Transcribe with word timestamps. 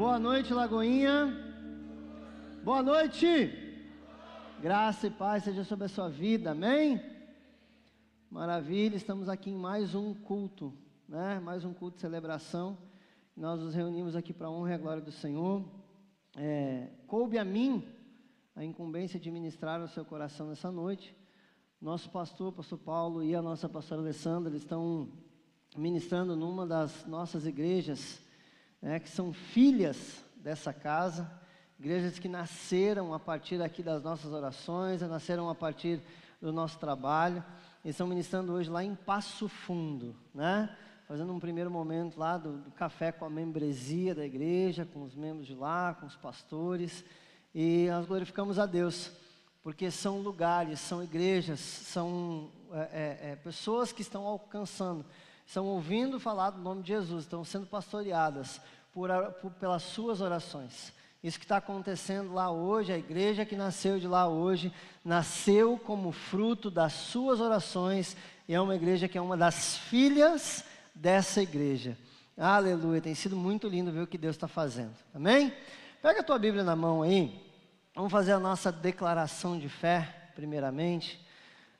Boa 0.00 0.16
noite, 0.16 0.54
Lagoinha. 0.54 1.36
Boa 2.62 2.84
noite. 2.84 3.50
Graça 4.62 5.08
e 5.08 5.10
paz 5.10 5.42
seja 5.42 5.64
sobre 5.64 5.86
a 5.86 5.88
sua 5.88 6.08
vida, 6.08 6.52
amém? 6.52 7.02
Maravilha, 8.30 8.94
estamos 8.94 9.28
aqui 9.28 9.50
em 9.50 9.56
mais 9.56 9.96
um 9.96 10.14
culto, 10.14 10.72
né? 11.08 11.40
Mais 11.40 11.64
um 11.64 11.74
culto 11.74 11.96
de 11.96 12.02
celebração. 12.02 12.78
Nós 13.36 13.58
nos 13.58 13.74
reunimos 13.74 14.14
aqui 14.14 14.32
para 14.32 14.46
a 14.46 14.50
honra 14.52 14.70
e 14.70 14.74
a 14.74 14.78
glória 14.78 15.02
do 15.02 15.10
Senhor. 15.10 15.64
É, 16.36 16.90
coube 17.08 17.36
a 17.36 17.44
mim 17.44 17.84
a 18.54 18.64
incumbência 18.64 19.18
de 19.18 19.32
ministrar 19.32 19.80
no 19.80 19.88
seu 19.88 20.04
coração 20.04 20.46
nessa 20.46 20.70
noite. 20.70 21.12
Nosso 21.82 22.08
pastor, 22.08 22.52
pastor 22.52 22.78
Paulo, 22.78 23.20
e 23.24 23.34
a 23.34 23.42
nossa 23.42 23.68
pastora 23.68 24.00
Alessandra, 24.00 24.48
eles 24.48 24.62
estão 24.62 25.08
ministrando 25.76 26.36
numa 26.36 26.64
das 26.64 27.04
nossas 27.04 27.44
igrejas 27.46 28.27
né, 28.80 29.00
que 29.00 29.08
são 29.08 29.32
filhas 29.32 30.24
dessa 30.36 30.72
casa, 30.72 31.30
igrejas 31.78 32.18
que 32.18 32.28
nasceram 32.28 33.12
a 33.12 33.18
partir 33.18 33.60
aqui 33.62 33.82
das 33.82 34.02
nossas 34.02 34.32
orações, 34.32 35.00
nasceram 35.02 35.48
a 35.48 35.54
partir 35.54 36.00
do 36.40 36.52
nosso 36.52 36.78
trabalho, 36.78 37.44
e 37.84 37.90
estão 37.90 38.06
ministrando 38.06 38.52
hoje 38.52 38.70
lá 38.70 38.82
em 38.82 38.94
Passo 38.94 39.48
Fundo, 39.48 40.14
né? 40.34 40.74
Fazendo 41.06 41.32
um 41.32 41.40
primeiro 41.40 41.70
momento 41.70 42.18
lá 42.18 42.36
do, 42.36 42.58
do 42.58 42.70
café 42.72 43.10
com 43.10 43.24
a 43.24 43.30
membresia 43.30 44.14
da 44.14 44.26
igreja, 44.26 44.84
com 44.84 45.02
os 45.04 45.14
membros 45.14 45.46
de 45.46 45.54
lá, 45.54 45.94
com 45.94 46.06
os 46.06 46.16
pastores, 46.16 47.04
e 47.54 47.86
nós 47.90 48.06
glorificamos 48.06 48.58
a 48.58 48.66
Deus, 48.66 49.10
porque 49.62 49.90
são 49.90 50.20
lugares, 50.20 50.80
são 50.80 51.02
igrejas, 51.02 51.60
são 51.60 52.50
é, 52.72 52.78
é, 52.80 53.30
é 53.30 53.36
pessoas 53.36 53.90
que 53.90 54.02
estão 54.02 54.26
alcançando 54.26 55.04
estão 55.48 55.64
ouvindo 55.64 56.20
falar 56.20 56.50
do 56.50 56.60
nome 56.60 56.82
de 56.82 56.88
Jesus, 56.88 57.24
estão 57.24 57.42
sendo 57.42 57.64
pastoreadas 57.64 58.60
por, 58.92 59.08
por, 59.40 59.50
pelas 59.52 59.82
suas 59.82 60.20
orações. 60.20 60.92
Isso 61.22 61.38
que 61.38 61.46
está 61.46 61.56
acontecendo 61.56 62.34
lá 62.34 62.50
hoje, 62.50 62.92
a 62.92 62.98
igreja 62.98 63.46
que 63.46 63.56
nasceu 63.56 63.98
de 63.98 64.06
lá 64.06 64.28
hoje, 64.28 64.70
nasceu 65.02 65.78
como 65.78 66.12
fruto 66.12 66.70
das 66.70 66.92
suas 66.92 67.40
orações, 67.40 68.14
e 68.46 68.54
é 68.54 68.60
uma 68.60 68.76
igreja 68.76 69.08
que 69.08 69.16
é 69.16 69.22
uma 69.22 69.38
das 69.38 69.78
filhas 69.78 70.62
dessa 70.94 71.40
igreja. 71.40 71.96
Aleluia, 72.36 73.00
tem 73.00 73.14
sido 73.14 73.34
muito 73.34 73.68
lindo 73.68 73.90
ver 73.90 74.02
o 74.02 74.06
que 74.06 74.18
Deus 74.18 74.36
está 74.36 74.46
fazendo. 74.46 74.94
Amém? 75.14 75.50
Pega 76.02 76.20
a 76.20 76.24
tua 76.24 76.38
Bíblia 76.38 76.62
na 76.62 76.76
mão 76.76 77.00
aí, 77.00 77.42
vamos 77.94 78.12
fazer 78.12 78.32
a 78.32 78.38
nossa 78.38 78.70
declaração 78.70 79.58
de 79.58 79.70
fé, 79.70 80.30
primeiramente 80.34 81.26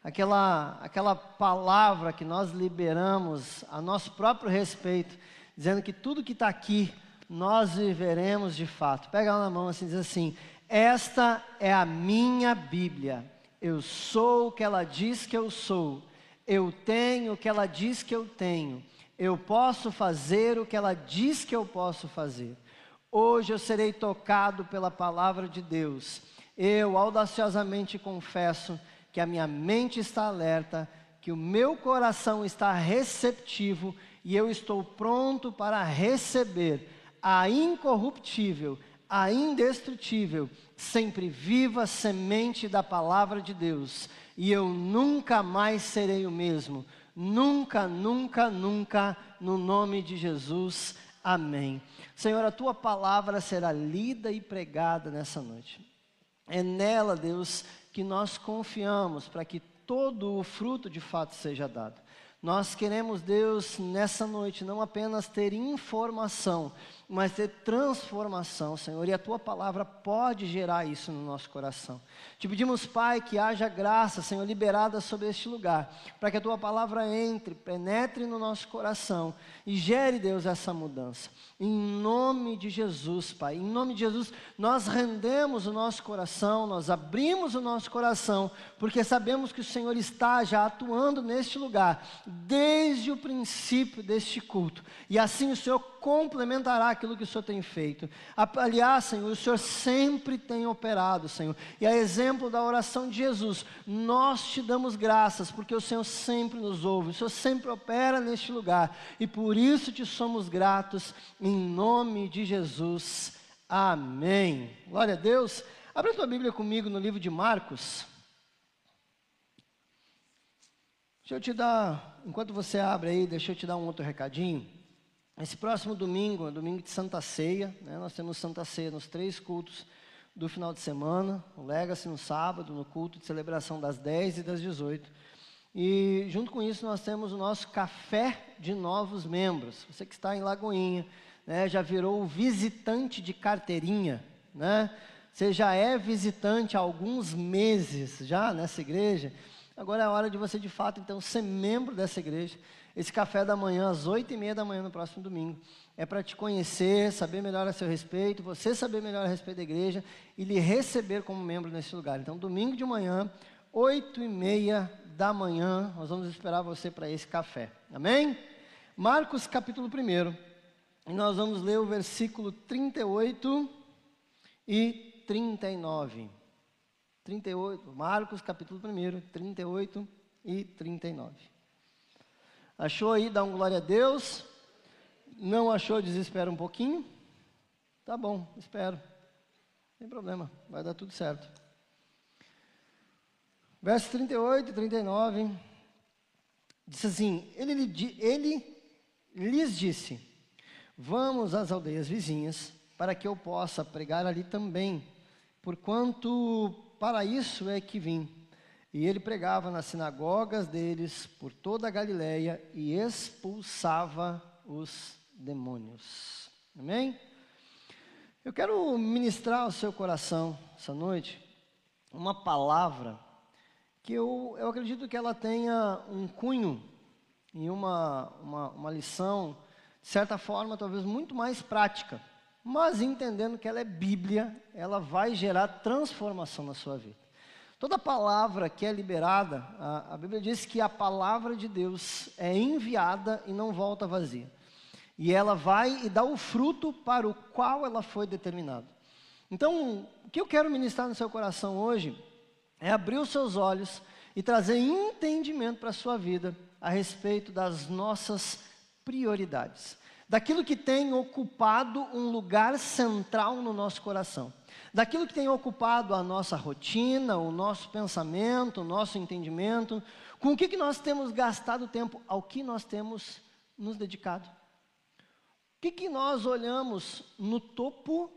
aquela, 0.09 0.79
aquela 0.81 1.15
palavra 1.15 2.15
que 2.15 2.25
nós 2.25 2.51
liberamos 2.51 3.63
a 3.71 3.81
nosso 3.83 4.13
próprio 4.13 4.51
respeito, 4.51 5.19
dizendo 5.55 5.83
que 5.83 5.93
tudo 5.93 6.25
que 6.25 6.33
está 6.33 6.49
aqui 6.49 6.93
nós 7.29 7.75
viveremos 7.75 8.57
de 8.57 8.67
fato. 8.67 9.11
Pega 9.11 9.29
ela 9.29 9.45
na 9.45 9.51
mão 9.51 9.69
assim, 9.69 9.85
diz 9.85 9.97
assim: 9.97 10.35
Esta 10.67 11.45
é 11.61 11.73
a 11.73 11.85
minha 11.85 12.55
Bíblia. 12.55 13.23
Eu 13.61 13.83
sou 13.83 14.49
o 14.49 14.53
que 14.53 14.65
ela 14.65 14.83
diz 14.83 15.27
que 15.27 15.37
eu 15.37 15.51
sou. 15.51 16.03
Eu 16.47 16.73
tenho 16.87 17.35
o 17.35 17.37
que 17.37 17.49
ela 17.49 17.67
diz 17.67 18.03
que 18.03 18.17
eu 18.17 18.25
tenho. 18.25 18.83
Eu 19.19 19.37
posso 19.37 19.93
fazer 19.93 20.59
o 20.59 20.65
que 20.65 20.77
ela 20.77 20.95
diz 20.95 21.45
que 21.45 21.55
eu 21.55 21.67
posso 21.67 22.09
fazer. 22.09 22.57
Hoje 23.13 23.53
eu 23.53 23.59
serei 23.59 23.93
tocado 23.93 24.65
pela 24.65 24.91
palavra 24.91 25.47
de 25.47 25.61
Deus. 25.61 26.23
Eu 26.57 26.97
audaciosamente 26.97 27.99
confesso 27.99 28.81
que 29.13 29.21
a 29.21 29.27
minha 29.27 29.47
mente 29.47 30.01
está 30.01 30.25
alerta, 30.25 30.89
que 31.21 31.33
o 31.33 31.37
meu 31.37 31.77
coração 31.77 32.45
está 32.45 32.73
receptivo 32.73 33.95
e 34.25 34.37
eu 34.37 34.51
estou 34.51 34.85
pronto 34.85 35.51
para 35.51 35.83
receber 35.83 36.89
a 37.23 37.49
incorruptível, 37.49 38.79
a 39.09 39.33
indestrutível, 39.33 40.49
sempre 40.77 41.29
viva 41.29 41.87
semente 41.87 42.69
da 42.69 42.83
palavra 42.83 43.41
de 43.41 43.55
Deus, 43.55 44.09
e 44.37 44.53
eu 44.53 44.69
nunca 44.69 45.43
mais 45.43 45.83
serei 45.83 46.27
o 46.27 46.31
mesmo. 46.31 46.85
Nunca, 47.15 47.89
nunca, 47.89 48.49
nunca, 48.49 49.17
no 49.41 49.59
nome 49.59 50.01
de 50.03 50.17
Jesus. 50.17 50.95
Amém. 51.25 51.83
Senhor, 52.15 52.45
a 52.45 52.53
tua 52.53 52.73
palavra 52.73 53.41
será 53.41 53.73
lida 53.73 54.31
e 54.31 54.41
pregada 54.41 55.11
nessa 55.11 55.43
noite. 55.43 55.85
É 56.49 56.63
nela, 56.63 57.17
Deus, 57.17 57.65
que 57.93 58.05
nós 58.05 58.39
confiamos 58.39 59.29
para 59.29 59.45
que 59.45 59.61
todo 59.87 60.35
o 60.37 60.45
fruto 60.45 60.91
de 60.91 61.01
fato 61.01 61.35
seja 61.35 61.67
dado. 61.67 62.01
Nós 62.43 62.75
queremos, 62.75 63.21
Deus, 63.21 63.79
nessa 63.79 64.27
noite, 64.27 64.65
não 64.65 64.81
apenas 64.81 65.27
ter 65.27 65.53
informação, 65.53 66.71
mas 67.09 67.33
ter 67.33 67.49
transformação, 67.65 68.77
Senhor, 68.77 69.09
e 69.09 69.15
a 69.15 69.19
tua 69.19 69.39
palavra 69.39 69.83
pode 69.83 70.47
gerar 70.47 70.85
isso 70.85 71.11
no 71.11 71.25
nosso 71.25 71.49
coração. 71.49 71.99
Te 72.39 72.47
pedimos, 72.47 72.85
Pai, 72.85 73.23
que 73.23 73.39
haja 73.39 73.67
graça, 73.67 74.21
Senhor, 74.21 74.45
liberada 74.45 75.01
sobre 75.01 75.27
este 75.27 75.49
lugar, 75.49 75.91
para 76.21 76.31
que 76.31 76.37
a 76.37 76.41
tua 76.41 76.59
palavra 76.59 77.09
entre, 77.09 77.55
penetre 77.55 78.27
no 78.27 78.39
nosso 78.39 78.69
coração 78.69 79.35
e 79.67 79.75
gere, 79.75 80.19
Deus, 80.19 80.45
essa 80.45 80.75
mudança. 80.75 81.31
Em 81.59 81.71
nome 81.71 82.59
de 82.59 82.69
Jesus, 82.69 83.33
Pai, 83.33 83.57
em 83.57 83.71
nome 83.71 83.95
de 83.95 84.01
Jesus, 84.01 84.31
nós 84.59 84.87
rendemos 84.87 85.67
o 85.67 85.73
nosso 85.73 86.03
coração, 86.03 86.67
nós 86.67 86.91
abrimos 86.91 87.55
o 87.55 87.61
nosso 87.63 87.91
coração, 87.91 88.51
porque 88.79 89.03
sabemos 89.03 89.51
que 89.51 89.63
o 89.63 89.65
Senhor 89.65 89.97
está 89.97 90.45
já 90.45 90.67
atuando 90.67 91.23
neste 91.23 91.59
lugar, 91.59 92.07
desde 92.27 93.11
o 93.11 93.17
princípio 93.17 94.03
deste 94.03 94.43
culto, 94.43 94.85
e 95.09 95.19
assim 95.19 95.51
o 95.51 95.57
Senhor 95.57 95.81
complementará 96.09 96.89
aquilo 96.89 97.15
que 97.19 97.25
o 97.25 97.27
Senhor 97.27 97.43
tem 97.43 97.61
feito. 97.61 98.09
Aliás, 98.35 99.05
Senhor, 99.05 99.31
o 99.31 99.37
Senhor 99.37 99.59
sempre 99.59 100.39
tem 100.39 100.67
operado, 100.67 101.29
Senhor. 101.29 101.55
E 101.79 101.87
a 101.87 101.95
exemplo 101.95 102.49
da 102.49 102.63
oração 102.63 103.11
de 103.11 103.19
Jesus, 103.19 103.67
nós 103.87 104.43
te 104.51 104.63
damos 104.63 104.97
graças, 104.97 105.51
porque 105.51 105.75
o 105.75 105.83
Senhor 105.83 106.05
sempre 106.05 106.59
nos 106.59 106.83
ouve, 106.83 107.11
o 107.11 107.13
Senhor 107.13 107.29
sempre 107.29 107.71
opera 107.71 108.21
neste 108.21 108.51
lugar. 108.51 108.97
E 109.21 109.27
por 109.27 109.55
isso 109.55 109.93
te 109.93 110.07
somos 110.07 110.49
gratos, 110.49 111.15
em 111.39 111.55
nome 111.55 112.27
de 112.27 112.47
Jesus. 112.47 113.37
Amém. 113.69 114.75
Glória 114.87 115.13
a 115.13 115.19
Deus. 115.19 115.63
Abre 115.95 116.13
a 116.13 116.15
tua 116.15 116.27
Bíblia 116.27 116.51
comigo 116.51 116.89
no 116.89 116.99
livro 116.99 117.21
de 117.21 117.29
Marcos. 117.29 118.07
Deixa 121.21 121.35
eu 121.35 121.41
te 121.41 121.53
dar, 121.53 122.19
enquanto 122.25 122.55
você 122.55 122.79
abre 122.79 123.11
aí, 123.11 123.27
deixa 123.27 123.53
eu 123.53 123.57
te 123.57 123.67
dar 123.67 123.77
um 123.77 123.85
outro 123.85 124.03
recadinho. 124.03 124.78
Esse 125.41 125.57
próximo 125.57 125.95
domingo, 125.95 126.49
é 126.49 126.51
domingo 126.51 126.83
de 126.83 126.91
Santa 126.91 127.21
Ceia, 127.21 127.73
né, 127.83 127.97
nós 127.97 128.13
temos 128.13 128.37
Santa 128.37 128.65
Ceia 128.65 128.91
nos 128.91 129.07
três 129.07 129.39
cultos 129.39 129.87
do 130.35 130.49
final 130.49 130.73
de 130.73 130.81
semana, 130.81 131.45
o 131.57 131.63
Legacy 131.63 132.09
no 132.09 132.19
sábado, 132.19 132.75
no 132.75 132.85
culto 132.85 133.21
de 133.21 133.25
celebração 133.25 133.81
das 133.81 133.99
10 133.99 134.39
e 134.39 134.43
das 134.43 134.61
18. 134.61 135.09
E 135.73 136.27
junto 136.29 136.51
com 136.51 136.61
isso 136.61 136.85
nós 136.85 137.03
temos 137.03 137.33
o 137.33 137.37
nosso 137.37 137.69
café 137.69 138.57
de 138.59 138.75
novos 138.75 139.25
membros. 139.25 139.87
Você 139.89 140.05
que 140.05 140.13
está 140.13 140.35
em 140.35 140.41
Lagoinha, 140.41 141.07
né, 141.47 141.69
já 141.69 141.83
virou 141.83 142.27
visitante 142.27 143.23
de 143.23 143.33
carteirinha, 143.33 144.25
né? 144.53 144.91
Você 145.33 145.53
já 145.53 145.73
é 145.73 145.97
visitante 145.97 146.77
há 146.77 146.81
alguns 146.81 147.33
meses 147.33 148.27
já 148.27 148.53
nessa 148.53 148.81
igreja. 148.81 149.33
Agora 149.79 150.03
é 150.03 150.07
a 150.07 150.11
hora 150.11 150.29
de 150.29 150.37
você 150.37 150.59
de 150.59 150.69
fato 150.69 151.01
então 151.01 151.21
ser 151.21 151.41
membro 151.41 151.95
dessa 151.95 152.21
igreja 152.21 152.59
esse 152.99 153.13
café 153.13 153.45
da 153.45 153.55
manhã, 153.55 153.91
às 153.91 154.09
oito 154.09 154.35
e 154.35 154.37
meia 154.37 154.57
da 154.57 154.65
manhã 154.65 154.83
no 154.83 154.91
próximo 154.91 155.23
domingo, 155.23 155.57
é 155.97 156.05
para 156.05 156.21
te 156.21 156.35
conhecer, 156.35 157.13
saber 157.13 157.41
melhor 157.41 157.65
a 157.69 157.73
seu 157.73 157.87
respeito, 157.87 158.43
você 158.43 158.75
saber 158.75 159.01
melhor 159.01 159.25
a 159.25 159.29
respeito 159.29 159.59
da 159.59 159.63
igreja 159.63 160.03
e 160.37 160.43
lhe 160.43 160.59
receber 160.59 161.23
como 161.23 161.41
membro 161.41 161.71
nesse 161.71 161.95
lugar. 161.95 162.19
Então, 162.19 162.37
domingo 162.37 162.75
de 162.75 162.85
manhã, 162.85 163.31
oito 163.73 164.21
e 164.21 164.27
meia 164.27 164.91
da 165.17 165.33
manhã, 165.33 165.95
nós 165.97 166.09
vamos 166.09 166.27
esperar 166.27 166.61
você 166.63 166.91
para 166.91 167.09
esse 167.09 167.29
café. 167.29 167.71
Amém? 167.95 168.37
Marcos 168.97 169.47
capítulo 169.47 169.87
1. 169.87 170.35
E 171.09 171.13
nós 171.13 171.37
vamos 171.37 171.63
ler 171.63 171.79
o 171.79 171.87
versículo 171.87 172.51
38 172.51 173.71
e 174.67 175.23
39. 175.25 176.38
38, 177.29 177.93
Marcos 177.93 178.41
capítulo 178.41 178.81
1, 178.83 179.21
38 179.21 180.09
e 180.43 180.65
39. 180.65 181.37
Achou 182.79 183.13
aí? 183.13 183.29
Dá 183.29 183.45
um 183.45 183.53
glória 183.53 183.77
a 183.77 183.81
Deus. 183.81 184.47
Não 185.37 185.71
achou? 185.71 186.01
Desespera 186.01 186.51
um 186.51 186.57
pouquinho. 186.57 187.05
Tá 188.03 188.17
bom, 188.17 188.51
espero. 188.57 188.97
Não 188.97 189.99
tem 189.99 190.09
problema, 190.09 190.51
vai 190.71 190.83
dar 190.83 190.95
tudo 190.95 191.13
certo. 191.13 191.47
Verso 193.83 194.11
38 194.11 194.71
e 194.71 194.73
39. 194.73 195.55
Diz 196.87 197.05
assim: 197.05 197.53
ele, 197.57 197.93
ele 198.19 198.81
lhes 199.35 199.79
disse: 199.79 200.19
Vamos 200.97 201.55
às 201.55 201.71
aldeias 201.71 202.09
vizinhas, 202.09 202.73
para 202.97 203.15
que 203.15 203.29
eu 203.29 203.37
possa 203.37 203.85
pregar 203.85 204.25
ali 204.25 204.45
também, 204.45 205.07
porquanto 205.61 206.88
para 206.99 207.25
isso 207.25 207.69
é 207.69 207.81
que 207.81 207.99
vim. 207.99 208.29
E 208.93 209.07
ele 209.07 209.21
pregava 209.21 209.71
nas 209.71 209.87
sinagogas 209.87 210.67
deles 210.67 211.27
por 211.27 211.53
toda 211.53 211.87
a 211.87 211.91
Galiléia 211.91 212.63
e 212.75 212.95
expulsava 212.95 214.43
os 214.65 215.19
demônios. 215.33 216.51
Amém? 216.79 217.19
Eu 218.45 218.53
quero 218.53 218.97
ministrar 218.97 219.61
ao 219.61 219.71
seu 219.71 219.93
coração 219.93 220.59
essa 220.75 220.95
noite 220.95 221.45
uma 222.13 222.43
palavra 222.43 223.19
que 224.03 224.15
eu, 224.15 224.57
eu 224.59 224.69
acredito 224.71 225.07
que 225.07 225.17
ela 225.17 225.35
tenha 225.35 226.01
um 226.09 226.27
cunho 226.27 226.83
e 227.53 227.69
uma, 227.69 228.33
uma, 228.43 228.69
uma 228.71 228.91
lição, 228.91 229.57
de 230.01 230.09
certa 230.09 230.39
forma, 230.39 230.77
talvez 230.77 231.05
muito 231.05 231.35
mais 231.35 231.61
prática, 231.61 232.21
mas 232.69 233.01
entendendo 233.01 233.57
que 233.57 233.67
ela 233.67 233.81
é 233.81 233.85
Bíblia, 233.85 234.55
ela 234.75 235.01
vai 235.01 235.35
gerar 235.35 235.67
transformação 235.69 236.67
na 236.67 236.75
sua 236.75 236.99
vida. 236.99 237.17
Toda 237.79 237.99
palavra 237.99 238.69
que 238.69 238.85
é 238.85 238.93
liberada, 238.93 239.67
a, 239.79 240.13
a 240.13 240.17
Bíblia 240.19 240.39
diz 240.39 240.67
que 240.67 240.79
a 240.79 240.89
palavra 240.89 241.57
de 241.57 241.67
Deus 241.67 242.29
é 242.37 242.55
enviada 242.55 243.43
e 243.47 243.55
não 243.55 243.73
volta 243.73 244.07
vazia. 244.07 244.53
E 245.17 245.33
ela 245.33 245.55
vai 245.55 246.05
e 246.05 246.11
dá 246.11 246.23
o 246.23 246.37
fruto 246.37 246.93
para 246.93 247.27
o 247.27 247.33
qual 247.33 247.87
ela 247.87 248.03
foi 248.03 248.27
determinada. 248.27 248.87
Então, 249.51 250.07
o 250.27 250.31
que 250.31 250.39
eu 250.39 250.47
quero 250.47 250.71
ministrar 250.71 251.09
no 251.09 251.15
seu 251.15 251.31
coração 251.31 251.79
hoje 251.79 252.23
é 252.79 252.91
abrir 252.91 253.17
os 253.17 253.31
seus 253.31 253.57
olhos 253.57 254.03
e 254.37 254.43
trazer 254.43 254.77
entendimento 254.77 255.81
para 255.81 255.89
a 255.89 255.95
sua 255.95 256.19
vida 256.19 256.55
a 256.79 256.91
respeito 256.91 257.51
das 257.51 257.89
nossas 257.89 258.63
prioridades, 259.07 259.97
daquilo 260.29 260.65
que 260.65 260.77
tem 260.77 261.13
ocupado 261.15 262.01
um 262.13 262.31
lugar 262.31 262.79
central 262.79 263.57
no 263.57 263.73
nosso 263.73 264.03
coração, 264.03 264.53
daquilo 264.93 265.27
que 265.27 265.33
tem 265.33 265.49
ocupado 265.49 266.15
a 266.15 266.23
nossa 266.23 266.57
rotina, 266.57 267.39
o 267.39 267.51
nosso 267.51 267.89
pensamento, 267.89 268.83
o 268.83 268.85
nosso 268.85 269.17
entendimento, 269.17 270.03
com 270.39 270.53
o 270.53 270.57
que, 270.57 270.69
que 270.69 270.77
nós 270.77 271.01
temos 271.01 271.33
gastado 271.33 271.89
tempo, 271.89 272.21
ao 272.29 272.43
que 272.43 272.63
nós 272.63 272.85
temos 272.85 273.41
nos 273.77 273.97
dedicado. 273.97 274.47
O 275.79 275.81
que, 275.81 275.91
que 275.93 276.09
nós 276.09 276.45
olhamos 276.45 277.23
no 277.39 277.59
topo 277.59 278.31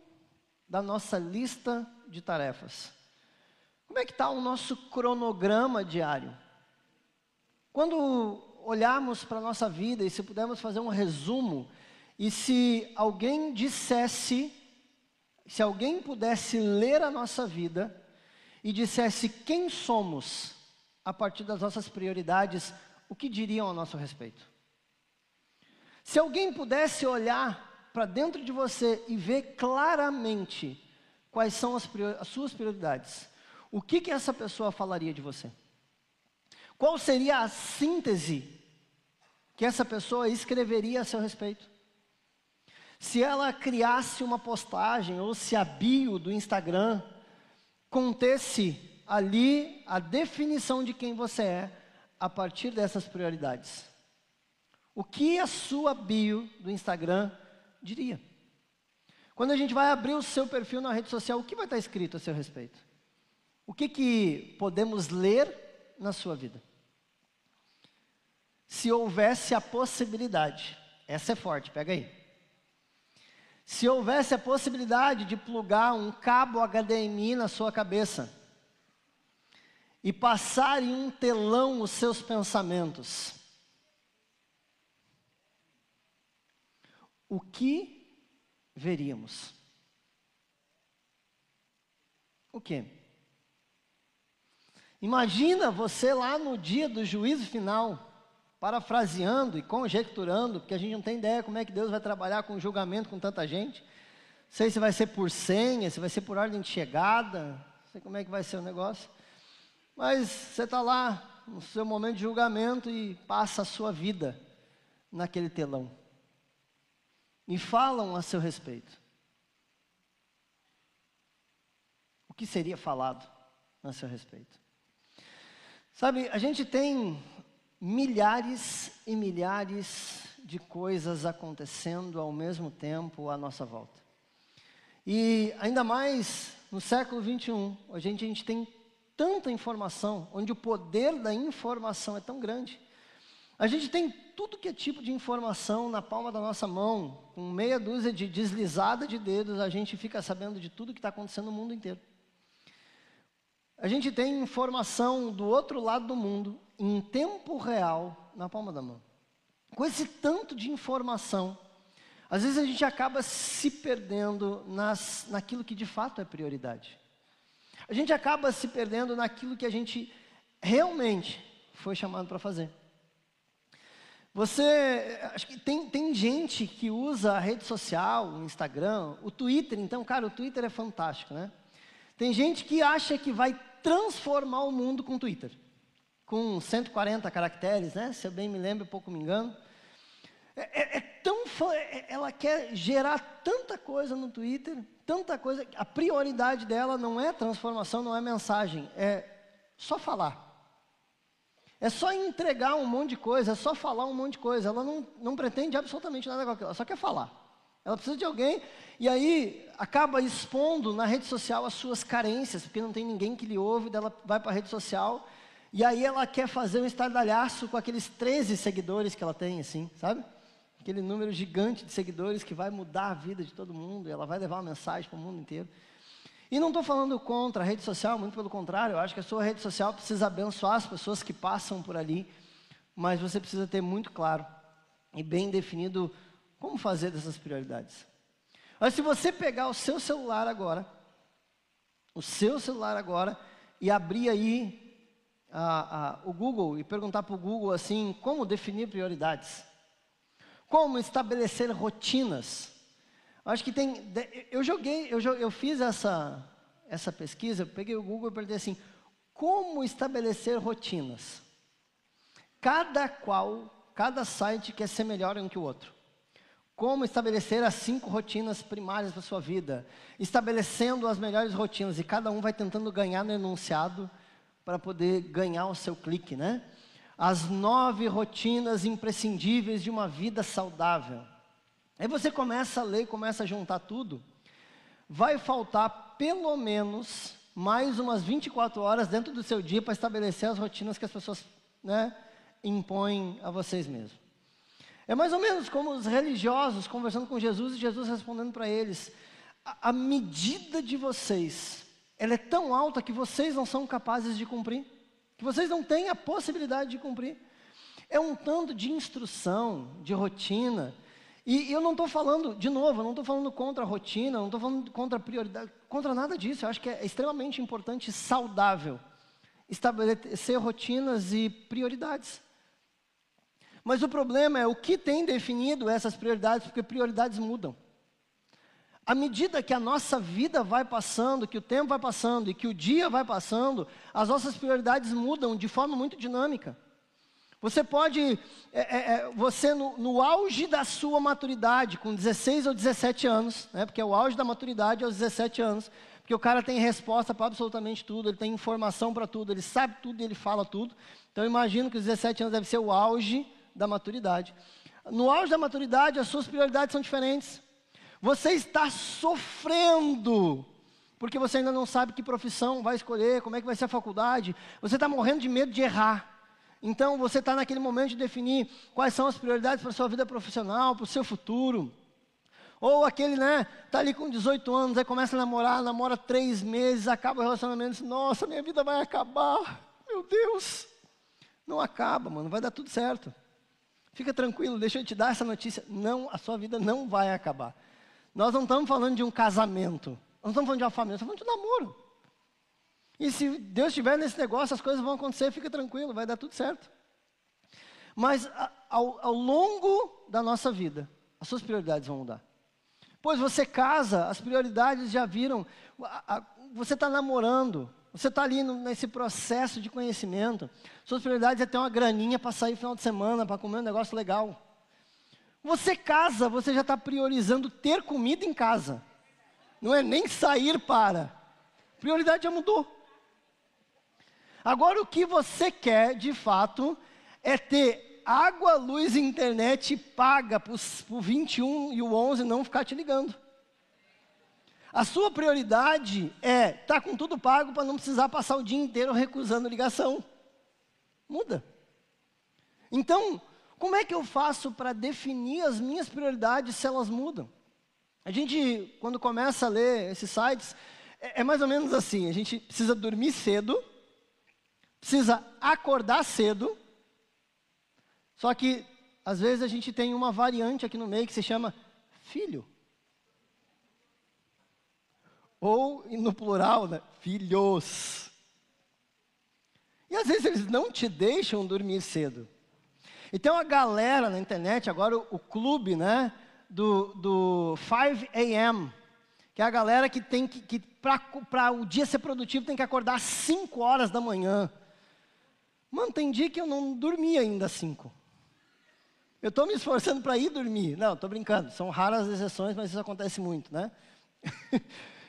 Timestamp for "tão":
142.21-142.39, 191.21-191.43, 302.37-302.75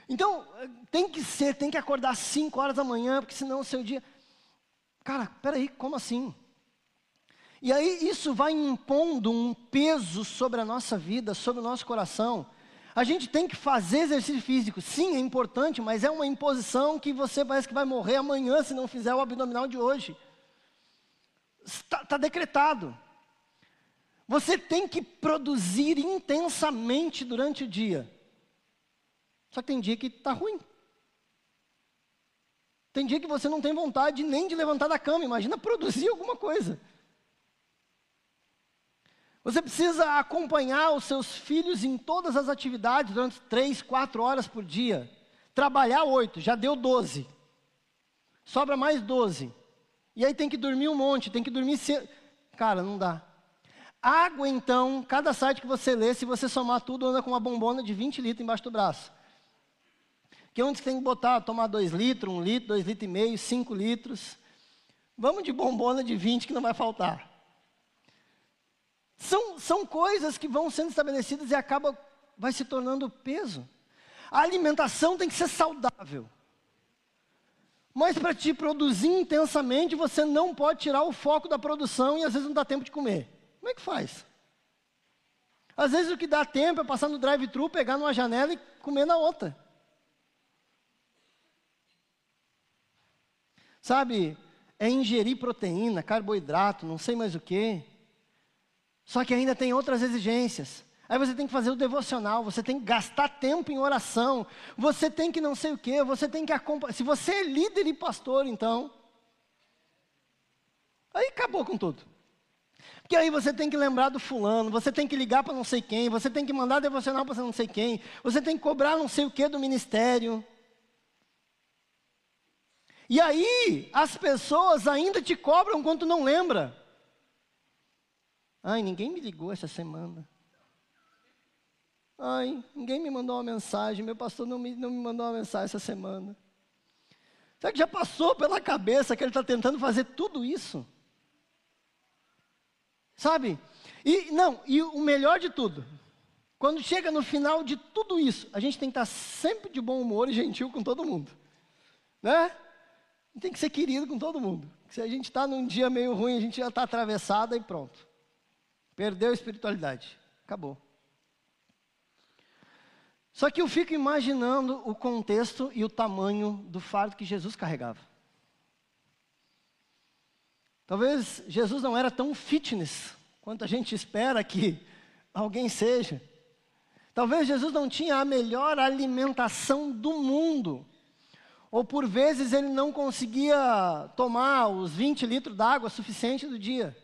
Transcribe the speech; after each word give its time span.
Então, 0.08 0.46
tem 0.90 1.08
que 1.08 1.24
ser, 1.24 1.54
tem 1.54 1.70
que 1.70 1.76
acordar 1.78 2.10
às 2.10 2.18
5 2.18 2.60
horas 2.60 2.76
da 2.76 2.84
manhã, 2.84 3.20
porque 3.20 3.34
senão 3.34 3.60
o 3.60 3.64
seu 3.64 3.82
dia. 3.82 4.02
Cara, 5.02 5.30
peraí, 5.40 5.68
como 5.68 5.96
assim? 5.96 6.34
E 7.62 7.72
aí 7.72 8.08
isso 8.08 8.34
vai 8.34 8.50
impondo 8.50 9.30
um 9.30 9.54
peso 9.54 10.24
sobre 10.24 10.60
a 10.60 10.64
nossa 10.64 10.98
vida, 10.98 11.32
sobre 11.32 11.60
o 11.60 11.64
nosso 11.64 11.86
coração. 11.86 12.44
A 12.92 13.04
gente 13.04 13.28
tem 13.28 13.46
que 13.46 13.54
fazer 13.54 14.00
exercício 14.00 14.42
físico. 14.42 14.80
Sim, 14.80 15.14
é 15.14 15.20
importante, 15.20 15.80
mas 15.80 16.02
é 16.02 16.10
uma 16.10 16.26
imposição 16.26 16.98
que 16.98 17.12
você 17.12 17.44
parece 17.44 17.68
que 17.68 17.72
vai 17.72 17.84
morrer 17.84 18.16
amanhã 18.16 18.64
se 18.64 18.74
não 18.74 18.88
fizer 18.88 19.14
o 19.14 19.20
abdominal 19.20 19.68
de 19.68 19.78
hoje. 19.78 20.16
Está 21.64 22.04
tá 22.04 22.16
decretado. 22.16 22.98
Você 24.26 24.58
tem 24.58 24.88
que 24.88 25.00
produzir 25.00 25.98
intensamente 25.98 27.24
durante 27.24 27.62
o 27.62 27.68
dia. 27.68 28.10
Só 29.52 29.62
que 29.62 29.68
tem 29.68 29.80
dia 29.80 29.96
que 29.96 30.08
está 30.08 30.32
ruim. 30.32 30.58
Tem 32.92 33.06
dia 33.06 33.20
que 33.20 33.26
você 33.28 33.48
não 33.48 33.60
tem 33.60 33.72
vontade 33.72 34.24
nem 34.24 34.48
de 34.48 34.56
levantar 34.56 34.88
da 34.88 34.98
cama. 34.98 35.24
Imagina 35.24 35.56
produzir 35.56 36.08
alguma 36.08 36.34
coisa. 36.34 36.80
Você 39.44 39.60
precisa 39.60 40.18
acompanhar 40.18 40.92
os 40.92 41.04
seus 41.04 41.36
filhos 41.36 41.82
em 41.82 41.98
todas 41.98 42.36
as 42.36 42.48
atividades 42.48 43.12
durante 43.12 43.40
três, 43.42 43.82
quatro 43.82 44.22
horas 44.22 44.46
por 44.46 44.64
dia. 44.64 45.10
Trabalhar 45.54 46.04
oito, 46.04 46.40
já 46.40 46.54
deu 46.54 46.76
doze. 46.76 47.26
Sobra 48.44 48.76
mais 48.76 49.02
doze. 49.02 49.52
E 50.14 50.24
aí 50.24 50.32
tem 50.32 50.48
que 50.48 50.56
dormir 50.56 50.88
um 50.88 50.94
monte, 50.94 51.30
tem 51.30 51.42
que 51.42 51.50
dormir 51.50 51.76
cedo. 51.76 52.08
Cara, 52.56 52.82
não 52.82 52.96
dá. 52.96 53.20
Água, 54.00 54.48
então, 54.48 55.02
cada 55.02 55.32
site 55.32 55.60
que 55.60 55.66
você 55.66 55.94
lê, 55.94 56.14
se 56.14 56.24
você 56.24 56.48
somar 56.48 56.80
tudo, 56.80 57.06
anda 57.06 57.22
com 57.22 57.30
uma 57.30 57.40
bombona 57.40 57.82
de 57.82 57.94
20 57.94 58.20
litros 58.20 58.42
embaixo 58.42 58.64
do 58.64 58.70
braço. 58.70 59.12
Que 60.54 60.62
onde 60.62 60.78
você 60.78 60.84
tem 60.84 60.98
que 60.98 61.04
botar? 61.04 61.40
Tomar 61.40 61.66
2 61.66 61.92
litros, 61.92 62.32
1 62.32 62.36
um 62.36 62.42
litro, 62.42 62.68
2 62.68 62.86
litros 62.86 63.08
e 63.08 63.12
meio, 63.12 63.38
5 63.38 63.74
litros. 63.74 64.36
Vamos 65.16 65.42
de 65.42 65.52
bombona 65.52 66.04
de 66.04 66.14
20 66.16 66.46
que 66.46 66.52
não 66.52 66.60
vai 66.60 66.74
faltar. 66.74 67.31
São, 69.22 69.56
são 69.56 69.86
coisas 69.86 70.36
que 70.36 70.48
vão 70.48 70.68
sendo 70.68 70.88
estabelecidas 70.88 71.52
e 71.52 71.54
acaba, 71.54 71.96
vai 72.36 72.52
se 72.52 72.64
tornando 72.64 73.08
peso. 73.08 73.68
A 74.28 74.40
alimentação 74.40 75.16
tem 75.16 75.28
que 75.28 75.34
ser 75.34 75.46
saudável. 75.46 76.28
Mas 77.94 78.18
para 78.18 78.34
te 78.34 78.52
produzir 78.52 79.06
intensamente, 79.06 79.94
você 79.94 80.24
não 80.24 80.52
pode 80.52 80.80
tirar 80.80 81.04
o 81.04 81.12
foco 81.12 81.46
da 81.46 81.56
produção 81.56 82.18
e 82.18 82.24
às 82.24 82.32
vezes 82.32 82.48
não 82.48 82.54
dá 82.54 82.64
tempo 82.64 82.84
de 82.84 82.90
comer. 82.90 83.28
Como 83.60 83.70
é 83.70 83.74
que 83.74 83.80
faz? 83.80 84.26
Às 85.76 85.92
vezes 85.92 86.10
o 86.10 86.18
que 86.18 86.26
dá 86.26 86.44
tempo 86.44 86.80
é 86.80 86.84
passar 86.84 87.08
no 87.08 87.18
drive-thru, 87.18 87.70
pegar 87.70 87.96
numa 87.96 88.12
janela 88.12 88.52
e 88.52 88.60
comer 88.80 89.04
na 89.04 89.16
outra. 89.16 89.56
Sabe, 93.80 94.36
é 94.80 94.90
ingerir 94.90 95.38
proteína, 95.38 96.02
carboidrato, 96.02 96.86
não 96.86 96.98
sei 96.98 97.14
mais 97.14 97.36
o 97.36 97.40
que. 97.40 97.91
Só 99.12 99.26
que 99.26 99.34
ainda 99.34 99.54
tem 99.54 99.74
outras 99.74 100.00
exigências. 100.00 100.82
Aí 101.06 101.18
você 101.18 101.34
tem 101.34 101.46
que 101.46 101.52
fazer 101.52 101.70
o 101.70 101.76
devocional, 101.76 102.42
você 102.42 102.62
tem 102.62 102.78
que 102.78 102.86
gastar 102.86 103.28
tempo 103.28 103.70
em 103.70 103.78
oração, 103.78 104.46
você 104.74 105.10
tem 105.10 105.30
que 105.30 105.38
não 105.38 105.54
sei 105.54 105.72
o 105.72 105.76
que, 105.76 106.02
você 106.02 106.26
tem 106.26 106.46
que 106.46 106.52
acompanhar. 106.52 106.94
Se 106.94 107.02
você 107.02 107.30
é 107.30 107.42
líder 107.42 107.86
e 107.86 107.92
pastor, 107.92 108.46
então, 108.46 108.90
aí 111.12 111.26
acabou 111.26 111.62
com 111.62 111.76
tudo. 111.76 112.02
Porque 113.02 113.14
aí 113.14 113.28
você 113.28 113.52
tem 113.52 113.68
que 113.68 113.76
lembrar 113.76 114.08
do 114.08 114.18
fulano, 114.18 114.70
você 114.70 114.90
tem 114.90 115.06
que 115.06 115.14
ligar 115.14 115.44
para 115.44 115.52
não 115.52 115.62
sei 115.62 115.82
quem, 115.82 116.08
você 116.08 116.30
tem 116.30 116.46
que 116.46 116.52
mandar 116.54 116.80
devocional 116.80 117.26
para 117.26 117.34
não 117.34 117.52
sei 117.52 117.68
quem, 117.68 118.00
você 118.24 118.40
tem 118.40 118.56
que 118.56 118.62
cobrar 118.62 118.96
não 118.96 119.08
sei 119.08 119.26
o 119.26 119.30
que 119.30 119.46
do 119.46 119.58
ministério. 119.58 120.42
E 123.10 123.20
aí, 123.20 123.90
as 123.92 124.16
pessoas 124.16 124.88
ainda 124.88 125.20
te 125.20 125.36
cobram 125.36 125.82
quando 125.82 126.06
não 126.06 126.24
lembra. 126.24 126.81
Ai, 128.62 128.82
ninguém 128.82 129.10
me 129.10 129.20
ligou 129.20 129.52
essa 129.52 129.66
semana. 129.66 130.26
Ai, 132.16 132.62
ninguém 132.74 133.00
me 133.00 133.10
mandou 133.10 133.36
uma 133.36 133.42
mensagem, 133.42 134.04
meu 134.04 134.14
pastor 134.14 134.46
não 134.46 134.58
me, 134.58 134.76
não 134.76 134.90
me 134.90 134.98
mandou 134.98 135.26
uma 135.26 135.38
mensagem 135.38 135.64
essa 135.64 135.80
semana. 135.80 136.36
Será 137.58 137.72
que 137.72 137.78
já 137.78 137.86
passou 137.86 138.34
pela 138.34 138.60
cabeça 138.60 139.16
que 139.16 139.24
ele 139.24 139.30
está 139.30 139.42
tentando 139.42 139.78
fazer 139.78 140.04
tudo 140.04 140.44
isso? 140.44 140.86
Sabe? 143.16 143.58
E 144.04 144.30
não, 144.30 144.60
e 144.66 144.80
o 144.82 145.00
melhor 145.00 145.40
de 145.40 145.50
tudo, 145.50 145.84
quando 146.58 146.80
chega 146.80 147.10
no 147.10 147.22
final 147.22 147.64
de 147.64 147.76
tudo 147.76 148.20
isso, 148.20 148.48
a 148.52 148.60
gente 148.60 148.78
tem 148.78 148.88
que 148.88 148.98
estar 148.98 149.06
sempre 149.06 149.70
de 149.70 149.80
bom 149.80 150.00
humor 150.00 150.28
e 150.28 150.32
gentil 150.32 150.70
com 150.70 150.82
todo 150.82 151.04
mundo. 151.04 151.30
Né? 152.22 152.52
Tem 153.40 153.52
que 153.52 153.58
ser 153.58 153.70
querido 153.70 154.06
com 154.06 154.18
todo 154.18 154.40
mundo. 154.40 154.70
Se 154.88 155.00
a 155.00 155.08
gente 155.08 155.24
está 155.24 155.46
num 155.46 155.66
dia 155.66 155.90
meio 155.90 156.14
ruim, 156.14 156.36
a 156.36 156.40
gente 156.40 156.58
já 156.58 156.68
está 156.68 156.84
atravessada 156.84 157.56
e 157.56 157.60
pronto. 157.60 158.11
Perdeu 158.94 159.30
a 159.30 159.34
espiritualidade. 159.34 160.18
Acabou. 160.44 160.76
Só 163.32 163.50
que 163.50 163.62
eu 163.62 163.68
fico 163.68 163.94
imaginando 163.94 164.82
o 164.84 164.94
contexto 164.94 165.70
e 165.74 165.84
o 165.84 165.88
tamanho 165.88 166.64
do 166.68 166.80
fardo 166.80 167.16
que 167.16 167.24
Jesus 167.24 167.56
carregava. 167.56 168.00
Talvez 170.86 171.42
Jesus 171.48 171.82
não 171.82 171.96
era 171.96 172.10
tão 172.10 172.34
fitness 172.34 173.16
quanto 173.40 173.64
a 173.64 173.66
gente 173.66 173.94
espera 173.94 174.44
que 174.44 174.84
alguém 175.32 175.68
seja. 175.68 176.20
Talvez 177.14 177.46
Jesus 177.46 177.72
não 177.72 177.88
tinha 177.88 178.16
a 178.16 178.24
melhor 178.24 178.78
alimentação 178.78 179.90
do 179.90 180.18
mundo. 180.18 180.86
Ou 181.70 181.82
por 181.82 182.06
vezes 182.06 182.52
ele 182.52 182.68
não 182.68 182.92
conseguia 182.92 184.10
tomar 184.14 184.68
os 184.68 184.92
20 184.92 185.24
litros 185.24 185.56
d'água 185.56 185.88
suficiente 185.88 186.46
do 186.46 186.58
dia. 186.58 186.96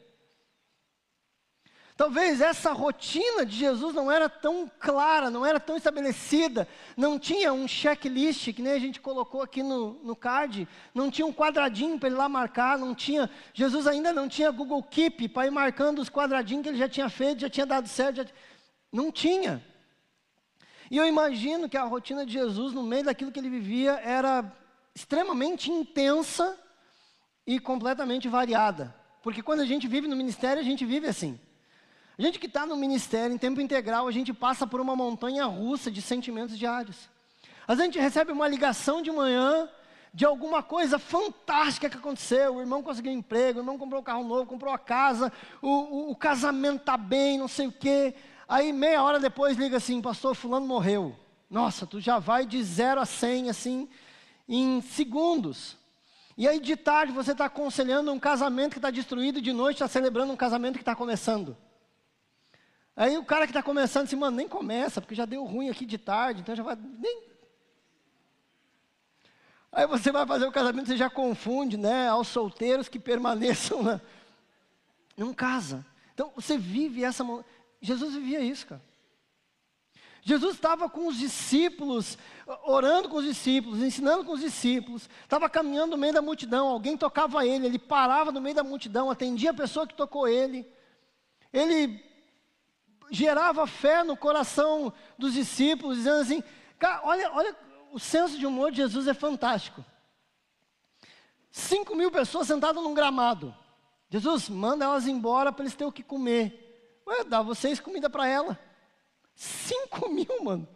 Talvez 1.99 2.41
essa 2.41 2.71
rotina 2.71 3.45
de 3.45 3.57
Jesus 3.57 3.93
não 3.93 4.09
era 4.09 4.29
tão 4.29 4.71
clara, 4.79 5.31
não 5.31 5.45
era 5.45 5.59
tão 5.59 5.77
estabelecida, 5.77 6.69
não 6.97 7.19
tinha 7.19 7.53
um 7.53 7.67
checklist, 7.67 8.53
que 8.53 8.63
nem 8.63 8.73
a 8.75 8.79
gente 8.79 9.01
colocou 9.01 9.43
aqui 9.43 9.65
no, 9.65 9.95
no 10.05 10.15
card, 10.15 10.69
não 10.95 11.11
tinha 11.11 11.27
um 11.27 11.33
quadradinho 11.33 11.99
para 11.99 12.09
ele 12.09 12.15
lá 12.15 12.29
marcar, 12.29 12.79
não 12.79 12.95
tinha, 12.95 13.29
Jesus 13.53 13.85
ainda 13.89 14.13
não 14.13 14.29
tinha 14.29 14.53
Google 14.53 14.81
Keep 14.81 15.31
para 15.31 15.49
ir 15.49 15.51
marcando 15.51 15.99
os 15.99 16.09
quadradinhos 16.09 16.63
que 16.63 16.69
ele 16.69 16.79
já 16.79 16.89
tinha 16.89 17.09
feito, 17.09 17.41
já 17.41 17.51
tinha 17.51 17.67
dado 17.67 17.89
certo, 17.89 18.19
já, 18.19 18.27
não 18.93 19.11
tinha. 19.11 19.61
E 20.89 20.97
eu 20.97 21.05
imagino 21.05 21.69
que 21.69 21.77
a 21.77 21.83
rotina 21.83 22.25
de 22.25 22.33
Jesus, 22.33 22.73
no 22.73 22.85
meio 22.85 23.07
daquilo 23.07 23.33
que 23.33 23.41
ele 23.41 23.51
vivia, 23.51 23.95
era 24.05 24.45
extremamente 24.95 25.69
intensa 25.69 26.57
e 27.45 27.59
completamente 27.59 28.29
variada. 28.29 28.95
Porque 29.21 29.43
quando 29.43 29.63
a 29.63 29.67
gente 29.67 29.89
vive 29.89 30.07
no 30.07 30.15
ministério, 30.15 30.63
a 30.63 30.65
gente 30.65 30.87
vive 30.87 31.09
assim. 31.09 31.41
A 32.19 32.23
gente 32.23 32.41
que 32.41 32.47
está 32.47 32.67
no 32.67 32.77
ministério 32.77 33.33
em 33.33 33.39
tempo 33.39 33.61
integral, 33.61 34.09
a 34.09 34.11
gente 34.11 34.35
passa 34.35 34.67
por 34.67 34.81
uma 34.81 34.97
montanha 34.97 35.45
russa 35.45 35.89
de 35.89 36.03
sentimentos 36.03 36.59
diários. 36.59 37.09
Às 37.67 37.77
vezes 37.77 37.81
a 37.81 37.85
gente 37.85 37.99
recebe 38.01 38.33
uma 38.33 38.49
ligação 38.49 39.01
de 39.01 39.13
manhã 39.13 39.69
de 40.13 40.25
alguma 40.25 40.61
coisa 40.61 40.99
fantástica 40.99 41.89
que 41.89 41.97
aconteceu. 41.97 42.57
O 42.57 42.61
irmão 42.61 42.83
conseguiu 42.83 43.13
emprego, 43.13 43.61
o 43.61 43.63
irmão 43.63 43.79
comprou 43.79 44.01
um 44.01 44.05
carro 44.05 44.25
novo, 44.25 44.47
comprou 44.47 44.75
a 44.75 44.79
casa, 44.79 45.33
o, 45.63 45.69
o, 45.69 46.11
o 46.11 46.17
casamento 46.17 46.81
está 46.81 46.97
bem, 46.97 47.39
não 47.39 47.47
sei 47.47 47.69
o 47.69 47.73
quê. 47.73 48.17
Aí 48.49 48.73
meia 48.73 49.01
hora 49.01 49.21
depois 49.21 49.57
liga 49.57 49.77
assim, 49.77 50.03
pastor, 50.03 50.35
fulano 50.35 50.67
morreu. 50.67 51.15
Nossa, 51.49 51.87
tu 51.87 52.01
já 52.01 52.19
vai 52.19 52.45
de 52.45 52.61
zero 52.65 53.01
a 53.01 53.07
cem 53.07 53.49
assim, 53.49 53.89
em 54.49 54.81
segundos. 54.81 55.77
E 56.37 56.49
aí 56.49 56.59
de 56.59 56.75
tarde 56.75 57.13
você 57.13 57.31
está 57.31 57.45
aconselhando 57.45 58.13
um 58.13 58.19
casamento 58.19 58.73
que 58.73 58.79
está 58.79 58.91
destruído, 58.91 59.41
de 59.41 59.53
noite 59.53 59.77
está 59.77 59.87
celebrando 59.87 60.33
um 60.33 60.37
casamento 60.37 60.75
que 60.75 60.83
está 60.83 60.97
começando. 60.97 61.57
Aí 62.99 63.17
o 63.17 63.25
cara 63.25 63.47
que 63.47 63.53
está 63.53 63.63
começando 63.63 64.07
assim, 64.07 64.17
mano, 64.17 64.37
nem 64.37 64.49
começa, 64.49 65.01
porque 65.01 65.15
já 65.15 65.25
deu 65.25 65.45
ruim 65.45 65.71
aqui 65.71 65.87
de 65.87 65.97
tarde, 65.97 66.41
então 66.41 66.57
já 66.57 66.65
vai. 66.65 66.75
Nem... 66.75 67.23
Aí 69.71 69.87
você 69.87 70.11
vai 70.11 70.27
fazer 70.27 70.47
o 70.47 70.51
casamento, 70.51 70.89
você 70.89 70.97
já 70.97 71.09
confunde, 71.09 71.77
né? 71.77 72.09
Aos 72.09 72.27
solteiros 72.27 72.89
que 72.89 72.99
permaneçam 72.99 73.85
na. 73.85 74.01
Não 75.17 75.33
casa. 75.33 75.87
Então 76.13 76.33
você 76.35 76.59
vive 76.59 77.05
essa. 77.05 77.25
Jesus 77.81 78.15
vivia 78.15 78.41
isso, 78.41 78.67
cara. 78.67 78.83
Jesus 80.21 80.57
estava 80.57 80.91
com 80.91 81.07
os 81.07 81.17
discípulos, 81.17 82.19
orando 82.65 83.09
com 83.09 83.19
os 83.19 83.25
discípulos, 83.25 83.81
ensinando 83.81 84.25
com 84.25 84.33
os 84.33 84.41
discípulos, 84.41 85.09
estava 85.23 85.49
caminhando 85.49 85.93
no 85.93 85.97
meio 85.97 86.13
da 86.13 86.21
multidão, 86.21 86.67
alguém 86.67 86.97
tocava 86.97 87.47
ele, 87.47 87.67
ele 87.67 87.79
parava 87.79 88.33
no 88.33 88.41
meio 88.41 88.57
da 88.57 88.65
multidão, 88.65 89.09
atendia 89.09 89.53
a 89.53 89.55
pessoa 89.55 89.87
que 89.87 89.95
tocou 89.95 90.27
ele. 90.27 90.67
Ele 91.53 92.08
gerava 93.11 93.67
fé 93.67 94.03
no 94.05 94.17
coração 94.17 94.93
dos 95.17 95.33
discípulos, 95.33 95.99
dizendo 95.99 96.21
assim: 96.21 96.43
cara, 96.79 97.01
olha, 97.05 97.31
olha, 97.33 97.57
o 97.93 97.99
senso 97.99 98.39
de 98.39 98.47
humor 98.47 98.71
de 98.71 98.79
Jesus 98.79 99.07
é 99.07 99.15
fantástico. 99.15 99.85
Cinco 101.51 101.95
mil 101.95 102.11
pessoas 102.11 102.47
sentadas 102.47 102.83
num 102.83 102.95
gramado. 102.95 103.55
Jesus 104.11 104.49
manda 104.49 104.85
elas 104.85 105.07
embora 105.07 105.53
para 105.53 105.65
eles 105.65 105.75
terem 105.75 105.89
o 105.89 105.93
que 105.93 106.03
comer. 106.03 107.03
Ué, 107.07 107.25
dá 107.25 107.43
vocês 107.43 107.81
comida 107.81 108.09
para 108.09 108.27
ela. 108.27 108.59
Cinco 109.35 110.09
mil, 110.11 110.43
mano. 110.43 110.69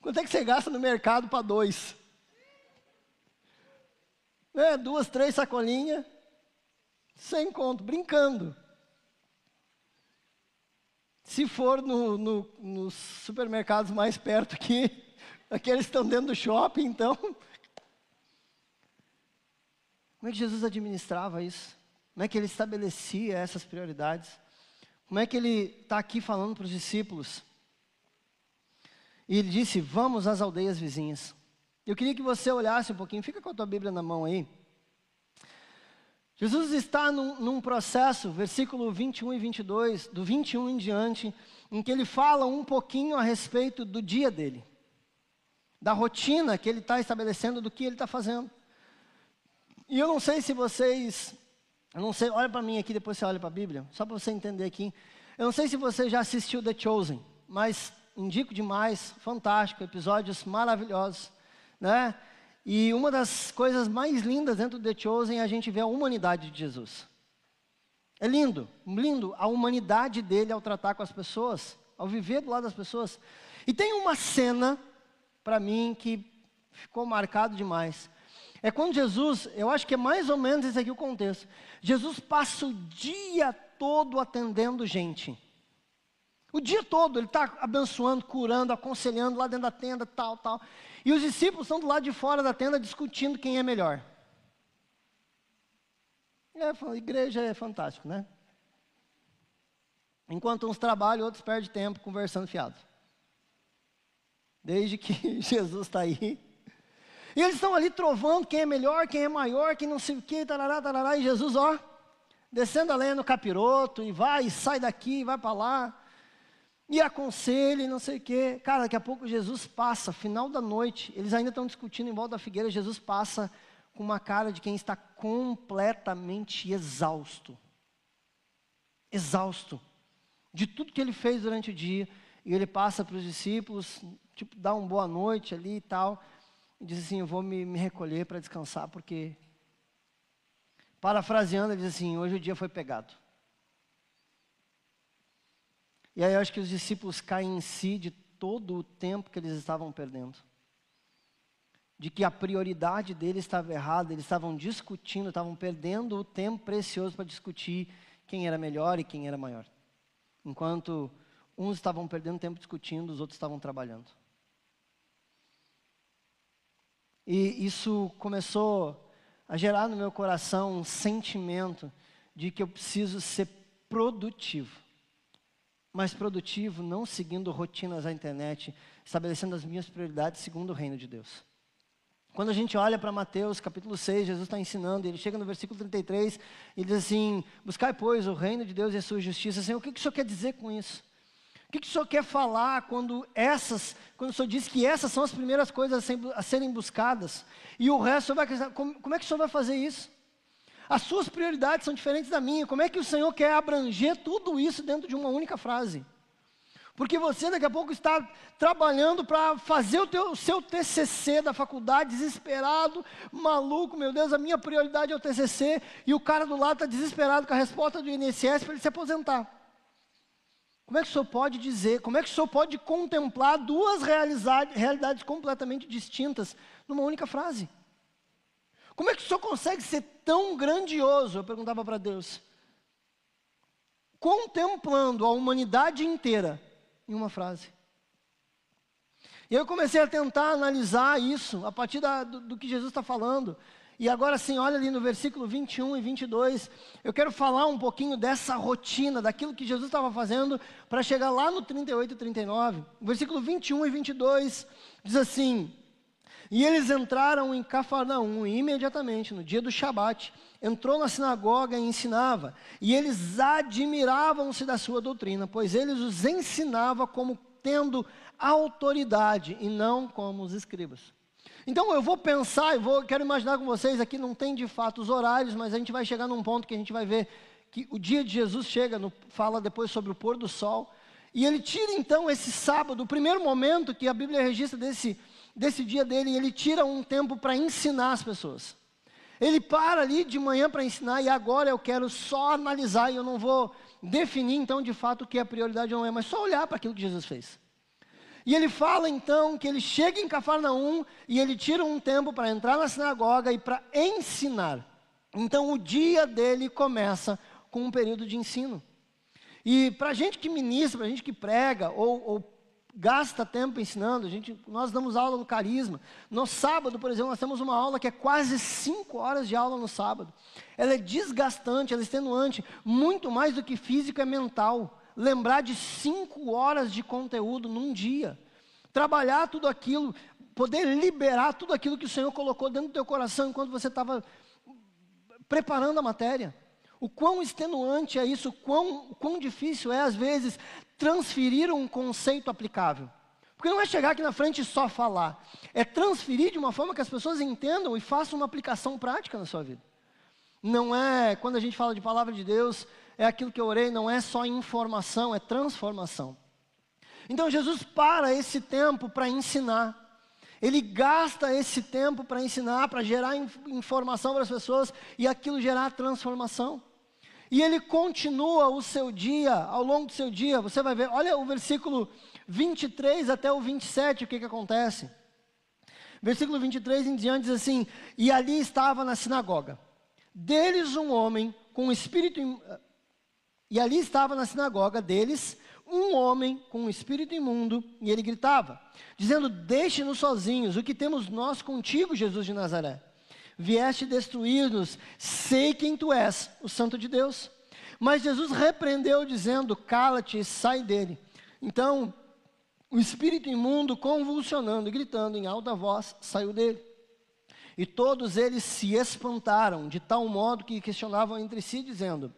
Quanto 0.00 0.18
é 0.18 0.24
que 0.24 0.30
você 0.30 0.44
gasta 0.44 0.68
no 0.68 0.80
mercado 0.80 1.28
para 1.28 1.42
dois? 1.42 1.96
É, 4.54 4.76
duas, 4.76 5.08
três 5.08 5.34
sacolinhas, 5.34 6.04
sem 7.14 7.50
conto, 7.50 7.82
brincando. 7.82 8.54
Se 11.24 11.46
for 11.46 11.80
no, 11.80 12.18
no, 12.18 12.48
nos 12.58 12.94
supermercados 12.94 13.90
mais 13.92 14.16
perto 14.16 14.54
aqui, 14.54 14.90
aqueles 15.48 15.86
estão 15.86 16.06
dentro 16.06 16.28
do 16.28 16.34
shopping, 16.34 16.84
então. 16.84 17.16
Como 20.18 20.28
é 20.28 20.32
que 20.32 20.38
Jesus 20.38 20.64
administrava 20.64 21.42
isso? 21.42 21.76
Como 22.14 22.24
é 22.24 22.28
que 22.28 22.36
ele 22.36 22.46
estabelecia 22.46 23.38
essas 23.38 23.64
prioridades? 23.64 24.30
Como 25.06 25.18
é 25.18 25.26
que 25.26 25.36
ele 25.36 25.76
está 25.82 25.98
aqui 25.98 26.20
falando 26.20 26.54
para 26.54 26.64
os 26.64 26.70
discípulos? 26.70 27.42
E 29.28 29.38
ele 29.38 29.50
disse: 29.50 29.80
Vamos 29.80 30.26
às 30.26 30.40
aldeias 30.40 30.78
vizinhas. 30.78 31.34
Eu 31.86 31.96
queria 31.96 32.14
que 32.14 32.22
você 32.22 32.50
olhasse 32.50 32.92
um 32.92 32.96
pouquinho, 32.96 33.22
fica 33.22 33.40
com 33.40 33.50
a 33.50 33.54
tua 33.54 33.66
Bíblia 33.66 33.90
na 33.90 34.02
mão 34.02 34.24
aí. 34.24 34.46
Jesus 36.42 36.72
está 36.72 37.12
num, 37.12 37.38
num, 37.38 37.60
processo, 37.60 38.32
versículo 38.32 38.90
21 38.90 39.32
e 39.32 39.38
22, 39.38 40.08
do 40.08 40.24
21 40.24 40.70
em 40.70 40.76
diante, 40.76 41.32
em 41.70 41.80
que 41.80 41.92
ele 41.92 42.04
fala 42.04 42.44
um 42.46 42.64
pouquinho 42.64 43.16
a 43.16 43.22
respeito 43.22 43.84
do 43.84 44.02
dia 44.02 44.28
dele, 44.28 44.64
da 45.80 45.92
rotina 45.92 46.58
que 46.58 46.68
ele 46.68 46.80
está 46.80 46.98
estabelecendo, 46.98 47.60
do 47.60 47.70
que 47.70 47.84
ele 47.84 47.94
está 47.94 48.08
fazendo. 48.08 48.50
E 49.88 50.00
eu 50.00 50.08
não 50.08 50.18
sei 50.18 50.42
se 50.42 50.52
vocês, 50.52 51.32
eu 51.94 52.00
não 52.00 52.12
sei, 52.12 52.28
olha 52.28 52.48
para 52.48 52.60
mim 52.60 52.76
aqui, 52.76 52.92
depois 52.92 53.16
você 53.16 53.24
olha 53.24 53.38
para 53.38 53.46
a 53.46 53.52
Bíblia, 53.52 53.86
só 53.92 54.04
para 54.04 54.18
você 54.18 54.32
entender 54.32 54.64
aqui. 54.64 54.92
Eu 55.38 55.44
não 55.44 55.52
sei 55.52 55.68
se 55.68 55.76
você 55.76 56.10
já 56.10 56.18
assistiu 56.18 56.60
The 56.60 56.74
Chosen, 56.76 57.24
mas 57.46 57.92
indico 58.16 58.52
demais, 58.52 59.14
fantástico, 59.20 59.84
episódios 59.84 60.42
maravilhosos, 60.42 61.30
né? 61.80 62.12
E 62.64 62.94
uma 62.94 63.10
das 63.10 63.50
coisas 63.50 63.88
mais 63.88 64.22
lindas 64.22 64.56
dentro 64.56 64.78
do 64.78 64.84
The 64.84 64.98
Chosen 64.98 65.38
é 65.38 65.42
a 65.42 65.46
gente 65.46 65.70
ver 65.70 65.80
a 65.80 65.86
humanidade 65.86 66.50
de 66.50 66.58
Jesus. 66.58 67.08
É 68.20 68.28
lindo, 68.28 68.68
lindo 68.86 69.34
a 69.36 69.48
humanidade 69.48 70.22
dele 70.22 70.52
ao 70.52 70.60
tratar 70.60 70.94
com 70.94 71.02
as 71.02 71.10
pessoas, 71.10 71.76
ao 71.98 72.06
viver 72.06 72.40
do 72.40 72.50
lado 72.50 72.62
das 72.62 72.74
pessoas. 72.74 73.18
E 73.66 73.74
tem 73.74 73.92
uma 73.94 74.14
cena, 74.14 74.78
para 75.42 75.58
mim, 75.58 75.96
que 75.98 76.24
ficou 76.70 77.04
marcado 77.04 77.56
demais. 77.56 78.08
É 78.62 78.70
quando 78.70 78.94
Jesus, 78.94 79.48
eu 79.56 79.68
acho 79.68 79.84
que 79.84 79.94
é 79.94 79.96
mais 79.96 80.30
ou 80.30 80.36
menos 80.36 80.64
esse 80.64 80.78
aqui 80.78 80.90
o 80.90 80.94
contexto. 80.94 81.48
Jesus 81.80 82.20
passa 82.20 82.64
o 82.64 82.72
dia 82.72 83.52
todo 83.52 84.20
atendendo 84.20 84.86
gente. 84.86 85.36
O 86.52 86.60
dia 86.60 86.84
todo 86.84 87.18
ele 87.18 87.26
está 87.26 87.58
abençoando, 87.60 88.24
curando, 88.24 88.72
aconselhando 88.72 89.36
lá 89.36 89.48
dentro 89.48 89.62
da 89.62 89.70
tenda, 89.72 90.06
tal, 90.06 90.36
tal. 90.36 90.60
E 91.04 91.12
os 91.12 91.20
discípulos 91.20 91.66
estão 91.66 91.80
do 91.80 91.86
lado 91.86 92.04
de 92.04 92.12
fora 92.12 92.42
da 92.42 92.54
tenda 92.54 92.78
discutindo 92.78 93.38
quem 93.38 93.58
é 93.58 93.62
melhor. 93.62 94.02
É, 96.54 96.96
igreja 96.96 97.40
é 97.40 97.54
fantástico, 97.54 98.06
né? 98.06 98.26
Enquanto 100.28 100.68
uns 100.68 100.78
trabalham, 100.78 101.24
outros 101.24 101.42
perdem 101.42 101.70
tempo 101.70 102.00
conversando 102.00 102.46
fiado. 102.46 102.74
Desde 104.62 104.96
que 104.96 105.40
Jesus 105.42 105.86
está 105.88 106.00
aí. 106.00 106.38
E 107.34 107.40
eles 107.40 107.54
estão 107.54 107.74
ali 107.74 107.90
trovando 107.90 108.46
quem 108.46 108.60
é 108.60 108.66
melhor, 108.66 109.08
quem 109.08 109.24
é 109.24 109.28
maior, 109.28 109.74
quem 109.74 109.88
não 109.88 109.98
sei 109.98 110.16
o 110.16 110.22
que, 110.22 110.46
tarará, 110.46 110.80
tarará. 110.80 111.16
E 111.16 111.22
Jesus, 111.22 111.56
ó, 111.56 111.78
descendo 112.50 112.92
a 112.92 112.96
lenha 112.96 113.14
no 113.14 113.24
capiroto, 113.24 114.02
e 114.02 114.12
vai, 114.12 114.44
e 114.44 114.50
sai 114.50 114.78
daqui, 114.78 115.20
e 115.20 115.24
vai 115.24 115.38
para 115.38 115.52
lá 115.52 116.01
e 116.92 117.00
aconselha 117.00 117.84
e 117.84 117.88
não 117.88 117.98
sei 117.98 118.18
o 118.18 118.20
quê. 118.20 118.60
Cara, 118.62 118.82
daqui 118.82 118.94
a 118.94 119.00
pouco 119.00 119.26
Jesus 119.26 119.66
passa, 119.66 120.12
final 120.12 120.50
da 120.50 120.60
noite, 120.60 121.10
eles 121.16 121.32
ainda 121.32 121.48
estão 121.48 121.66
discutindo 121.66 122.10
em 122.10 122.12
volta 122.12 122.32
da 122.32 122.38
figueira, 122.38 122.68
Jesus 122.70 122.98
passa 122.98 123.50
com 123.94 124.04
uma 124.04 124.20
cara 124.20 124.52
de 124.52 124.60
quem 124.60 124.74
está 124.74 124.94
completamente 124.94 126.70
exausto. 126.70 127.56
Exausto. 129.10 129.80
De 130.52 130.66
tudo 130.66 130.92
que 130.92 131.00
ele 131.00 131.14
fez 131.14 131.40
durante 131.40 131.70
o 131.70 131.74
dia. 131.74 132.06
E 132.44 132.54
ele 132.54 132.66
passa 132.66 133.02
para 133.02 133.16
os 133.16 133.22
discípulos, 133.22 134.02
tipo, 134.34 134.54
dá 134.54 134.74
uma 134.74 134.86
boa 134.86 135.08
noite 135.08 135.54
ali 135.54 135.76
e 135.76 135.80
tal. 135.80 136.22
E 136.78 136.84
diz 136.84 136.98
assim: 136.98 137.20
Eu 137.20 137.26
vou 137.26 137.42
me, 137.42 137.64
me 137.64 137.78
recolher 137.78 138.26
para 138.26 138.38
descansar, 138.38 138.86
porque. 138.88 139.34
Parafraseando, 141.00 141.72
ele 141.72 141.80
diz 141.80 141.94
assim: 141.94 142.18
Hoje 142.18 142.34
o 142.34 142.40
dia 142.40 142.54
foi 142.54 142.68
pegado. 142.68 143.21
E 146.14 146.22
aí 146.22 146.34
eu 146.34 146.40
acho 146.40 146.52
que 146.52 146.60
os 146.60 146.68
discípulos 146.68 147.20
caem 147.20 147.56
em 147.56 147.60
si 147.60 147.98
de 147.98 148.10
todo 148.10 148.76
o 148.76 148.82
tempo 148.82 149.30
que 149.30 149.38
eles 149.38 149.52
estavam 149.52 149.90
perdendo. 149.90 150.36
De 151.98 152.10
que 152.10 152.24
a 152.24 152.30
prioridade 152.30 153.14
deles 153.14 153.44
estava 153.44 153.72
errada, 153.72 154.12
eles 154.12 154.24
estavam 154.24 154.56
discutindo, 154.56 155.28
estavam 155.28 155.54
perdendo 155.56 156.16
o 156.16 156.24
tempo 156.24 156.64
precioso 156.64 157.16
para 157.16 157.24
discutir 157.24 157.88
quem 158.26 158.46
era 158.46 158.58
melhor 158.58 158.98
e 158.98 159.04
quem 159.04 159.26
era 159.26 159.38
maior. 159.38 159.64
Enquanto 160.44 161.10
uns 161.56 161.76
estavam 161.76 162.06
perdendo 162.06 162.38
tempo 162.38 162.58
discutindo, 162.58 163.10
os 163.10 163.20
outros 163.20 163.36
estavam 163.36 163.58
trabalhando. 163.58 164.10
E 167.26 167.64
isso 167.64 168.10
começou 168.18 169.08
a 169.46 169.56
gerar 169.56 169.88
no 169.88 169.96
meu 169.96 170.10
coração 170.10 170.76
um 170.76 170.84
sentimento 170.84 171.90
de 172.34 172.50
que 172.50 172.62
eu 172.62 172.66
preciso 172.66 173.20
ser 173.20 173.46
produtivo 173.88 174.82
mais 175.92 176.14
produtivo, 176.14 176.82
não 176.82 177.04
seguindo 177.04 177.50
rotinas 177.50 178.04
da 178.04 178.12
internet, 178.12 178.74
estabelecendo 179.04 179.54
as 179.54 179.64
minhas 179.64 179.88
prioridades 179.88 180.40
segundo 180.40 180.70
o 180.70 180.72
reino 180.72 180.96
de 180.96 181.06
Deus. 181.06 181.44
Quando 182.32 182.48
a 182.48 182.54
gente 182.54 182.78
olha 182.78 182.98
para 182.98 183.12
Mateus 183.12 183.60
capítulo 183.60 183.94
6, 183.94 184.26
Jesus 184.26 184.44
está 184.44 184.58
ensinando, 184.58 185.06
ele 185.06 185.18
chega 185.18 185.36
no 185.36 185.44
versículo 185.44 185.78
33 185.78 186.40
e 186.74 186.82
diz 186.82 186.96
assim: 186.96 187.44
Buscai, 187.62 187.92
pois, 187.92 188.26
o 188.26 188.32
reino 188.32 188.64
de 188.64 188.72
Deus 188.72 188.94
e 188.94 188.96
a 188.96 189.02
sua 189.02 189.20
justiça. 189.20 189.60
Assim, 189.60 189.74
o 189.74 189.80
que, 189.80 189.92
que 189.92 190.00
o 190.00 190.02
Senhor 190.02 190.12
quer 190.12 190.24
dizer 190.24 190.54
com 190.54 190.72
isso? 190.72 191.04
O 191.68 191.72
que, 191.72 191.80
que 191.80 191.86
o 191.86 191.90
Senhor 191.90 192.06
quer 192.06 192.24
falar 192.24 192.82
quando 192.82 193.26
essas, 193.34 193.94
quando 194.16 194.30
o 194.30 194.32
Senhor 194.32 194.48
diz 194.48 194.66
que 194.66 194.86
essas 194.86 195.12
são 195.12 195.22
as 195.22 195.32
primeiras 195.32 195.70
coisas 195.70 196.10
a 196.34 196.42
serem 196.42 196.72
buscadas 196.72 197.44
e 197.78 197.90
o 197.90 198.00
resto, 198.00 198.34
vai, 198.34 198.46
como, 198.70 198.94
como 199.00 199.14
é 199.14 199.18
que 199.18 199.24
o 199.24 199.28
Senhor 199.28 199.38
vai 199.38 199.48
fazer 199.48 199.74
isso? 199.74 200.10
As 200.92 201.00
suas 201.00 201.26
prioridades 201.26 201.86
são 201.86 201.94
diferentes 201.94 202.30
da 202.30 202.38
minha. 202.38 202.66
Como 202.66 202.82
é 202.82 202.88
que 202.90 202.98
o 202.98 203.04
Senhor 203.04 203.32
quer 203.32 203.54
abranger 203.54 204.14
tudo 204.14 204.60
isso 204.60 204.82
dentro 204.82 205.08
de 205.08 205.16
uma 205.16 205.30
única 205.30 205.56
frase? 205.56 206.04
Porque 206.94 207.18
você 207.18 207.50
daqui 207.50 207.64
a 207.64 207.70
pouco 207.70 207.92
está 207.92 208.20
trabalhando 208.58 209.24
para 209.24 209.56
fazer 209.56 210.00
o, 210.00 210.06
teu, 210.06 210.36
seu 210.36 210.60
TCC 210.60 211.40
da 211.40 211.54
faculdade, 211.54 212.10
desesperado, 212.10 213.02
maluco, 213.32 213.96
meu 213.96 214.12
Deus, 214.12 214.34
a 214.34 214.38
minha 214.38 214.58
prioridade 214.58 215.14
é 215.14 215.16
o 215.16 215.18
TCC, 215.18 215.80
e 216.06 216.12
o 216.12 216.20
cara 216.20 216.44
do 216.44 216.58
lado 216.58 216.74
está 216.74 216.84
desesperado 216.84 217.46
com 217.46 217.54
a 217.54 217.56
resposta 217.56 218.02
do 218.02 218.10
INSS 218.10 218.62
para 218.62 218.74
ele 218.74 218.82
se 218.82 218.88
aposentar. 218.88 219.50
Como 220.84 220.98
é 220.98 221.02
que 221.02 221.08
o 221.08 221.10
senhor 221.10 221.24
pode 221.24 221.56
dizer, 221.56 222.02
como 222.02 222.18
é 222.18 222.22
que 222.22 222.28
o 222.28 222.34
senhor 222.34 222.48
pode 222.48 222.76
contemplar 222.76 223.56
duas 223.56 224.02
realidades 224.02 225.22
completamente 225.22 225.88
distintas 225.88 226.54
numa 226.86 227.02
única 227.02 227.26
frase? 227.26 227.66
Como 228.94 229.10
é 229.10 229.14
que 229.14 229.22
o 229.22 229.26
senhor 229.26 229.40
consegue 229.40 229.82
ser 229.82 230.02
tão 230.24 230.56
grandioso? 230.56 231.38
Eu 231.38 231.44
perguntava 231.44 231.84
para 231.84 231.98
Deus. 231.98 232.40
Contemplando 234.18 235.24
a 235.24 235.30
humanidade 235.30 236.04
inteira 236.04 236.60
em 237.08 237.14
uma 237.14 237.28
frase. 237.28 237.72
E 239.50 239.54
eu 239.54 239.66
comecei 239.66 240.00
a 240.00 240.06
tentar 240.06 240.52
analisar 240.52 241.20
isso 241.20 241.66
a 241.66 241.72
partir 241.72 242.00
da, 242.00 242.24
do, 242.24 242.40
do 242.40 242.56
que 242.56 242.68
Jesus 242.68 242.88
está 242.88 243.02
falando. 243.02 243.56
E 243.98 244.08
agora 244.08 244.38
sim, 244.38 244.58
olha 244.58 244.76
ali 244.76 244.90
no 244.90 245.00
versículo 245.00 245.46
21 245.46 245.96
e 245.96 246.00
22. 246.00 246.70
Eu 247.04 247.12
quero 247.12 247.30
falar 247.30 247.66
um 247.66 247.78
pouquinho 247.78 248.16
dessa 248.16 248.56
rotina, 248.56 249.20
daquilo 249.20 249.54
que 249.54 249.66
Jesus 249.66 249.86
estava 249.86 250.10
fazendo, 250.10 250.60
para 250.88 251.02
chegar 251.02 251.30
lá 251.30 251.50
no 251.50 251.62
38 251.62 252.14
e 252.14 252.16
39. 252.16 252.84
O 253.00 253.06
versículo 253.06 253.40
21 253.40 253.86
e 253.86 253.90
22 253.90 254.66
diz 255.04 255.16
assim: 255.16 255.72
e 256.52 256.66
eles 256.66 256.90
entraram 256.90 257.54
em 257.54 257.62
Cafarnaum 257.62 258.46
e 258.46 258.58
imediatamente, 258.58 259.32
no 259.32 259.42
dia 259.42 259.62
do 259.62 259.72
Shabat, 259.72 260.34
entrou 260.60 260.98
na 260.98 261.08
sinagoga 261.08 261.78
e 261.78 261.80
ensinava. 261.80 262.54
E 262.78 262.94
eles 262.94 263.40
admiravam-se 263.40 264.66
da 264.66 264.76
sua 264.76 265.00
doutrina, 265.00 265.46
pois 265.46 265.74
eles 265.74 265.98
os 265.98 266.26
ensinava 266.26 267.06
como 267.06 267.38
tendo 267.62 268.04
autoridade 268.38 269.56
e 269.62 269.68
não 269.70 270.06
como 270.06 270.42
os 270.42 270.52
escribas. 270.52 271.00
Então 271.66 271.90
eu 271.94 272.02
vou 272.02 272.18
pensar, 272.18 272.74
eu 272.74 272.82
vou, 272.82 273.02
quero 273.02 273.24
imaginar 273.24 273.56
com 273.56 273.64
vocês 273.64 273.98
aqui, 273.98 274.18
não 274.18 274.34
tem 274.34 274.54
de 274.54 274.68
fato 274.68 275.00
os 275.00 275.08
horários, 275.08 275.54
mas 275.54 275.72
a 275.72 275.78
gente 275.78 275.90
vai 275.90 276.04
chegar 276.04 276.28
num 276.28 276.42
ponto 276.42 276.68
que 276.68 276.74
a 276.74 276.78
gente 276.78 276.92
vai 276.92 277.06
ver 277.06 277.28
que 277.70 277.88
o 277.90 277.98
dia 277.98 278.22
de 278.22 278.28
Jesus 278.28 278.66
chega, 278.66 278.98
no, 278.98 279.10
fala 279.30 279.58
depois 279.58 279.90
sobre 279.90 280.10
o 280.10 280.14
pôr 280.14 280.36
do 280.36 280.48
sol, 280.48 280.92
e 281.32 281.46
ele 281.46 281.60
tira 281.60 281.92
então 281.92 282.30
esse 282.30 282.52
sábado, 282.52 283.04
o 283.04 283.06
primeiro 283.06 283.42
momento 283.42 283.94
que 283.94 284.06
a 284.06 284.12
Bíblia 284.12 284.42
registra 284.42 284.78
desse 284.78 285.18
desse 285.54 285.84
dia 285.84 286.04
dele 286.04 286.30
e 286.30 286.36
ele 286.36 286.50
tira 286.50 286.84
um 286.84 287.02
tempo 287.02 287.36
para 287.36 287.56
ensinar 287.56 288.12
as 288.12 288.22
pessoas. 288.22 288.76
Ele 289.40 289.60
para 289.60 290.02
ali 290.02 290.24
de 290.24 290.38
manhã 290.38 290.70
para 290.70 290.84
ensinar 290.84 291.20
e 291.20 291.28
agora 291.28 291.68
eu 291.68 291.78
quero 291.78 292.08
só 292.08 292.52
analisar 292.52 293.10
e 293.10 293.16
eu 293.16 293.24
não 293.24 293.38
vou 293.38 293.74
definir 294.02 294.56
então 294.56 294.80
de 294.80 294.92
fato 294.92 295.22
o 295.22 295.26
que 295.26 295.38
é 295.38 295.44
prioridade 295.44 295.92
ou 295.92 296.00
não 296.00 296.06
é, 296.06 296.10
mas 296.10 296.26
só 296.26 296.42
olhar 296.42 296.66
para 296.66 296.76
aquilo 296.76 296.94
que 296.94 297.00
Jesus 297.00 297.24
fez. 297.24 297.58
E 298.44 298.54
ele 298.54 298.68
fala 298.68 299.08
então 299.08 299.56
que 299.56 299.68
ele 299.68 299.80
chega 299.80 300.20
em 300.20 300.28
Cafarnaum 300.28 301.04
e 301.28 301.38
ele 301.38 301.56
tira 301.56 301.84
um 301.84 302.00
tempo 302.00 302.32
para 302.32 302.50
entrar 302.50 302.76
na 302.76 302.88
sinagoga 302.88 303.52
e 303.52 303.58
para 303.58 303.82
ensinar. 303.92 304.86
Então 305.34 305.72
o 305.72 305.78
dia 305.78 306.26
dele 306.26 306.68
começa 306.68 307.38
com 307.70 307.84
um 307.84 307.90
período 307.90 308.26
de 308.26 308.36
ensino. 308.36 308.82
E 309.64 309.92
para 309.92 310.12
gente 310.12 310.38
que 310.38 310.48
ministra, 310.48 310.98
para 310.98 311.08
gente 311.08 311.22
que 311.22 311.32
prega 311.32 311.90
ou, 311.90 312.22
ou 312.26 312.40
gasta 312.94 313.46
tempo 313.46 313.80
ensinando. 313.80 314.26
A 314.26 314.30
gente, 314.30 314.58
nós 314.66 314.90
damos 314.90 315.16
aula 315.16 315.36
no 315.36 315.46
Carisma. 315.46 316.00
No 316.30 316.46
sábado, 316.46 316.98
por 316.98 317.10
exemplo, 317.10 317.30
nós 317.30 317.38
temos 317.38 317.60
uma 317.60 317.74
aula 317.74 317.98
que 317.98 318.06
é 318.06 318.10
quase 318.10 318.58
cinco 318.58 319.18
horas 319.18 319.48
de 319.48 319.56
aula 319.56 319.76
no 319.76 319.88
sábado. 319.88 320.32
Ela 320.76 320.94
é 320.94 320.98
desgastante, 320.98 321.92
ela 321.92 322.02
é 322.02 322.04
extenuante, 322.04 322.64
muito 322.84 323.30
mais 323.30 323.54
do 323.54 323.62
que 323.62 323.76
física 323.76 324.22
e 324.22 324.26
mental. 324.26 324.98
Lembrar 325.16 325.62
de 325.62 325.74
cinco 325.74 326.50
horas 326.52 326.92
de 326.92 327.02
conteúdo 327.02 327.68
num 327.68 327.92
dia. 327.92 328.38
Trabalhar 328.92 329.48
tudo 329.48 329.66
aquilo, 329.66 330.14
poder 330.54 330.84
liberar 330.86 331.54
tudo 331.54 331.72
aquilo 331.72 331.96
que 331.96 332.04
o 332.06 332.10
Senhor 332.10 332.30
colocou 332.32 332.68
dentro 332.68 332.88
do 332.88 332.94
teu 332.94 333.04
coração 333.04 333.48
enquanto 333.48 333.70
você 333.70 333.88
estava 333.88 334.22
preparando 335.48 335.98
a 335.98 336.02
matéria. 336.02 336.54
O 337.00 337.08
quão 337.08 337.42
extenuante 337.42 338.18
é 338.18 338.24
isso, 338.24 338.50
o 338.50 338.52
quão, 338.52 339.10
o 339.10 339.14
quão 339.14 339.38
difícil 339.38 339.92
é, 339.92 340.02
às 340.02 340.14
vezes, 340.14 340.58
transferir 341.02 341.74
um 341.74 341.88
conceito 341.88 342.48
aplicável. 342.48 343.10
Porque 343.56 343.68
não 343.68 343.80
é 343.80 343.86
chegar 343.86 344.10
aqui 344.12 344.22
na 344.22 344.30
frente 344.30 344.60
e 344.60 344.64
só 344.64 344.88
falar, 344.88 345.44
é 345.74 345.84
transferir 345.84 346.52
de 346.52 346.58
uma 346.58 346.70
forma 346.70 346.94
que 346.94 347.00
as 347.00 347.08
pessoas 347.08 347.40
entendam 347.40 347.96
e 347.96 348.00
façam 348.00 348.38
uma 348.38 348.46
aplicação 348.46 348.96
prática 348.96 349.36
na 349.36 349.44
sua 349.44 349.64
vida. 349.64 349.82
Não 350.62 350.94
é, 350.94 351.34
quando 351.34 351.56
a 351.56 351.60
gente 351.60 351.76
fala 351.76 351.92
de 351.92 352.00
palavra 352.00 352.32
de 352.32 352.44
Deus, 352.44 352.86
é 353.18 353.26
aquilo 353.26 353.50
que 353.50 353.60
eu 353.60 353.66
orei, 353.66 353.90
não 353.90 354.08
é 354.08 354.20
só 354.20 354.46
informação, 354.46 355.34
é 355.34 355.40
transformação. 355.40 356.36
Então 357.28 357.50
Jesus 357.50 357.82
para 357.82 358.32
esse 358.32 358.60
tempo 358.60 359.08
para 359.08 359.28
ensinar. 359.28 359.98
Ele 360.60 360.80
gasta 360.80 361.52
esse 361.52 361.82
tempo 361.82 362.22
para 362.22 362.40
ensinar, 362.40 362.86
para 362.86 363.02
gerar 363.02 363.34
informação 363.66 364.34
para 364.34 364.44
as 364.44 364.48
pessoas 364.48 364.94
e 365.18 365.26
aquilo 365.26 365.60
gerar 365.60 365.90
transformação. 365.90 366.80
E 367.52 367.60
ele 367.60 367.78
continua 367.78 368.70
o 368.70 368.80
seu 368.80 369.12
dia, 369.12 369.52
ao 369.52 369.82
longo 369.82 370.06
do 370.06 370.12
seu 370.12 370.30
dia, 370.30 370.62
você 370.62 370.82
vai 370.82 370.94
ver, 370.94 371.10
olha 371.10 371.36
o 371.36 371.44
versículo 371.44 372.08
23 372.48 373.28
até 373.28 373.52
o 373.52 373.60
27, 373.60 374.24
o 374.24 374.26
que, 374.26 374.38
que 374.38 374.46
acontece. 374.46 375.10
Versículo 376.22 376.58
23 376.58 377.06
em 377.08 377.14
diante 377.14 377.42
diz 377.42 377.50
assim: 377.50 377.86
E 378.16 378.30
ali 378.30 378.58
estava 378.58 379.04
na 379.04 379.14
sinagoga, 379.14 379.78
deles 380.34 380.96
um 380.96 381.12
homem 381.12 381.54
com 381.74 381.92
espírito. 381.92 382.40
E 383.70 383.78
ali 383.78 383.98
estava 383.98 384.34
na 384.34 384.46
sinagoga 384.46 385.02
deles 385.02 385.58
um 385.86 386.14
homem 386.14 386.56
com 386.70 386.88
espírito 386.88 387.34
imundo, 387.34 387.84
e 388.00 388.10
ele 388.10 388.22
gritava, 388.22 388.80
dizendo: 389.18 389.50
Deixe-nos 389.50 390.18
sozinhos, 390.18 390.78
o 390.78 390.82
que 390.82 390.94
temos 390.94 391.28
nós 391.28 391.60
contigo, 391.60 392.16
Jesus 392.16 392.46
de 392.46 392.54
Nazaré? 392.54 393.11
Vieste 393.58 394.06
destruir-nos, 394.06 394.98
sei 395.18 395.74
quem 395.74 395.96
tu 395.96 396.12
és, 396.12 396.50
o 396.62 396.68
Santo 396.68 396.96
de 396.96 397.08
Deus. 397.08 397.50
Mas 398.00 398.22
Jesus 398.22 398.50
repreendeu, 398.50 399.24
dizendo: 399.24 399.76
Cala-te 399.76 400.38
e 400.38 400.44
sai 400.44 400.82
dele. 400.82 401.18
Então, 401.60 402.12
o 402.90 402.98
espírito 402.98 403.48
imundo, 403.48 403.96
convulsionando 403.96 404.88
e 404.88 404.92
gritando 404.92 405.38
em 405.38 405.46
alta 405.46 405.74
voz, 405.74 406.16
saiu 406.20 406.52
dele. 406.52 406.82
E 407.76 407.86
todos 407.86 408.36
eles 408.36 408.64
se 408.64 408.94
espantaram, 408.94 409.88
de 409.88 409.98
tal 409.98 410.28
modo 410.28 410.64
que 410.64 410.80
questionavam 410.80 411.38
entre 411.38 411.62
si, 411.62 411.82
dizendo: 411.82 412.32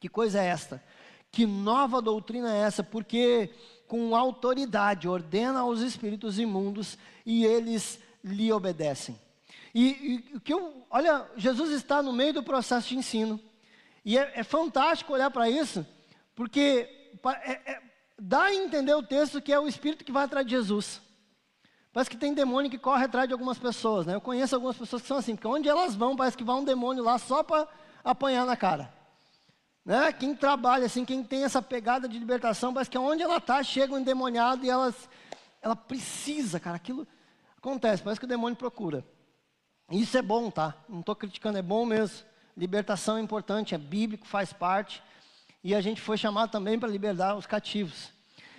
Que 0.00 0.08
coisa 0.08 0.42
é 0.42 0.46
esta? 0.46 0.82
Que 1.30 1.46
nova 1.46 2.02
doutrina 2.02 2.54
é 2.54 2.60
essa? 2.60 2.82
Porque 2.82 3.50
com 3.86 4.16
autoridade 4.16 5.08
ordena 5.08 5.60
aos 5.60 5.80
espíritos 5.80 6.38
imundos 6.38 6.98
e 7.24 7.44
eles 7.44 8.00
lhe 8.24 8.52
obedecem. 8.52 9.18
E, 9.78 10.24
e 10.34 10.40
que 10.40 10.54
eu, 10.54 10.86
olha, 10.88 11.28
Jesus 11.36 11.70
está 11.70 12.02
no 12.02 12.10
meio 12.10 12.32
do 12.32 12.42
processo 12.42 12.88
de 12.88 12.96
ensino. 12.96 13.38
E 14.02 14.16
é, 14.16 14.32
é 14.36 14.42
fantástico 14.42 15.12
olhar 15.12 15.30
para 15.30 15.50
isso, 15.50 15.86
porque 16.34 16.88
é, 17.44 17.72
é, 17.72 17.82
dá 18.18 18.44
a 18.44 18.54
entender 18.54 18.94
o 18.94 19.02
texto 19.02 19.38
que 19.38 19.52
é 19.52 19.60
o 19.60 19.68
espírito 19.68 20.02
que 20.02 20.10
vai 20.10 20.24
atrás 20.24 20.46
de 20.46 20.52
Jesus. 20.52 21.02
Parece 21.92 22.08
que 22.08 22.16
tem 22.16 22.32
demônio 22.32 22.70
que 22.70 22.78
corre 22.78 23.04
atrás 23.04 23.28
de 23.28 23.34
algumas 23.34 23.58
pessoas, 23.58 24.06
né? 24.06 24.14
Eu 24.14 24.20
conheço 24.22 24.54
algumas 24.54 24.78
pessoas 24.78 25.02
que 25.02 25.08
são 25.08 25.18
assim, 25.18 25.34
porque 25.34 25.46
onde 25.46 25.68
elas 25.68 25.94
vão, 25.94 26.16
parece 26.16 26.38
que 26.38 26.44
vai 26.44 26.56
um 26.56 26.64
demônio 26.64 27.04
lá 27.04 27.18
só 27.18 27.42
para 27.42 27.68
apanhar 28.02 28.46
na 28.46 28.56
cara. 28.56 28.90
Né? 29.84 30.10
Quem 30.10 30.34
trabalha 30.34 30.86
assim, 30.86 31.04
quem 31.04 31.22
tem 31.22 31.44
essa 31.44 31.60
pegada 31.60 32.08
de 32.08 32.18
libertação, 32.18 32.72
parece 32.72 32.88
que 32.88 32.96
onde 32.96 33.22
ela 33.22 33.36
está, 33.36 33.62
chega 33.62 33.92
um 33.92 33.98
endemoniado 33.98 34.64
e 34.64 34.70
ela, 34.70 34.94
ela 35.60 35.76
precisa, 35.76 36.58
cara, 36.58 36.76
aquilo 36.76 37.06
acontece, 37.58 38.02
parece 38.02 38.18
que 38.18 38.24
o 38.24 38.28
demônio 38.28 38.56
procura. 38.56 39.04
Isso 39.90 40.18
é 40.18 40.22
bom, 40.22 40.50
tá? 40.50 40.74
Não 40.88 41.00
estou 41.00 41.14
criticando, 41.14 41.58
é 41.58 41.62
bom 41.62 41.86
mesmo. 41.86 42.26
Libertação 42.56 43.18
é 43.18 43.20
importante, 43.20 43.74
é 43.74 43.78
bíblico, 43.78 44.26
faz 44.26 44.52
parte. 44.52 45.02
E 45.62 45.74
a 45.74 45.80
gente 45.80 46.00
foi 46.00 46.16
chamado 46.16 46.50
também 46.50 46.78
para 46.78 46.88
libertar 46.88 47.36
os 47.36 47.46
cativos. 47.46 48.10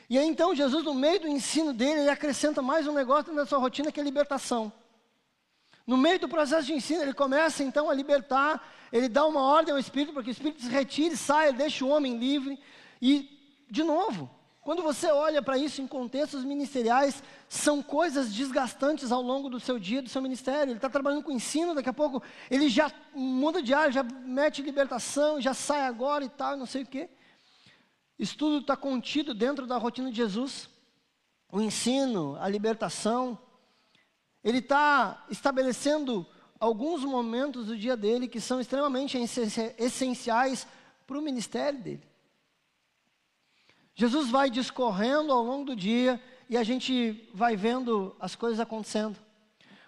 E 0.09 0.17
aí 0.17 0.25
então 0.25 0.55
Jesus, 0.55 0.85
no 0.85 0.93
meio 0.93 1.19
do 1.19 1.27
ensino 1.27 1.73
dele, 1.73 2.01
ele 2.01 2.09
acrescenta 2.09 2.61
mais 2.61 2.87
um 2.87 2.93
negócio 2.93 3.33
na 3.33 3.45
sua 3.45 3.59
rotina 3.59 3.91
que 3.91 3.99
é 3.99 4.03
libertação. 4.03 4.71
No 5.85 5.97
meio 5.97 6.19
do 6.19 6.29
processo 6.29 6.67
de 6.67 6.73
ensino, 6.73 7.01
ele 7.01 7.13
começa 7.13 7.63
então 7.63 7.89
a 7.89 7.93
libertar, 7.93 8.61
ele 8.91 9.07
dá 9.09 9.25
uma 9.25 9.41
ordem 9.41 9.73
ao 9.73 9.79
Espírito 9.79 10.13
para 10.13 10.23
que 10.23 10.29
o 10.29 10.31
Espírito 10.31 10.61
se 10.61 10.69
retire, 10.69 11.15
saia, 11.15 11.53
deixe 11.53 11.83
o 11.83 11.87
homem 11.87 12.17
livre. 12.17 12.59
E, 13.01 13.65
de 13.69 13.83
novo, 13.83 14.29
quando 14.67 14.83
você 14.83 15.07
olha 15.09 15.41
para 15.41 15.57
isso 15.57 15.81
em 15.81 15.87
contextos 15.87 16.43
ministeriais, 16.43 17.23
são 17.47 17.81
coisas 17.81 18.33
desgastantes 18.33 19.13
ao 19.13 19.21
longo 19.21 19.49
do 19.49 19.61
seu 19.61 19.79
dia, 19.79 20.01
do 20.01 20.09
seu 20.09 20.21
ministério. 20.21 20.71
Ele 20.71 20.77
está 20.77 20.89
trabalhando 20.89 21.23
com 21.23 21.31
ensino, 21.31 21.73
daqui 21.73 21.87
a 21.87 21.93
pouco 21.93 22.21
ele 22.51 22.67
já 22.67 22.91
muda 23.15 23.63
de 23.63 23.73
área, 23.73 23.93
já 23.93 24.03
mete 24.03 24.61
libertação, 24.61 25.39
já 25.39 25.53
sai 25.53 25.83
agora 25.83 26.25
e 26.25 26.27
tal, 26.27 26.57
não 26.57 26.65
sei 26.65 26.83
o 26.83 26.85
quê. 26.85 27.09
Isso 28.19 28.37
tudo 28.37 28.57
está 28.57 28.75
contido 28.75 29.33
dentro 29.33 29.65
da 29.65 29.77
rotina 29.77 30.11
de 30.11 30.17
Jesus. 30.17 30.69
O 31.49 31.61
ensino, 31.61 32.35
a 32.35 32.49
libertação, 32.49 33.39
ele 34.43 34.57
está 34.57 35.25
estabelecendo 35.29 36.27
alguns 36.59 37.05
momentos 37.05 37.67
do 37.67 37.77
dia 37.77 37.95
dele 37.95 38.27
que 38.27 38.41
são 38.41 38.59
extremamente 38.59 39.17
essenciais 39.77 40.67
para 41.07 41.17
o 41.17 41.21
ministério 41.21 41.79
dele. 41.79 42.16
Jesus 43.99 44.29
vai 44.29 44.47
discorrendo 44.47 45.33
ao 45.33 45.41
longo 45.41 45.65
do 45.65 45.75
dia 45.75 46.21
e 46.47 46.55
a 46.55 46.63
gente 46.63 47.27
vai 47.33 47.55
vendo 47.55 48.15
as 48.19 48.35
coisas 48.35 48.59
acontecendo. 48.59 49.17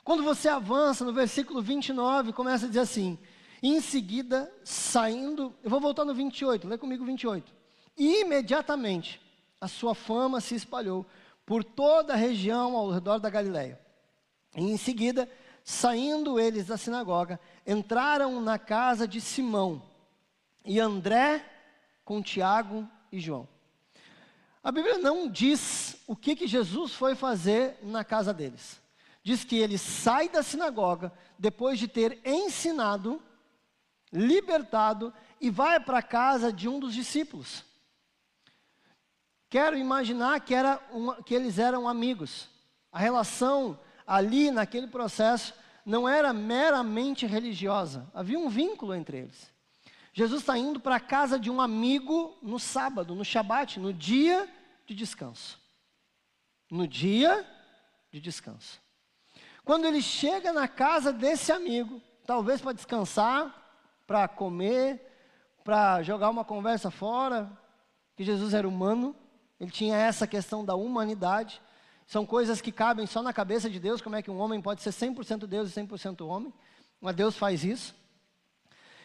Quando 0.03 0.23
você 0.23 0.49
avança 0.49 1.05
no 1.05 1.13
versículo 1.13 1.61
29, 1.61 2.33
começa 2.33 2.65
a 2.65 2.67
dizer 2.67 2.79
assim: 2.79 3.19
em 3.61 3.79
seguida, 3.79 4.51
saindo, 4.63 5.53
eu 5.63 5.69
vou 5.69 5.79
voltar 5.79 6.05
no 6.05 6.15
28, 6.15 6.67
lê 6.67 6.75
comigo 6.75 7.05
28. 7.05 7.53
E 7.95 8.21
imediatamente 8.21 9.21
a 9.61 9.67
sua 9.67 9.93
fama 9.93 10.41
se 10.41 10.55
espalhou 10.55 11.05
por 11.45 11.63
toda 11.63 12.13
a 12.13 12.17
região 12.17 12.75
ao 12.75 12.89
redor 12.89 13.19
da 13.19 13.29
Galileia. 13.29 13.79
E 14.57 14.63
em 14.63 14.77
seguida, 14.77 15.29
saindo 15.63 16.39
eles 16.39 16.65
da 16.65 16.77
sinagoga, 16.77 17.39
entraram 17.67 18.41
na 18.41 18.57
casa 18.57 19.07
de 19.07 19.21
Simão 19.21 19.83
e 20.65 20.79
André 20.79 21.45
com 22.03 22.23
Tiago 22.23 22.89
e 23.11 23.19
João. 23.19 23.47
A 24.63 24.71
Bíblia 24.71 24.97
não 24.97 25.29
diz 25.29 25.95
o 26.05 26.15
que, 26.15 26.35
que 26.35 26.47
Jesus 26.47 26.93
foi 26.93 27.15
fazer 27.15 27.77
na 27.81 28.03
casa 28.03 28.33
deles. 28.33 28.81
Diz 29.23 29.43
que 29.43 29.57
ele 29.57 29.77
sai 29.77 30.27
da 30.27 30.43
sinagoga 30.43 31.13
depois 31.37 31.79
de 31.79 31.87
ter 31.87 32.19
ensinado, 32.25 33.21
libertado 34.11 35.13
e 35.39 35.49
vai 35.49 35.79
para 35.79 35.99
a 35.99 36.03
casa 36.03 36.51
de 36.51 36.67
um 36.67 36.79
dos 36.79 36.93
discípulos. 36.93 37.63
Quero 39.49 39.77
imaginar 39.77 40.39
que, 40.41 40.53
era 40.53 40.79
uma, 40.91 41.23
que 41.23 41.33
eles 41.33 41.57
eram 41.57 41.87
amigos. 41.87 42.49
A 42.91 42.99
relação 42.99 43.79
ali 44.05 44.51
naquele 44.51 44.87
processo 44.87 45.53
não 45.85 46.07
era 46.07 46.33
meramente 46.33 47.25
religiosa, 47.25 48.07
havia 48.13 48.37
um 48.37 48.49
vínculo 48.49 48.93
entre 48.93 49.19
eles. 49.19 49.51
Jesus 50.13 50.41
está 50.41 50.57
indo 50.57 50.79
para 50.79 50.95
a 50.95 50.99
casa 50.99 51.39
de 51.39 51.49
um 51.49 51.61
amigo 51.61 52.37
no 52.41 52.59
sábado, 52.59 53.15
no 53.15 53.23
Shabat, 53.23 53.79
no 53.79 53.93
dia 53.93 54.49
de 54.85 54.95
descanso. 54.95 55.59
No 56.69 56.87
dia 56.87 57.45
de 58.11 58.19
descanso. 58.19 58.81
Quando 59.63 59.85
ele 59.85 60.01
chega 60.01 60.51
na 60.51 60.67
casa 60.67 61.13
desse 61.13 61.51
amigo, 61.51 62.01
talvez 62.25 62.59
para 62.59 62.73
descansar, 62.73 63.55
para 64.07 64.27
comer, 64.27 64.99
para 65.63 66.01
jogar 66.01 66.29
uma 66.29 66.43
conversa 66.43 66.89
fora, 66.89 67.51
que 68.15 68.23
Jesus 68.23 68.53
era 68.53 68.67
humano, 68.67 69.15
ele 69.59 69.69
tinha 69.69 69.95
essa 69.95 70.25
questão 70.25 70.65
da 70.65 70.73
humanidade. 70.73 71.61
São 72.07 72.25
coisas 72.25 72.59
que 72.59 72.71
cabem 72.71 73.05
só 73.05 73.21
na 73.21 73.31
cabeça 73.31 73.69
de 73.69 73.79
Deus, 73.79 74.01
como 74.01 74.15
é 74.15 74.21
que 74.23 74.31
um 74.31 74.39
homem 74.39 74.59
pode 74.59 74.81
ser 74.81 74.89
100% 74.89 75.45
Deus 75.45 75.69
e 75.69 75.79
100% 75.79 76.27
homem. 76.27 76.51
Mas 76.99 77.15
Deus 77.15 77.37
faz 77.37 77.63
isso. 77.63 77.95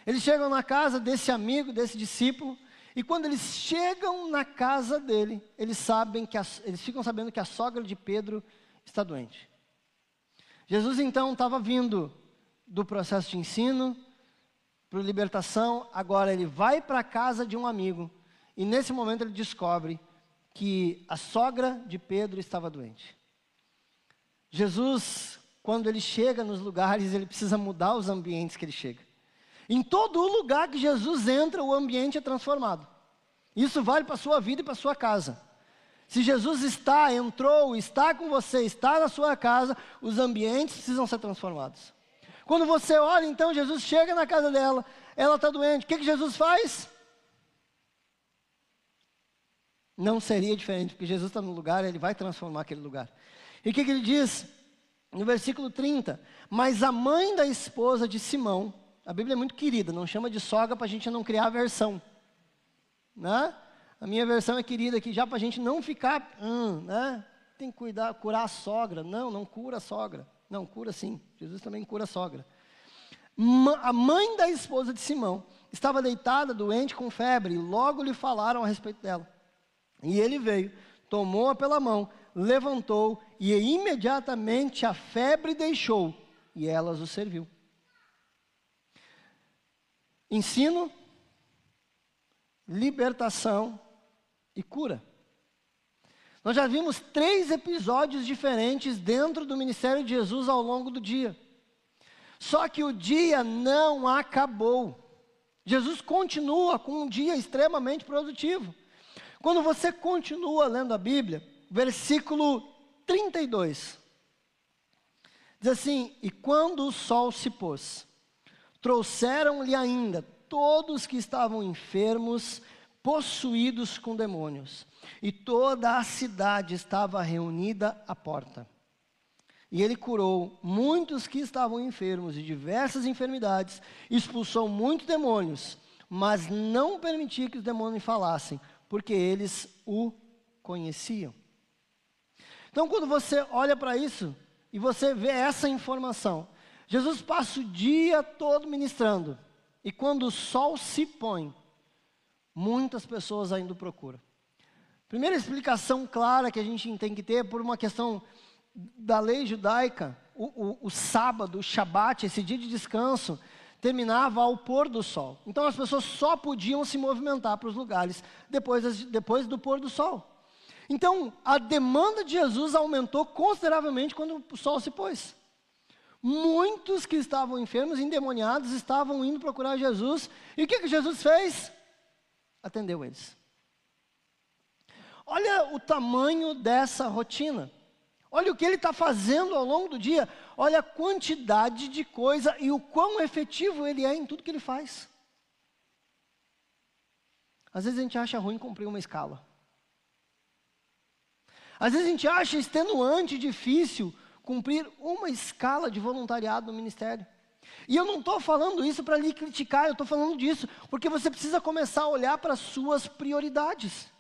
Eles 0.07 0.23
chegam 0.23 0.49
na 0.49 0.63
casa 0.63 1.01
desse 1.01 1.31
amigo, 1.31 1.73
desse 1.73 1.97
discípulo, 1.97 2.59
e 2.95 3.03
quando 3.03 3.25
eles 3.25 3.41
chegam 3.41 4.31
na 4.31 4.45
casa 4.45 5.01
dele, 5.01 5.43
eles 5.59 5.79
sabem 5.79 6.25
que 6.25 6.39
a, 6.39 6.47
eles 6.65 6.81
ficam 6.81 7.03
sabendo 7.03 7.33
que 7.33 7.41
a 7.41 7.45
sogra 7.45 7.83
de 7.83 7.97
Pedro 7.97 8.43
está 8.85 9.03
doente. 9.03 9.49
Jesus 10.67 10.99
então 10.99 11.33
estava 11.33 11.59
vindo 11.59 12.13
do 12.67 12.85
processo 12.85 13.31
de 13.31 13.39
ensino 13.39 13.97
para 14.89 15.01
libertação, 15.01 15.89
agora 15.93 16.33
ele 16.33 16.47
vai 16.47 16.81
para 16.81 17.01
a 17.01 17.05
casa 17.05 17.45
de 17.45 17.57
um 17.57 17.67
amigo 17.67 18.11
e 18.57 18.65
nesse 18.65 18.93
momento 18.93 19.23
ele 19.23 19.33
descobre 19.33 19.99
que 20.55 21.05
a 21.09 21.17
sogra 21.17 21.83
de 21.87 21.99
Pedro 21.99 22.39
estava 22.39 22.71
doente. 22.71 23.19
Jesus, 24.51 25.41
quando 25.63 25.89
ele 25.89 26.01
chega 26.01 26.45
nos 26.45 26.61
lugares, 26.61 27.13
ele 27.13 27.27
precisa 27.27 27.59
mudar 27.59 27.97
os 27.97 28.09
ambientes 28.09 28.57
que 28.57 28.65
ele 28.65 28.71
chega. 28.71 29.03
Em 29.69 29.83
todo 29.83 30.21
lugar 30.21 30.69
que 30.69 30.79
Jesus 30.79 31.27
entra, 31.29 31.63
o 31.63 31.73
ambiente 31.73 32.19
é 32.19 32.21
transformado. 32.21 32.87
Isso 33.55 33.83
vale 33.83 34.05
para 34.05 34.15
a 34.15 34.19
sua 34.19 34.41
vida 34.41 34.61
e 34.61 34.65
para 34.65 34.73
a 34.73 34.77
sua 34.77 34.95
casa. 34.95 35.41
Se 36.07 36.23
Jesus 36.23 36.63
está, 36.63 37.13
entrou, 37.13 37.75
está 37.75 38.15
com 38.15 38.29
você, 38.29 38.63
está 38.63 39.01
na 39.01 39.09
sua 39.09 39.37
casa, 39.37 39.77
os 40.03 40.19
ambientes 40.19 40.77
precisam 40.77 41.07
ser 41.07 41.19
transformados. 41.19 41.93
Quando 42.45 42.67
você 42.67 42.99
olha, 42.99 43.27
então, 43.27 43.55
Jesus 43.55 43.83
chega 43.83 44.15
na 44.15 44.27
casa 44.27 44.51
dela, 44.51 44.85
ela 45.17 45.37
está 45.37 45.51
doente. 45.51 45.85
O 45.85 45.87
que, 45.87 45.99
que 45.99 46.05
Jesus 46.05 46.37
faz? 46.37 46.89
Não 49.97 50.21
seria 50.21 50.57
diferente, 50.57 50.93
porque 50.93 51.07
Jesus 51.07 51.31
está 51.31 51.41
no 51.41 51.53
lugar, 51.53 51.85
ele 51.85 51.99
vai 51.99 52.15
transformar 52.15 52.63
aquele 52.63 52.81
lugar. 52.81 53.09
E 53.65 53.71
o 53.71 53.73
que, 53.73 53.85
que 53.85 53.91
ele 53.91 54.03
diz? 54.03 54.47
No 55.11 55.25
versículo 55.25 55.71
30, 55.71 56.21
mas 56.51 56.83
a 56.83 56.91
mãe 56.91 57.37
da 57.37 57.47
esposa 57.47 58.07
de 58.07 58.19
Simão, 58.19 58.75
a 59.05 59.13
Bíblia 59.13 59.35
é 59.35 59.37
muito 59.37 59.55
querida, 59.55 59.93
não 59.93 60.07
chama 60.07 60.31
de 60.31 60.41
sogra 60.41 60.75
para 60.75 60.87
a 60.87 60.89
gente 60.89 61.11
não 61.11 61.23
criar 61.23 61.51
versão. 61.51 62.01
Né? 63.15 63.55
A 64.01 64.07
minha 64.07 64.25
versão 64.25 64.59
é 64.59 64.63
querida 64.63 64.97
aqui, 64.97 65.13
já 65.13 65.27
para 65.27 65.37
a 65.37 65.41
gente 65.41 65.61
não 65.61 65.83
ficar, 65.83 66.37
hum, 66.41 66.81
né? 66.83 67.25
Tem 67.59 67.71
que 67.71 67.77
cuidar, 67.77 68.13
curar 68.15 68.45
a 68.45 68.49
sogra. 68.49 69.05
Não, 69.05 69.31
não 69.31 69.45
cura 69.45 69.77
a 69.77 69.81
sogra. 69.81 70.27
Não, 70.51 70.67
cura 70.67 70.93
sim. 70.93 71.21
Jesus 71.37 71.61
também 71.61 71.85
cura 71.85 72.05
a 72.05 72.07
sogra. 72.07 72.45
A 73.83 73.93
mãe 73.93 74.37
da 74.37 74.49
esposa 74.49 74.93
de 74.93 75.01
Simão 75.01 75.45
estava 75.73 76.03
deitada, 76.03 76.55
doente, 76.55 76.95
com 76.95 77.11
febre, 77.11 77.55
e 77.55 77.59
logo 77.59 78.03
lhe 78.03 78.15
falaram 78.15 78.63
a 78.63 78.67
respeito 78.67 79.01
dela. 79.01 79.29
E 80.03 80.21
ele 80.21 80.39
veio, 80.39 80.73
tomou-a 81.09 81.55
pela 81.55 81.81
mão, 81.81 82.09
levantou, 82.35 83.21
e 83.41 83.53
imediatamente 83.53 84.87
a 84.87 84.95
febre 84.95 85.55
deixou, 85.55 86.15
e 86.55 86.69
elas 86.69 87.01
o 87.01 87.07
serviu. 87.07 87.47
Ensino, 90.31 90.91
libertação 92.67 93.79
e 94.55 94.63
cura. 94.63 95.03
Nós 96.43 96.57
já 96.57 96.67
vimos 96.67 97.01
três 97.01 97.51
episódios 97.51 98.27
diferentes 98.27 98.99
dentro 98.99 99.47
do 99.47 99.57
ministério 99.57 100.05
de 100.05 100.11
Jesus 100.11 100.49
ao 100.49 100.61
longo 100.61 100.91
do 100.91 101.01
dia. 101.01 101.35
Só 102.39 102.69
que 102.69 102.85
o 102.85 102.93
dia 102.93 103.43
não 103.43 104.07
acabou. 104.07 104.99
Jesus 105.65 106.03
continua 106.03 106.79
com 106.79 107.05
um 107.05 107.09
dia 107.09 107.35
extremamente 107.35 108.05
produtivo. 108.05 108.75
Quando 109.41 109.63
você 109.63 109.91
continua 109.91 110.67
lendo 110.67 110.93
a 110.93 110.99
Bíblia, 110.99 111.43
versículo 111.71 112.63
32, 113.07 113.99
diz 115.61 115.73
assim: 115.73 116.15
E 116.23 116.31
quando 116.31 116.87
o 116.87 116.93
sol 116.93 117.33
se 117.33 117.49
pôs, 117.49 118.07
trouxeram-lhe 118.85 119.75
ainda 119.75 120.21
todos 120.47 121.07
que 121.07 121.17
estavam 121.17 121.63
enfermos, 121.63 122.61
possuídos 123.03 123.97
com 123.97 124.15
demônios, 124.15 124.87
e 125.23 125.33
toda 125.33 125.97
a 125.97 126.05
cidade 126.05 126.75
estava 126.75 127.23
reunida 127.23 127.99
à 128.07 128.15
porta. 128.15 128.69
E 129.73 129.83
ele 129.83 129.97
curou 129.97 130.61
muitos 130.63 131.27
que 131.27 131.39
estavam 131.39 131.81
enfermos 131.81 132.35
de 132.35 132.45
diversas 132.45 133.07
enfermidades, 133.07 133.81
expulsou 134.11 134.69
muitos 134.69 135.07
demônios, 135.07 135.79
mas 136.07 136.51
não 136.51 137.01
permitia 137.01 137.49
que 137.49 137.57
os 137.57 137.65
demônios 137.65 138.05
falassem, 138.05 138.61
porque 138.87 139.15
eles 139.15 139.67
o 139.87 140.13
conheciam. 140.63 141.33
Então, 142.71 142.87
quando 142.87 143.07
você 143.07 143.47
olha 143.51 143.75
para 143.75 143.97
isso 143.97 144.37
e 144.71 144.79
você 144.79 145.15
vê 145.15 145.29
essa 145.29 145.71
informação, 145.71 146.47
Jesus 146.87 147.23
passa 147.23 147.61
o 147.61 147.65
dia 147.65 148.23
todo 148.23 148.69
ministrando, 148.69 149.39
e 149.83 149.91
quando 149.91 150.27
o 150.27 150.31
sol 150.31 150.77
se 150.77 151.07
põe, 151.07 151.55
muitas 152.55 153.05
pessoas 153.05 153.53
ainda 153.53 153.75
procuram. 153.75 154.21
Primeira 155.09 155.37
explicação 155.37 156.07
clara 156.07 156.51
que 156.51 156.59
a 156.59 156.65
gente 156.65 156.97
tem 156.99 157.15
que 157.15 157.23
ter 157.23 157.45
por 157.45 157.61
uma 157.61 157.77
questão 157.77 158.23
da 158.75 159.21
lei 159.21 159.47
judaica, 159.47 160.17
o, 160.35 160.45
o, 160.45 160.79
o 160.83 160.91
sábado, 160.91 161.59
o 161.59 161.63
shabat, 161.63 162.27
esse 162.27 162.43
dia 162.43 162.59
de 162.59 162.69
descanso, 162.69 163.39
terminava 163.81 164.41
ao 164.41 164.57
pôr 164.57 164.89
do 164.89 165.03
sol. 165.03 165.39
Então 165.47 165.67
as 165.67 165.77
pessoas 165.77 166.05
só 166.05 166.37
podiam 166.37 166.85
se 166.85 166.97
movimentar 166.97 167.59
para 167.59 167.69
os 167.69 167.77
lugares 167.77 168.25
depois, 168.49 169.05
depois 169.05 169.47
do 169.47 169.59
pôr 169.59 169.79
do 169.79 169.89
sol. 169.89 170.27
Então 170.89 171.33
a 171.45 171.59
demanda 171.59 172.25
de 172.25 172.33
Jesus 172.33 172.75
aumentou 172.75 173.25
consideravelmente 173.27 174.15
quando 174.15 174.43
o 174.51 174.57
sol 174.57 174.81
se 174.81 174.91
pôs. 174.91 175.37
Muitos 176.27 177.05
que 177.05 177.17
estavam 177.17 177.59
enfermos, 177.59 177.99
endemoniados, 177.99 178.71
estavam 178.71 179.23
indo 179.23 179.39
procurar 179.39 179.77
Jesus. 179.77 180.31
E 180.57 180.65
o 180.65 180.67
que, 180.67 180.81
que 180.81 180.89
Jesus 180.89 181.23
fez? 181.23 181.71
Atendeu 182.63 183.05
eles. 183.05 183.37
Olha 185.27 185.75
o 185.75 185.79
tamanho 185.79 186.55
dessa 186.55 187.09
rotina. 187.09 187.71
Olha 188.31 188.51
o 188.51 188.57
que 188.57 188.65
ele 188.65 188.77
está 188.77 188.91
fazendo 188.91 189.55
ao 189.55 189.67
longo 189.67 189.91
do 189.91 189.99
dia. 189.99 190.27
Olha 190.57 190.79
a 190.79 190.83
quantidade 190.83 191.89
de 191.89 192.07
coisa 192.07 192.57
e 192.59 192.73
o 192.73 192.81
quão 192.81 193.21
efetivo 193.21 193.87
ele 193.87 194.07
é 194.07 194.15
em 194.15 194.25
tudo 194.25 194.43
que 194.43 194.51
ele 194.51 194.59
faz. 194.59 195.07
Às 197.71 197.85
vezes 197.85 197.99
a 197.99 198.03
gente 198.03 198.17
acha 198.17 198.39
ruim 198.39 198.57
cumprir 198.57 198.87
uma 198.87 198.99
escala. 198.99 199.47
Às 201.79 201.93
vezes 201.93 202.07
a 202.07 202.11
gente 202.11 202.27
acha 202.27 202.57
extenuante, 202.57 203.37
difícil 203.37 204.11
cumprir 204.45 204.89
uma 205.01 205.29
escala 205.29 205.91
de 205.91 205.99
voluntariado 205.99 206.71
no 206.71 206.77
ministério. 206.77 207.27
E 207.89 207.97
eu 207.97 208.05
não 208.05 208.19
estou 208.19 208.39
falando 208.39 208.85
isso 208.85 209.03
para 209.03 209.17
lhe 209.17 209.33
criticar, 209.33 209.87
eu 209.87 209.93
estou 209.93 210.07
falando 210.07 210.37
disso 210.37 210.69
porque 210.91 211.09
você 211.09 211.31
precisa 211.31 211.61
começar 211.61 212.03
a 212.03 212.09
olhar 212.09 212.39
para 212.39 212.53
as 212.53 212.61
suas 212.61 213.09
prioridades. 213.09 214.13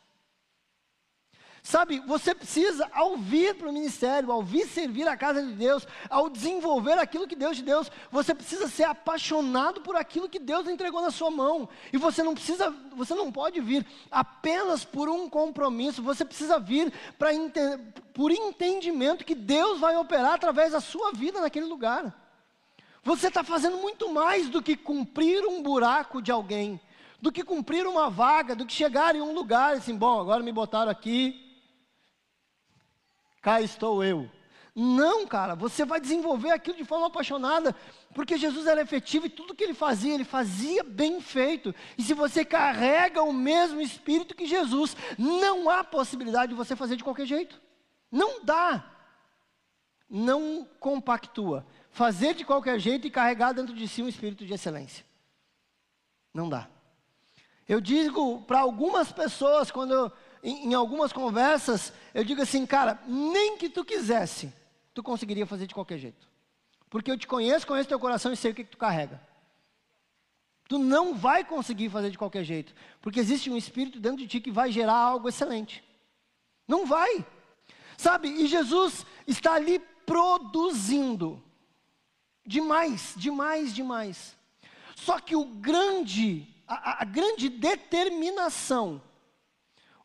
Sabe, 1.66 1.98
você 2.00 2.34
precisa, 2.34 2.86
ao 2.92 3.16
vir 3.16 3.54
para 3.54 3.70
o 3.70 3.72
ministério, 3.72 4.30
ao 4.30 4.42
vir 4.42 4.68
servir 4.68 5.08
a 5.08 5.16
casa 5.16 5.42
de 5.42 5.52
Deus, 5.52 5.88
ao 6.10 6.28
desenvolver 6.28 6.98
aquilo 6.98 7.26
que 7.26 7.34
Deus 7.34 7.56
te 7.56 7.62
deu, 7.62 7.82
você 8.10 8.34
precisa 8.34 8.68
ser 8.68 8.84
apaixonado 8.84 9.80
por 9.80 9.96
aquilo 9.96 10.28
que 10.28 10.38
Deus 10.38 10.68
entregou 10.68 11.00
na 11.00 11.10
sua 11.10 11.30
mão. 11.30 11.66
E 11.90 11.96
você 11.96 12.22
não 12.22 12.34
precisa, 12.34 12.70
você 12.94 13.14
não 13.14 13.32
pode 13.32 13.62
vir 13.62 13.86
apenas 14.10 14.84
por 14.84 15.08
um 15.08 15.26
compromisso, 15.26 16.02
você 16.02 16.22
precisa 16.22 16.60
vir 16.60 16.92
para 17.18 17.30
por 18.12 18.30
entendimento 18.30 19.24
que 19.24 19.34
Deus 19.34 19.80
vai 19.80 19.96
operar 19.96 20.34
através 20.34 20.72
da 20.72 20.82
sua 20.82 21.12
vida 21.12 21.40
naquele 21.40 21.64
lugar. 21.64 22.14
Você 23.02 23.28
está 23.28 23.42
fazendo 23.42 23.78
muito 23.78 24.12
mais 24.12 24.50
do 24.50 24.60
que 24.60 24.76
cumprir 24.76 25.46
um 25.46 25.62
buraco 25.62 26.20
de 26.20 26.30
alguém, 26.30 26.78
do 27.22 27.32
que 27.32 27.42
cumprir 27.42 27.86
uma 27.86 28.10
vaga, 28.10 28.54
do 28.54 28.66
que 28.66 28.72
chegar 28.74 29.16
em 29.16 29.22
um 29.22 29.32
lugar 29.32 29.76
assim, 29.76 29.96
bom, 29.96 30.20
agora 30.20 30.42
me 30.42 30.52
botaram 30.52 30.92
aqui, 30.92 31.43
cá 33.44 33.60
estou 33.60 34.02
eu. 34.02 34.28
Não, 34.74 35.24
cara, 35.26 35.54
você 35.54 35.84
vai 35.84 36.00
desenvolver 36.00 36.50
aquilo 36.50 36.76
de 36.76 36.84
forma 36.84 37.06
apaixonada, 37.06 37.76
porque 38.14 38.38
Jesus 38.38 38.66
era 38.66 38.80
efetivo 38.80 39.26
e 39.26 39.30
tudo 39.30 39.54
que 39.54 39.62
ele 39.62 39.74
fazia, 39.74 40.14
ele 40.14 40.24
fazia 40.24 40.82
bem 40.82 41.20
feito. 41.20 41.72
E 41.96 42.02
se 42.02 42.14
você 42.14 42.44
carrega 42.44 43.22
o 43.22 43.32
mesmo 43.32 43.80
espírito 43.80 44.34
que 44.34 44.46
Jesus, 44.46 44.96
não 45.18 45.68
há 45.68 45.84
possibilidade 45.84 46.50
de 46.50 46.56
você 46.56 46.74
fazer 46.74 46.96
de 46.96 47.04
qualquer 47.04 47.26
jeito. 47.26 47.60
Não 48.10 48.42
dá. 48.42 48.84
Não 50.08 50.66
compactua. 50.80 51.64
Fazer 51.90 52.34
de 52.34 52.44
qualquer 52.44 52.80
jeito 52.80 53.06
e 53.06 53.10
carregar 53.10 53.52
dentro 53.52 53.74
de 53.74 53.86
si 53.86 54.02
um 54.02 54.08
espírito 54.08 54.44
de 54.44 54.54
excelência. 54.54 55.04
Não 56.32 56.48
dá. 56.48 56.68
Eu 57.68 57.80
digo 57.80 58.42
para 58.42 58.60
algumas 58.60 59.12
pessoas, 59.12 59.70
quando 59.70 59.94
eu, 59.94 60.12
em, 60.44 60.68
em 60.68 60.74
algumas 60.74 61.10
conversas, 61.10 61.90
eu 62.12 62.22
digo 62.22 62.42
assim, 62.42 62.66
cara, 62.66 63.00
nem 63.08 63.56
que 63.56 63.70
tu 63.70 63.82
quisesse, 63.82 64.52
tu 64.92 65.02
conseguiria 65.02 65.46
fazer 65.46 65.66
de 65.66 65.74
qualquer 65.74 65.98
jeito. 65.98 66.28
Porque 66.90 67.10
eu 67.10 67.16
te 67.16 67.26
conheço, 67.26 67.66
conheço 67.66 67.88
teu 67.88 67.98
coração 67.98 68.30
e 68.30 68.36
sei 68.36 68.50
o 68.50 68.54
que, 68.54 68.62
que 68.62 68.70
tu 68.70 68.76
carrega. 68.76 69.18
Tu 70.68 70.78
não 70.78 71.14
vai 71.14 71.44
conseguir 71.44 71.88
fazer 71.88 72.10
de 72.10 72.18
qualquer 72.18 72.44
jeito, 72.44 72.74
porque 73.00 73.18
existe 73.18 73.50
um 73.50 73.56
espírito 73.56 73.98
dentro 73.98 74.18
de 74.18 74.26
ti 74.26 74.38
que 74.38 74.50
vai 74.50 74.70
gerar 74.70 74.94
algo 74.94 75.28
excelente. 75.28 75.82
Não 76.68 76.84
vai. 76.84 77.24
Sabe? 77.96 78.28
E 78.28 78.46
Jesus 78.46 79.06
está 79.26 79.54
ali 79.54 79.78
produzindo 80.04 81.42
demais, 82.44 83.14
demais, 83.16 83.74
demais. 83.74 84.36
Só 84.94 85.18
que 85.18 85.34
o 85.34 85.44
grande, 85.46 86.46
a, 86.66 87.02
a 87.02 87.04
grande 87.04 87.48
determinação 87.48 89.00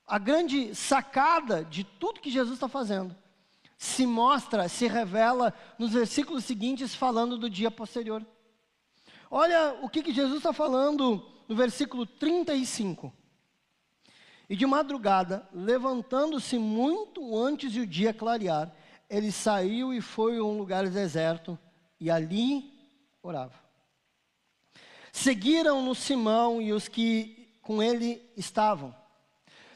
a 0.09 0.17
grande 0.17 0.73
sacada 0.73 1.63
de 1.63 1.83
tudo 1.83 2.19
que 2.19 2.31
Jesus 2.31 2.55
está 2.55 2.67
fazendo 2.67 3.15
se 3.77 4.05
mostra, 4.05 4.67
se 4.67 4.87
revela 4.87 5.53
nos 5.77 5.91
versículos 5.91 6.43
seguintes, 6.43 6.93
falando 6.93 7.37
do 7.37 7.49
dia 7.49 7.71
posterior. 7.71 8.25
Olha 9.31 9.77
o 9.81 9.87
que, 9.87 10.03
que 10.03 10.11
Jesus 10.11 10.37
está 10.37 10.51
falando 10.51 11.25
no 11.47 11.55
versículo 11.55 12.05
35. 12.05 13.13
E 14.49 14.55
de 14.55 14.65
madrugada, 14.65 15.47
levantando-se 15.53 16.57
muito 16.57 17.37
antes 17.37 17.71
de 17.71 17.81
o 17.81 17.87
dia 17.87 18.13
clarear, 18.13 18.75
ele 19.09 19.31
saiu 19.31 19.93
e 19.93 20.01
foi 20.01 20.39
a 20.39 20.43
um 20.43 20.57
lugar 20.57 20.89
deserto, 20.89 21.57
e 21.99 22.11
ali 22.11 22.73
orava. 23.23 23.63
Seguiram-no 25.13 25.93
Simão 25.93 26.61
e 26.61 26.73
os 26.73 26.87
que 26.87 27.57
com 27.61 27.81
ele 27.81 28.29
estavam. 28.35 28.93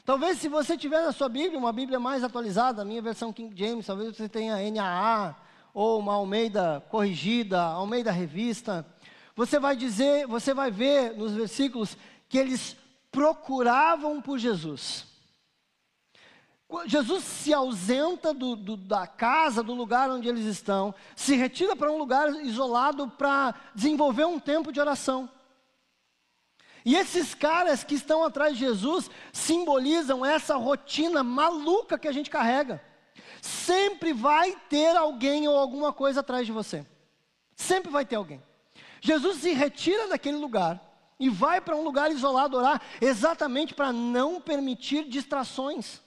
Talvez 0.04 0.38
se 0.38 0.48
você 0.48 0.76
tiver 0.76 1.00
na 1.00 1.12
sua 1.12 1.30
Bíblia, 1.30 1.58
uma 1.58 1.72
Bíblia 1.72 1.98
mais 1.98 2.22
atualizada, 2.22 2.82
a 2.82 2.84
minha 2.84 3.00
versão 3.00 3.32
King 3.32 3.56
James, 3.56 3.86
talvez 3.86 4.14
você 4.14 4.28
tenha 4.28 4.58
NAA, 4.70 5.34
ou 5.72 5.98
uma 5.98 6.12
Almeida 6.14 6.84
corrigida, 6.90 7.60
Almeida 7.60 8.12
revista, 8.12 8.86
você 9.34 9.58
vai 9.58 9.74
dizer, 9.74 10.26
você 10.26 10.52
vai 10.52 10.70
ver 10.70 11.16
nos 11.16 11.32
versículos 11.32 11.96
que 12.28 12.36
eles 12.36 12.76
procuravam 13.10 14.20
por 14.20 14.38
Jesus. 14.38 15.06
Jesus 16.86 17.24
se 17.24 17.54
ausenta 17.54 18.34
do, 18.34 18.56
do, 18.56 18.76
da 18.76 19.06
casa, 19.06 19.62
do 19.62 19.72
lugar 19.72 20.10
onde 20.10 20.28
eles 20.28 20.44
estão, 20.44 20.94
se 21.16 21.34
retira 21.34 21.74
para 21.74 21.90
um 21.90 21.96
lugar 21.96 22.28
isolado 22.44 23.08
para 23.08 23.54
desenvolver 23.74 24.26
um 24.26 24.38
tempo 24.38 24.70
de 24.70 24.80
oração. 24.80 25.30
E 26.84 26.94
esses 26.94 27.34
caras 27.34 27.82
que 27.82 27.94
estão 27.94 28.22
atrás 28.22 28.54
de 28.54 28.60
Jesus 28.60 29.10
simbolizam 29.32 30.24
essa 30.24 30.56
rotina 30.56 31.24
maluca 31.24 31.98
que 31.98 32.06
a 32.06 32.12
gente 32.12 32.28
carrega. 32.28 32.82
Sempre 33.40 34.12
vai 34.12 34.54
ter 34.68 34.94
alguém 34.94 35.48
ou 35.48 35.58
alguma 35.58 35.92
coisa 35.92 36.20
atrás 36.20 36.46
de 36.46 36.52
você. 36.52 36.84
Sempre 37.56 37.90
vai 37.90 38.04
ter 38.04 38.16
alguém. 38.16 38.42
Jesus 39.00 39.38
se 39.38 39.52
retira 39.52 40.08
daquele 40.08 40.36
lugar 40.36 40.80
e 41.18 41.30
vai 41.30 41.60
para 41.60 41.76
um 41.76 41.84
lugar 41.84 42.10
isolado 42.10 42.56
orar, 42.56 42.82
exatamente 43.00 43.72
para 43.72 43.92
não 43.92 44.40
permitir 44.40 45.08
distrações. 45.08 46.02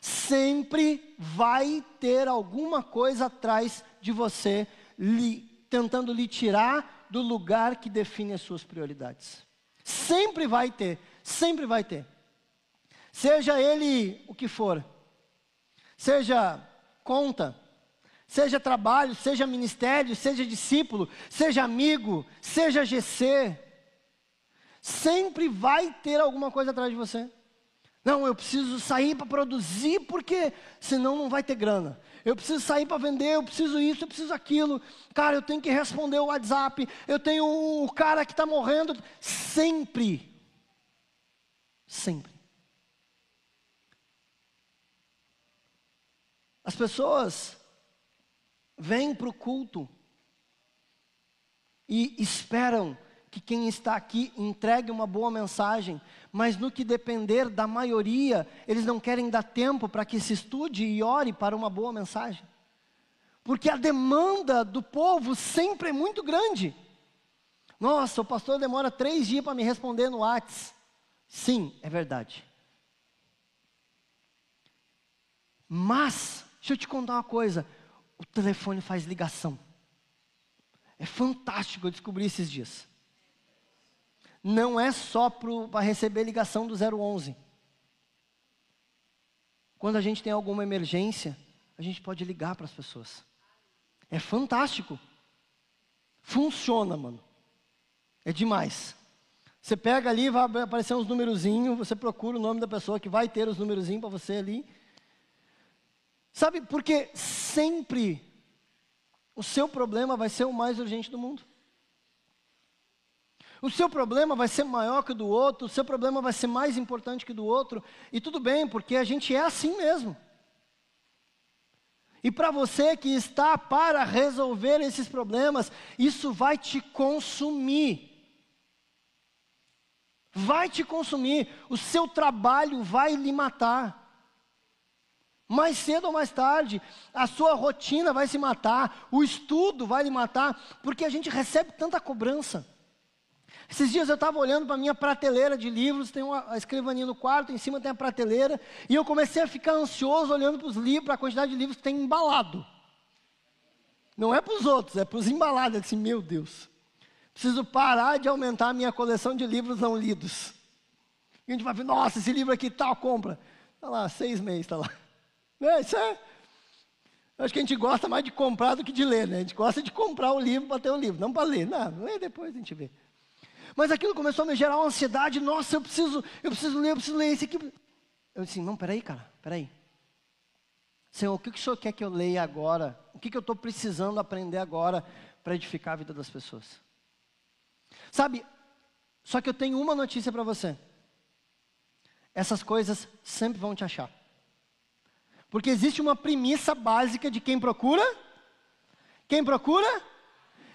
Sempre 0.00 1.16
vai 1.18 1.84
ter 1.98 2.28
alguma 2.28 2.82
coisa 2.82 3.26
atrás 3.26 3.84
de 4.00 4.12
você, 4.12 4.66
lhe, 4.98 5.40
tentando 5.70 6.12
lhe 6.12 6.28
tirar 6.28 7.06
do 7.10 7.22
lugar 7.22 7.76
que 7.76 7.88
define 7.88 8.34
as 8.34 8.42
suas 8.42 8.62
prioridades. 8.62 9.47
Sempre 9.88 10.46
vai 10.46 10.70
ter, 10.70 10.98
sempre 11.22 11.64
vai 11.64 11.82
ter. 11.82 12.04
Seja 13.10 13.58
ele 13.58 14.22
o 14.28 14.34
que 14.34 14.46
for, 14.46 14.84
seja 15.96 16.60
conta, 17.02 17.56
seja 18.26 18.60
trabalho, 18.60 19.14
seja 19.14 19.46
ministério, 19.46 20.14
seja 20.14 20.44
discípulo, 20.44 21.08
seja 21.30 21.64
amigo, 21.64 22.26
seja 22.42 22.84
GC, 22.84 23.58
sempre 24.82 25.48
vai 25.48 25.90
ter 26.02 26.20
alguma 26.20 26.50
coisa 26.50 26.70
atrás 26.70 26.90
de 26.90 26.96
você. 26.96 27.26
Não, 28.04 28.26
eu 28.26 28.34
preciso 28.34 28.78
sair 28.78 29.14
para 29.14 29.26
produzir 29.26 30.00
porque 30.00 30.52
senão 30.78 31.16
não 31.16 31.30
vai 31.30 31.42
ter 31.42 31.54
grana. 31.54 31.98
Eu 32.28 32.36
preciso 32.36 32.60
sair 32.60 32.84
para 32.84 32.98
vender, 32.98 33.36
eu 33.36 33.42
preciso 33.42 33.80
isso, 33.80 34.04
eu 34.04 34.06
preciso 34.06 34.34
aquilo. 34.34 34.82
Cara, 35.14 35.34
eu 35.34 35.40
tenho 35.40 35.62
que 35.62 35.70
responder 35.70 36.18
o 36.18 36.26
WhatsApp. 36.26 36.86
Eu 37.06 37.18
tenho 37.18 37.46
o 37.46 37.90
cara 37.90 38.26
que 38.26 38.32
está 38.32 38.44
morrendo. 38.44 38.94
Sempre. 39.18 40.38
Sempre. 41.86 42.30
As 46.62 46.76
pessoas 46.76 47.56
vêm 48.76 49.14
para 49.14 49.30
o 49.30 49.32
culto 49.32 49.88
e 51.88 52.14
esperam 52.22 52.94
que 53.30 53.40
quem 53.40 53.68
está 53.68 53.94
aqui 53.94 54.32
entregue 54.36 54.90
uma 54.90 55.06
boa 55.06 55.30
mensagem, 55.30 56.00
mas 56.32 56.56
no 56.56 56.70
que 56.70 56.84
depender 56.84 57.48
da 57.48 57.66
maioria, 57.66 58.48
eles 58.66 58.84
não 58.84 58.98
querem 58.98 59.28
dar 59.28 59.42
tempo 59.42 59.88
para 59.88 60.04
que 60.04 60.18
se 60.18 60.32
estude 60.32 60.84
e 60.84 61.02
ore 61.02 61.32
para 61.32 61.54
uma 61.54 61.68
boa 61.68 61.92
mensagem. 61.92 62.42
Porque 63.44 63.70
a 63.70 63.76
demanda 63.76 64.64
do 64.64 64.82
povo 64.82 65.34
sempre 65.34 65.90
é 65.90 65.92
muito 65.92 66.22
grande. 66.22 66.74
Nossa, 67.78 68.20
o 68.20 68.24
pastor 68.24 68.58
demora 68.58 68.90
três 68.90 69.26
dias 69.26 69.44
para 69.44 69.54
me 69.54 69.62
responder 69.62 70.08
no 70.10 70.18
WhatsApp. 70.18 70.76
Sim, 71.26 71.78
é 71.82 71.88
verdade. 71.88 72.44
Mas, 75.68 76.44
deixa 76.58 76.72
eu 76.72 76.76
te 76.78 76.88
contar 76.88 77.14
uma 77.14 77.22
coisa: 77.22 77.66
o 78.16 78.24
telefone 78.24 78.80
faz 78.80 79.04
ligação. 79.04 79.58
É 80.98 81.06
fantástico, 81.06 81.86
eu 81.86 81.90
descobri 81.90 82.24
esses 82.24 82.50
dias 82.50 82.87
não 84.48 84.80
é 84.80 84.90
só 84.90 85.28
para 85.28 85.80
receber 85.80 86.24
ligação 86.24 86.66
do 86.66 86.74
011. 86.74 87.36
Quando 89.78 89.96
a 89.96 90.00
gente 90.00 90.22
tem 90.22 90.32
alguma 90.32 90.62
emergência, 90.62 91.36
a 91.76 91.82
gente 91.82 92.00
pode 92.00 92.24
ligar 92.24 92.56
para 92.56 92.64
as 92.64 92.72
pessoas. 92.72 93.22
É 94.10 94.18
fantástico. 94.18 94.98
Funciona, 96.22 96.96
mano. 96.96 97.22
É 98.24 98.32
demais. 98.32 98.96
Você 99.60 99.76
pega 99.76 100.08
ali, 100.08 100.30
vai 100.30 100.44
aparecer 100.62 100.94
uns 100.94 101.06
numerozinhos, 101.06 101.76
você 101.76 101.94
procura 101.94 102.38
o 102.38 102.40
nome 102.40 102.58
da 102.58 102.66
pessoa 102.66 102.98
que 102.98 103.08
vai 103.08 103.28
ter 103.28 103.48
os 103.48 103.58
numerozinhos 103.58 104.00
para 104.00 104.08
você 104.08 104.36
ali. 104.36 104.66
Sabe, 106.32 106.62
porque 106.62 107.10
sempre 107.12 108.24
o 109.36 109.42
seu 109.42 109.68
problema 109.68 110.16
vai 110.16 110.30
ser 110.30 110.46
o 110.46 110.54
mais 110.54 110.78
urgente 110.78 111.10
do 111.10 111.18
mundo. 111.18 111.42
O 113.60 113.70
seu 113.70 113.88
problema 113.90 114.36
vai 114.36 114.46
ser 114.46 114.64
maior 114.64 115.02
que 115.02 115.12
o 115.12 115.14
do 115.14 115.26
outro, 115.26 115.66
o 115.66 115.70
seu 115.70 115.84
problema 115.84 116.22
vai 116.22 116.32
ser 116.32 116.46
mais 116.46 116.76
importante 116.76 117.26
que 117.26 117.32
o 117.32 117.34
do 117.34 117.44
outro, 117.44 117.82
e 118.12 118.20
tudo 118.20 118.38
bem, 118.38 118.68
porque 118.68 118.94
a 118.96 119.04
gente 119.04 119.34
é 119.34 119.40
assim 119.40 119.76
mesmo. 119.76 120.16
E 122.22 122.30
para 122.30 122.50
você 122.50 122.96
que 122.96 123.14
está 123.14 123.56
para 123.56 124.04
resolver 124.04 124.80
esses 124.80 125.08
problemas, 125.08 125.70
isso 125.98 126.32
vai 126.32 126.58
te 126.58 126.80
consumir. 126.80 128.06
Vai 130.32 130.68
te 130.68 130.84
consumir, 130.84 131.48
o 131.68 131.76
seu 131.76 132.06
trabalho 132.06 132.82
vai 132.82 133.14
lhe 133.14 133.32
matar. 133.32 134.06
Mais 135.48 135.78
cedo 135.78 136.04
ou 136.04 136.12
mais 136.12 136.30
tarde, 136.30 136.82
a 137.14 137.26
sua 137.26 137.54
rotina 137.54 138.12
vai 138.12 138.28
se 138.28 138.36
matar, 138.36 139.08
o 139.10 139.24
estudo 139.24 139.86
vai 139.86 140.04
lhe 140.04 140.10
matar, 140.10 140.78
porque 140.82 141.04
a 141.04 141.08
gente 141.08 141.30
recebe 141.30 141.72
tanta 141.72 142.00
cobrança. 142.00 142.77
Esses 143.68 143.92
dias 143.92 144.08
eu 144.08 144.14
estava 144.14 144.38
olhando 144.38 144.64
para 144.64 144.76
a 144.76 144.78
minha 144.78 144.94
prateleira 144.94 145.56
de 145.56 145.68
livros, 145.68 146.10
tem 146.10 146.22
uma 146.22 146.56
escrivaninha 146.56 147.04
no 147.04 147.14
quarto, 147.14 147.52
em 147.52 147.58
cima 147.58 147.80
tem 147.80 147.90
a 147.90 147.94
prateleira, 147.94 148.58
e 148.88 148.94
eu 148.94 149.04
comecei 149.04 149.42
a 149.42 149.46
ficar 149.46 149.72
ansioso 149.72 150.32
olhando 150.32 150.58
para 150.58 150.68
os 150.68 150.76
livros, 150.76 151.04
para 151.04 151.14
a 151.14 151.18
quantidade 151.18 151.52
de 151.52 151.58
livros 151.58 151.76
que 151.76 151.82
tem 151.82 151.96
embalado. 151.96 152.64
Não 154.16 154.34
é 154.34 154.40
para 154.40 154.54
os 154.54 154.64
outros, 154.64 154.96
é 154.96 155.04
para 155.04 155.18
os 155.18 155.28
embalados. 155.28 155.76
Eu 155.76 155.80
disse, 155.82 155.96
meu 155.96 156.22
Deus, 156.22 156.68
preciso 157.32 157.62
parar 157.62 158.18
de 158.18 158.26
aumentar 158.26 158.70
a 158.70 158.72
minha 158.72 158.90
coleção 158.90 159.36
de 159.36 159.46
livros 159.46 159.80
não 159.80 159.96
lidos. 159.96 160.54
E 161.46 161.52
a 161.52 161.54
gente 161.54 161.62
vai 161.62 161.74
ver, 161.74 161.84
nossa, 161.84 162.18
esse 162.18 162.32
livro 162.32 162.52
aqui 162.52 162.70
tal, 162.70 162.96
compra. 162.96 163.38
Está 163.74 163.88
lá, 163.88 164.08
seis 164.08 164.40
meses, 164.40 164.62
está 164.62 164.76
lá. 164.76 164.90
É, 165.60 165.80
isso 165.80 165.96
é. 165.96 166.16
Acho 167.36 167.52
que 167.52 167.58
a 167.58 167.62
gente 167.62 167.74
gosta 167.74 168.08
mais 168.08 168.22
de 168.22 168.30
comprar 168.30 168.76
do 168.76 168.84
que 168.84 168.92
de 168.92 169.04
ler, 169.04 169.26
né? 169.26 169.38
A 169.38 169.40
gente 169.40 169.56
gosta 169.56 169.82
de 169.82 169.90
comprar 169.90 170.32
o 170.32 170.38
livro 170.38 170.68
para 170.68 170.78
ter 170.78 170.90
o 170.92 170.96
livro, 170.96 171.20
não 171.20 171.32
para 171.32 171.42
ler. 171.42 171.66
Não, 171.66 172.04
lê 172.04 172.16
depois 172.16 172.54
a 172.54 172.56
gente 172.56 172.72
vê. 172.74 172.88
Mas 173.78 173.92
aquilo 173.92 174.12
começou 174.12 174.42
a 174.42 174.46
me 174.46 174.56
gerar 174.56 174.76
uma 174.76 174.86
ansiedade. 174.86 175.38
Nossa, 175.38 175.76
eu 175.76 175.80
preciso, 175.80 176.24
eu 176.42 176.50
preciso 176.50 176.80
ler, 176.80 176.90
eu 176.90 176.96
preciso 176.96 177.16
ler 177.16 177.26
esse 177.26 177.44
aqui. 177.44 177.72
Eu 178.34 178.44
disse, 178.44 178.60
não, 178.60 178.76
peraí, 178.76 179.00
cara, 179.00 179.30
peraí. 179.40 179.70
Senhor, 181.12 181.32
o 181.32 181.38
que, 181.38 181.52
que 181.52 181.60
o 181.60 181.62
Senhor 181.62 181.76
quer 181.76 181.92
que 181.92 182.02
eu 182.02 182.10
leia 182.10 182.42
agora? 182.42 182.98
O 183.14 183.20
que, 183.20 183.30
que 183.30 183.36
eu 183.36 183.40
estou 183.40 183.54
precisando 183.54 184.18
aprender 184.18 184.58
agora 184.58 185.04
para 185.44 185.54
edificar 185.54 185.92
a 185.92 185.96
vida 185.98 186.12
das 186.12 186.28
pessoas? 186.28 186.64
Sabe, 188.10 188.44
só 189.22 189.40
que 189.40 189.48
eu 189.48 189.54
tenho 189.54 189.80
uma 189.80 189.94
notícia 189.94 190.32
para 190.32 190.42
você. 190.42 190.76
Essas 192.34 192.64
coisas 192.64 193.06
sempre 193.22 193.60
vão 193.60 193.76
te 193.76 193.84
achar. 193.84 194.10
Porque 195.48 195.70
existe 195.70 196.00
uma 196.00 196.16
premissa 196.16 196.74
básica 196.74 197.30
de 197.30 197.40
quem 197.40 197.60
procura. 197.60 198.02
Quem 199.28 199.44
procura? 199.44 200.02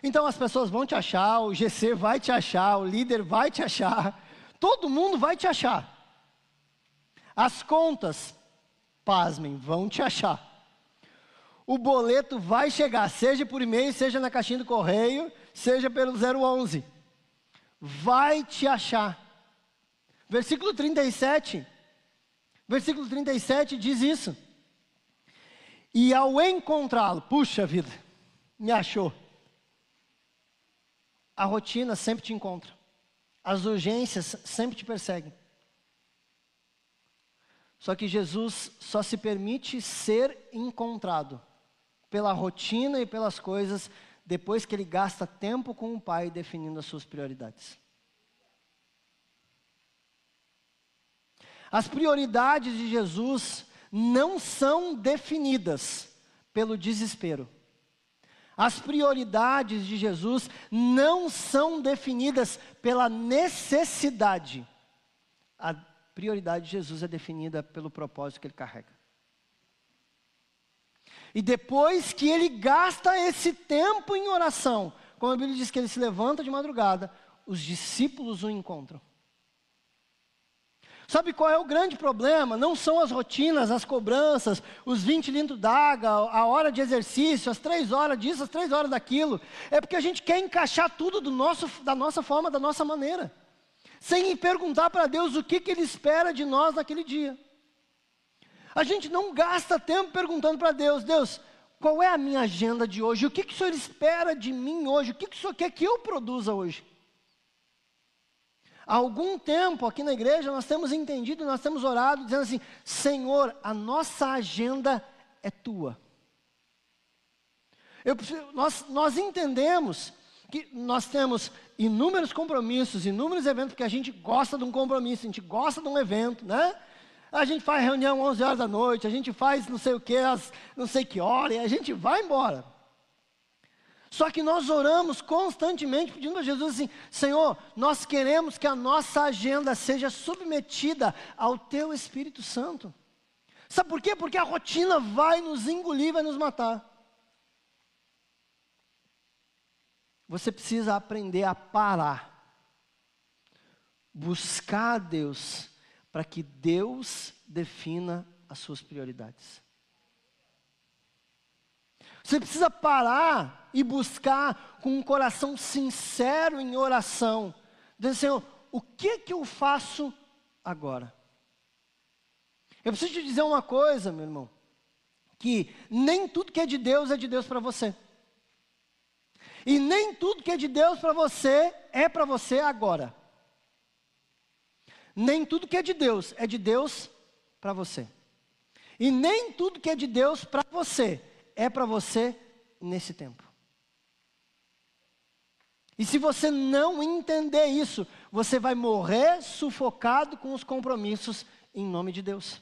Então 0.03 0.25
as 0.25 0.37
pessoas 0.37 0.69
vão 0.69 0.85
te 0.85 0.93
achar, 0.93 1.39
o 1.39 1.53
GC 1.53 1.95
vai 1.95 2.19
te 2.19 2.29
achar, 2.29 2.77
o 2.77 2.85
líder 2.85 3.23
vai 3.23 3.49
te 3.49 3.63
achar, 3.63 4.21
todo 4.59 4.89
mundo 4.89 5.17
vai 5.17 5.37
te 5.37 5.47
achar. 5.47 5.89
As 7.33 7.63
contas, 7.63 8.35
pasmem, 9.05 9.55
vão 9.55 9.87
te 9.87 10.01
achar. 10.01 10.51
O 11.65 11.77
boleto 11.77 12.37
vai 12.37 12.69
chegar, 12.69 13.09
seja 13.09 13.45
por 13.45 13.61
e-mail, 13.61 13.93
seja 13.93 14.19
na 14.19 14.29
caixinha 14.29 14.59
do 14.59 14.65
correio, 14.65 15.31
seja 15.53 15.89
pelo 15.89 16.13
011. 16.13 16.83
Vai 17.79 18.43
te 18.43 18.67
achar. 18.67 19.17
Versículo 20.27 20.73
37. 20.73 21.65
Versículo 22.67 23.07
37 23.07 23.77
diz 23.77 24.01
isso. 24.01 24.35
E 25.93 26.13
ao 26.13 26.41
encontrá-lo, 26.41 27.21
puxa 27.21 27.65
vida, 27.65 27.89
me 28.59 28.71
achou. 28.71 29.13
A 31.35 31.45
rotina 31.45 31.95
sempre 31.95 32.23
te 32.23 32.33
encontra. 32.33 32.73
As 33.43 33.65
urgências 33.65 34.35
sempre 34.45 34.77
te 34.77 34.85
perseguem. 34.85 35.33
Só 37.77 37.95
que 37.95 38.07
Jesus 38.07 38.71
só 38.79 39.03
se 39.03 39.17
permite 39.17 39.81
ser 39.81 40.37
encontrado 40.53 41.41
pela 42.09 42.31
rotina 42.31 43.01
e 43.01 43.05
pelas 43.05 43.39
coisas 43.39 43.89
depois 44.25 44.65
que 44.65 44.73
ele 44.73 44.85
gasta 44.85 45.27
tempo 45.27 45.75
com 45.75 45.93
o 45.95 45.99
Pai 45.99 46.29
definindo 46.31 46.79
as 46.79 46.85
suas 46.85 47.03
prioridades. 47.03 47.77
As 51.69 51.87
prioridades 51.87 52.71
de 52.71 52.89
Jesus 52.89 53.65
não 53.91 54.39
são 54.39 54.93
definidas 54.93 56.07
pelo 56.53 56.77
desespero. 56.77 57.49
As 58.55 58.79
prioridades 58.79 59.85
de 59.85 59.97
Jesus 59.97 60.49
não 60.69 61.29
são 61.29 61.81
definidas 61.81 62.59
pela 62.81 63.09
necessidade. 63.09 64.67
A 65.57 65.73
prioridade 66.13 66.65
de 66.65 66.71
Jesus 66.71 67.01
é 67.03 67.07
definida 67.07 67.63
pelo 67.63 67.89
propósito 67.89 68.41
que 68.41 68.47
ele 68.47 68.53
carrega. 68.53 68.93
E 71.33 71.41
depois 71.41 72.13
que 72.13 72.29
ele 72.29 72.47
gasta 72.47 73.17
esse 73.17 73.53
tempo 73.53 74.15
em 74.15 74.27
oração, 74.27 74.93
como 75.17 75.31
a 75.31 75.35
Bíblia 75.37 75.55
diz 75.55 75.71
que 75.71 75.79
ele 75.79 75.87
se 75.87 75.99
levanta 75.99 76.43
de 76.43 76.51
madrugada, 76.51 77.11
os 77.45 77.59
discípulos 77.59 78.43
o 78.43 78.49
encontram. 78.49 79.01
Sabe 81.13 81.31
qual 81.31 81.47
é 81.47 81.59
o 81.59 81.63
grande 81.63 81.95
problema? 81.95 82.57
Não 82.57 82.75
são 82.75 82.99
as 82.99 83.11
rotinas, 83.11 83.69
as 83.69 83.85
cobranças, 83.85 84.63
os 84.83 85.03
20 85.03 85.29
litros 85.29 85.59
d'água, 85.59 86.09
a 86.09 86.47
hora 86.47 86.71
de 86.71 86.81
exercício, 86.81 87.51
as 87.51 87.59
três 87.59 87.91
horas 87.91 88.17
disso, 88.17 88.41
as 88.41 88.49
três 88.49 88.71
horas 88.71 88.89
daquilo. 88.89 89.39
É 89.69 89.79
porque 89.79 89.95
a 89.95 90.01
gente 90.01 90.23
quer 90.23 90.39
encaixar 90.39 90.89
tudo 90.89 91.21
do 91.21 91.29
nosso, 91.29 91.69
da 91.83 91.93
nossa 91.93 92.23
forma, 92.23 92.49
da 92.49 92.59
nossa 92.59 92.83
maneira. 92.83 93.31
Sem 93.99 94.35
perguntar 94.35 94.89
para 94.89 95.05
Deus 95.05 95.35
o 95.35 95.43
que, 95.43 95.59
que 95.59 95.69
Ele 95.69 95.83
espera 95.83 96.33
de 96.33 96.45
nós 96.45 96.73
naquele 96.73 97.03
dia. 97.03 97.37
A 98.73 98.83
gente 98.83 99.07
não 99.07 99.35
gasta 99.35 99.79
tempo 99.79 100.09
perguntando 100.09 100.57
para 100.57 100.71
Deus, 100.71 101.03
Deus, 101.03 101.39
qual 101.79 102.01
é 102.01 102.07
a 102.07 102.17
minha 102.17 102.39
agenda 102.39 102.87
de 102.87 103.03
hoje? 103.03 103.27
O 103.27 103.29
que, 103.29 103.43
que 103.43 103.53
o 103.53 103.55
Senhor 103.55 103.71
espera 103.71 104.33
de 104.33 104.51
mim 104.51 104.87
hoje? 104.87 105.11
O 105.11 105.15
que, 105.15 105.27
que 105.27 105.37
o 105.37 105.39
Senhor 105.39 105.53
quer 105.53 105.69
que 105.69 105.85
eu 105.85 105.99
produza 105.99 106.55
hoje? 106.55 106.83
Há 108.85 108.95
algum 108.95 109.39
tempo 109.39 109.85
aqui 109.85 110.03
na 110.03 110.13
igreja 110.13 110.51
nós 110.51 110.65
temos 110.65 110.91
entendido, 110.91 111.45
nós 111.45 111.61
temos 111.61 111.83
orado, 111.83 112.25
dizendo 112.25 112.41
assim: 112.41 112.61
Senhor, 112.83 113.55
a 113.63 113.73
nossa 113.73 114.27
agenda 114.27 115.03
é 115.41 115.49
tua. 115.49 115.97
Eu, 118.03 118.17
nós, 118.53 118.85
nós 118.89 119.17
entendemos 119.17 120.13
que 120.51 120.67
nós 120.73 121.05
temos 121.05 121.51
inúmeros 121.79 122.33
compromissos, 122.33 123.05
inúmeros 123.05 123.45
eventos, 123.45 123.71
porque 123.71 123.83
a 123.83 123.87
gente 123.87 124.11
gosta 124.11 124.57
de 124.57 124.63
um 124.63 124.71
compromisso, 124.71 125.25
a 125.25 125.27
gente 125.27 125.41
gosta 125.41 125.81
de 125.81 125.87
um 125.87 125.97
evento, 125.97 126.45
né? 126.45 126.75
A 127.31 127.45
gente 127.45 127.61
faz 127.63 127.83
reunião 127.83 128.21
11 128.21 128.43
horas 128.43 128.57
da 128.59 128.67
noite, 128.67 129.07
a 129.07 129.09
gente 129.09 129.33
faz 129.33 129.67
não 129.67 129.77
sei 129.77 129.93
o 129.93 129.99
que, 129.99 130.17
não 130.75 130.85
sei 130.85 131.03
que 131.03 131.19
hora, 131.19 131.53
e 131.53 131.59
a 131.59 131.67
gente 131.67 131.93
vai 131.93 132.21
embora. 132.21 132.72
Só 134.13 134.29
que 134.29 134.43
nós 134.43 134.69
oramos 134.69 135.23
constantemente 135.23 136.11
pedindo 136.11 136.37
a 136.37 136.43
Jesus 136.43 136.75
assim: 136.75 136.89
Senhor, 137.09 137.57
nós 137.75 138.05
queremos 138.05 138.59
que 138.59 138.67
a 138.67 138.75
nossa 138.75 139.23
agenda 139.23 139.73
seja 139.73 140.07
submetida 140.11 141.15
ao 141.35 141.57
Teu 141.57 141.91
Espírito 141.91 142.43
Santo. 142.43 142.93
Sabe 143.67 143.89
por 143.89 143.99
quê? 143.99 144.15
Porque 144.15 144.37
a 144.37 144.43
rotina 144.43 144.99
vai 144.99 145.41
nos 145.41 145.67
engolir, 145.67 146.13
vai 146.13 146.21
nos 146.21 146.37
matar. 146.37 146.87
Você 150.27 150.51
precisa 150.51 150.95
aprender 150.95 151.45
a 151.45 151.55
parar, 151.55 152.55
buscar 154.13 154.99
Deus 154.99 155.71
para 156.11 156.23
que 156.23 156.43
Deus 156.43 157.33
defina 157.47 158.27
as 158.47 158.59
suas 158.59 158.79
prioridades. 158.79 159.62
Você 162.23 162.39
precisa 162.39 162.69
parar 162.69 163.69
e 163.73 163.83
buscar 163.83 164.79
com 164.81 164.97
um 164.97 165.03
coração 165.03 165.57
sincero 165.57 166.59
em 166.59 166.77
oração. 166.77 167.53
Dizer, 167.99 168.15
Senhor, 168.15 168.43
o 168.71 168.79
que 168.79 169.19
que 169.19 169.33
eu 169.33 169.43
faço 169.43 170.13
agora? 170.63 171.13
Eu 172.83 172.93
preciso 172.93 173.13
te 173.13 173.23
dizer 173.23 173.41
uma 173.41 173.61
coisa, 173.61 174.11
meu 174.11 174.25
irmão, 174.25 174.49
que 175.37 175.75
nem 175.89 176.27
tudo 176.27 176.51
que 176.51 176.61
é 176.61 176.65
de 176.65 176.77
Deus 176.77 177.11
é 177.11 177.17
de 177.17 177.27
Deus 177.27 177.45
para 177.45 177.59
você. 177.59 177.93
E 179.65 179.77
nem 179.77 180.15
tudo 180.15 180.43
que 180.43 180.51
é 180.51 180.57
de 180.57 180.67
Deus 180.67 180.99
para 180.99 181.13
você 181.13 181.73
é 181.91 182.07
para 182.07 182.23
você 182.23 182.59
agora. 182.59 183.13
Nem 185.13 185.45
tudo 185.45 185.67
que 185.67 185.77
é 185.77 185.83
de 185.83 185.93
Deus 185.93 186.33
é 186.37 186.47
de 186.47 186.57
Deus 186.57 187.09
para 187.59 187.73
você. 187.73 188.07
E 188.97 189.11
nem 189.11 189.51
tudo 189.51 189.79
que 189.79 189.89
é 189.89 189.95
de 189.95 190.07
Deus 190.07 190.45
para 190.45 190.63
você 190.71 191.21
é 191.55 191.69
para 191.69 191.85
você 191.85 192.37
nesse 192.79 193.13
tempo. 193.13 193.43
E 195.97 196.05
se 196.05 196.17
você 196.17 196.49
não 196.49 197.03
entender 197.03 197.65
isso, 197.65 198.07
você 198.31 198.59
vai 198.59 198.73
morrer 198.73 199.41
sufocado 199.41 200.37
com 200.37 200.53
os 200.53 200.63
compromissos 200.63 201.45
em 201.73 201.85
nome 201.85 202.11
de 202.11 202.21
Deus. 202.21 202.61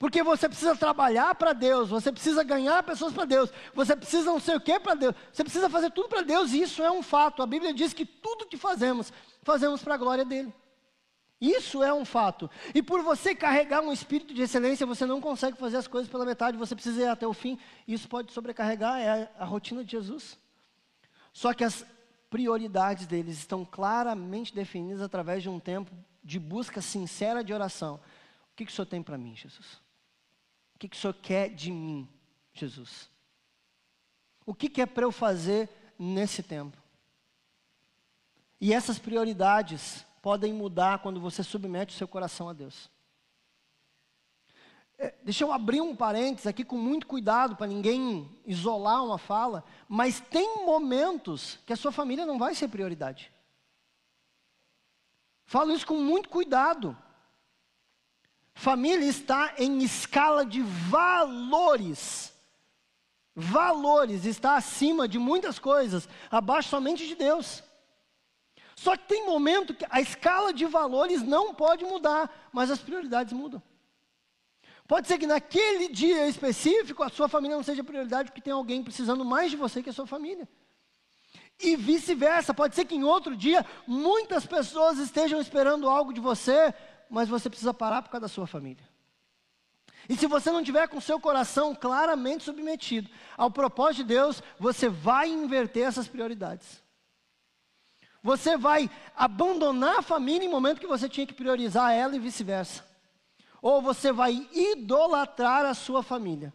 Porque 0.00 0.22
você 0.22 0.48
precisa 0.48 0.74
trabalhar 0.74 1.34
para 1.34 1.52
Deus, 1.52 1.90
você 1.90 2.10
precisa 2.10 2.42
ganhar 2.42 2.82
pessoas 2.82 3.12
para 3.12 3.26
Deus, 3.26 3.50
você 3.74 3.94
precisa 3.94 4.30
não 4.32 4.40
sei 4.40 4.56
o 4.56 4.60
que 4.60 4.80
para 4.80 4.94
Deus, 4.94 5.14
você 5.30 5.44
precisa 5.44 5.68
fazer 5.68 5.90
tudo 5.90 6.08
para 6.08 6.22
Deus, 6.22 6.52
e 6.52 6.62
isso 6.62 6.82
é 6.82 6.90
um 6.90 7.02
fato. 7.02 7.42
A 7.42 7.46
Bíblia 7.46 7.74
diz 7.74 7.92
que 7.92 8.06
tudo 8.06 8.46
que 8.46 8.56
fazemos, 8.56 9.12
fazemos 9.42 9.82
para 9.82 9.94
a 9.94 9.98
glória 9.98 10.24
dele. 10.24 10.54
Isso 11.40 11.82
é 11.82 11.92
um 11.92 12.04
fato. 12.04 12.50
E 12.74 12.82
por 12.82 13.02
você 13.02 13.34
carregar 13.34 13.80
um 13.80 13.92
espírito 13.92 14.34
de 14.34 14.42
excelência, 14.42 14.86
você 14.86 15.06
não 15.06 15.20
consegue 15.20 15.56
fazer 15.56 15.78
as 15.78 15.86
coisas 15.86 16.10
pela 16.10 16.26
metade, 16.26 16.58
você 16.58 16.74
precisa 16.74 17.00
ir 17.00 17.08
até 17.08 17.26
o 17.26 17.32
fim. 17.32 17.58
Isso 17.88 18.08
pode 18.08 18.32
sobrecarregar, 18.32 19.00
é 19.00 19.22
a, 19.38 19.42
a 19.42 19.44
rotina 19.44 19.82
de 19.82 19.92
Jesus. 19.92 20.38
Só 21.32 21.54
que 21.54 21.64
as 21.64 21.86
prioridades 22.28 23.06
deles 23.06 23.38
estão 23.38 23.64
claramente 23.64 24.54
definidas 24.54 25.00
através 25.00 25.42
de 25.42 25.48
um 25.48 25.58
tempo 25.58 25.90
de 26.22 26.38
busca 26.38 26.82
sincera 26.82 27.42
de 27.42 27.54
oração. 27.54 27.94
O 28.52 28.56
que, 28.56 28.66
que 28.66 28.72
o 28.72 28.74
Senhor 28.74 28.86
tem 28.86 29.02
para 29.02 29.16
mim, 29.16 29.34
Jesus? 29.34 29.80
que, 30.80 30.88
que 30.88 30.96
o 30.96 30.98
Senhor 30.98 31.12
quer 31.12 31.50
de 31.50 31.70
mim, 31.70 32.08
Jesus? 32.54 33.10
O 34.46 34.54
que, 34.54 34.68
que 34.68 34.80
é 34.80 34.86
para 34.86 35.04
eu 35.04 35.12
fazer 35.12 35.68
nesse 35.98 36.42
tempo? 36.42 36.76
E 38.58 38.72
essas 38.72 38.98
prioridades 38.98 40.06
podem 40.22 40.52
mudar 40.52 40.98
quando 41.00 41.20
você 41.20 41.42
submete 41.42 41.94
o 41.94 41.98
seu 41.98 42.08
coração 42.08 42.48
a 42.48 42.52
Deus. 42.52 42.90
É, 44.98 45.14
deixa 45.22 45.44
eu 45.44 45.52
abrir 45.52 45.80
um 45.80 45.96
parênteses 45.96 46.46
aqui 46.46 46.62
com 46.62 46.76
muito 46.76 47.06
cuidado 47.06 47.56
para 47.56 47.66
ninguém 47.66 48.30
isolar 48.44 49.02
uma 49.02 49.16
fala, 49.16 49.64
mas 49.88 50.20
tem 50.20 50.64
momentos 50.66 51.58
que 51.64 51.72
a 51.72 51.76
sua 51.76 51.90
família 51.90 52.26
não 52.26 52.38
vai 52.38 52.54
ser 52.54 52.68
prioridade. 52.68 53.32
Falo 55.46 55.72
isso 55.72 55.86
com 55.86 55.96
muito 55.96 56.28
cuidado. 56.28 56.96
Família 58.52 59.06
está 59.06 59.54
em 59.56 59.82
escala 59.82 60.44
de 60.44 60.60
valores. 60.60 62.30
Valores 63.34 64.26
está 64.26 64.56
acima 64.56 65.08
de 65.08 65.18
muitas 65.18 65.58
coisas, 65.58 66.06
abaixo 66.30 66.68
somente 66.68 67.06
de 67.06 67.14
Deus. 67.14 67.62
Só 68.80 68.96
que 68.96 69.06
tem 69.06 69.26
momento 69.26 69.74
que 69.74 69.84
a 69.90 70.00
escala 70.00 70.54
de 70.54 70.64
valores 70.64 71.20
não 71.20 71.52
pode 71.52 71.84
mudar, 71.84 72.48
mas 72.50 72.70
as 72.70 72.80
prioridades 72.80 73.30
mudam. 73.30 73.62
Pode 74.88 75.06
ser 75.06 75.18
que 75.18 75.26
naquele 75.26 75.90
dia 75.90 76.26
específico 76.26 77.02
a 77.02 77.10
sua 77.10 77.28
família 77.28 77.54
não 77.54 77.62
seja 77.62 77.84
prioridade 77.84 78.30
porque 78.30 78.40
tem 78.40 78.54
alguém 78.54 78.82
precisando 78.82 79.22
mais 79.22 79.50
de 79.50 79.56
você 79.58 79.82
que 79.82 79.90
a 79.90 79.92
sua 79.92 80.06
família. 80.06 80.48
E 81.58 81.76
vice-versa, 81.76 82.54
pode 82.54 82.74
ser 82.74 82.86
que 82.86 82.94
em 82.94 83.04
outro 83.04 83.36
dia 83.36 83.66
muitas 83.86 84.46
pessoas 84.46 84.96
estejam 84.96 85.38
esperando 85.42 85.86
algo 85.86 86.10
de 86.10 86.20
você, 86.20 86.72
mas 87.10 87.28
você 87.28 87.50
precisa 87.50 87.74
parar 87.74 88.00
por 88.00 88.08
causa 88.08 88.22
da 88.22 88.28
sua 88.28 88.46
família. 88.46 88.88
E 90.08 90.16
se 90.16 90.26
você 90.26 90.50
não 90.50 90.64
tiver 90.64 90.88
com 90.88 91.02
seu 91.02 91.20
coração 91.20 91.74
claramente 91.74 92.44
submetido 92.44 93.10
ao 93.36 93.50
propósito 93.50 93.98
de 93.98 94.04
Deus, 94.04 94.42
você 94.58 94.88
vai 94.88 95.28
inverter 95.28 95.86
essas 95.86 96.08
prioridades. 96.08 96.79
Você 98.22 98.56
vai 98.56 98.90
abandonar 99.16 99.98
a 99.98 100.02
família 100.02 100.46
em 100.46 100.50
momento 100.50 100.80
que 100.80 100.86
você 100.86 101.08
tinha 101.08 101.26
que 101.26 101.34
priorizar 101.34 101.92
ela 101.92 102.14
e 102.14 102.18
vice-versa. 102.18 102.84
Ou 103.62 103.80
você 103.80 104.12
vai 104.12 104.48
idolatrar 104.52 105.64
a 105.64 105.74
sua 105.74 106.02
família, 106.02 106.52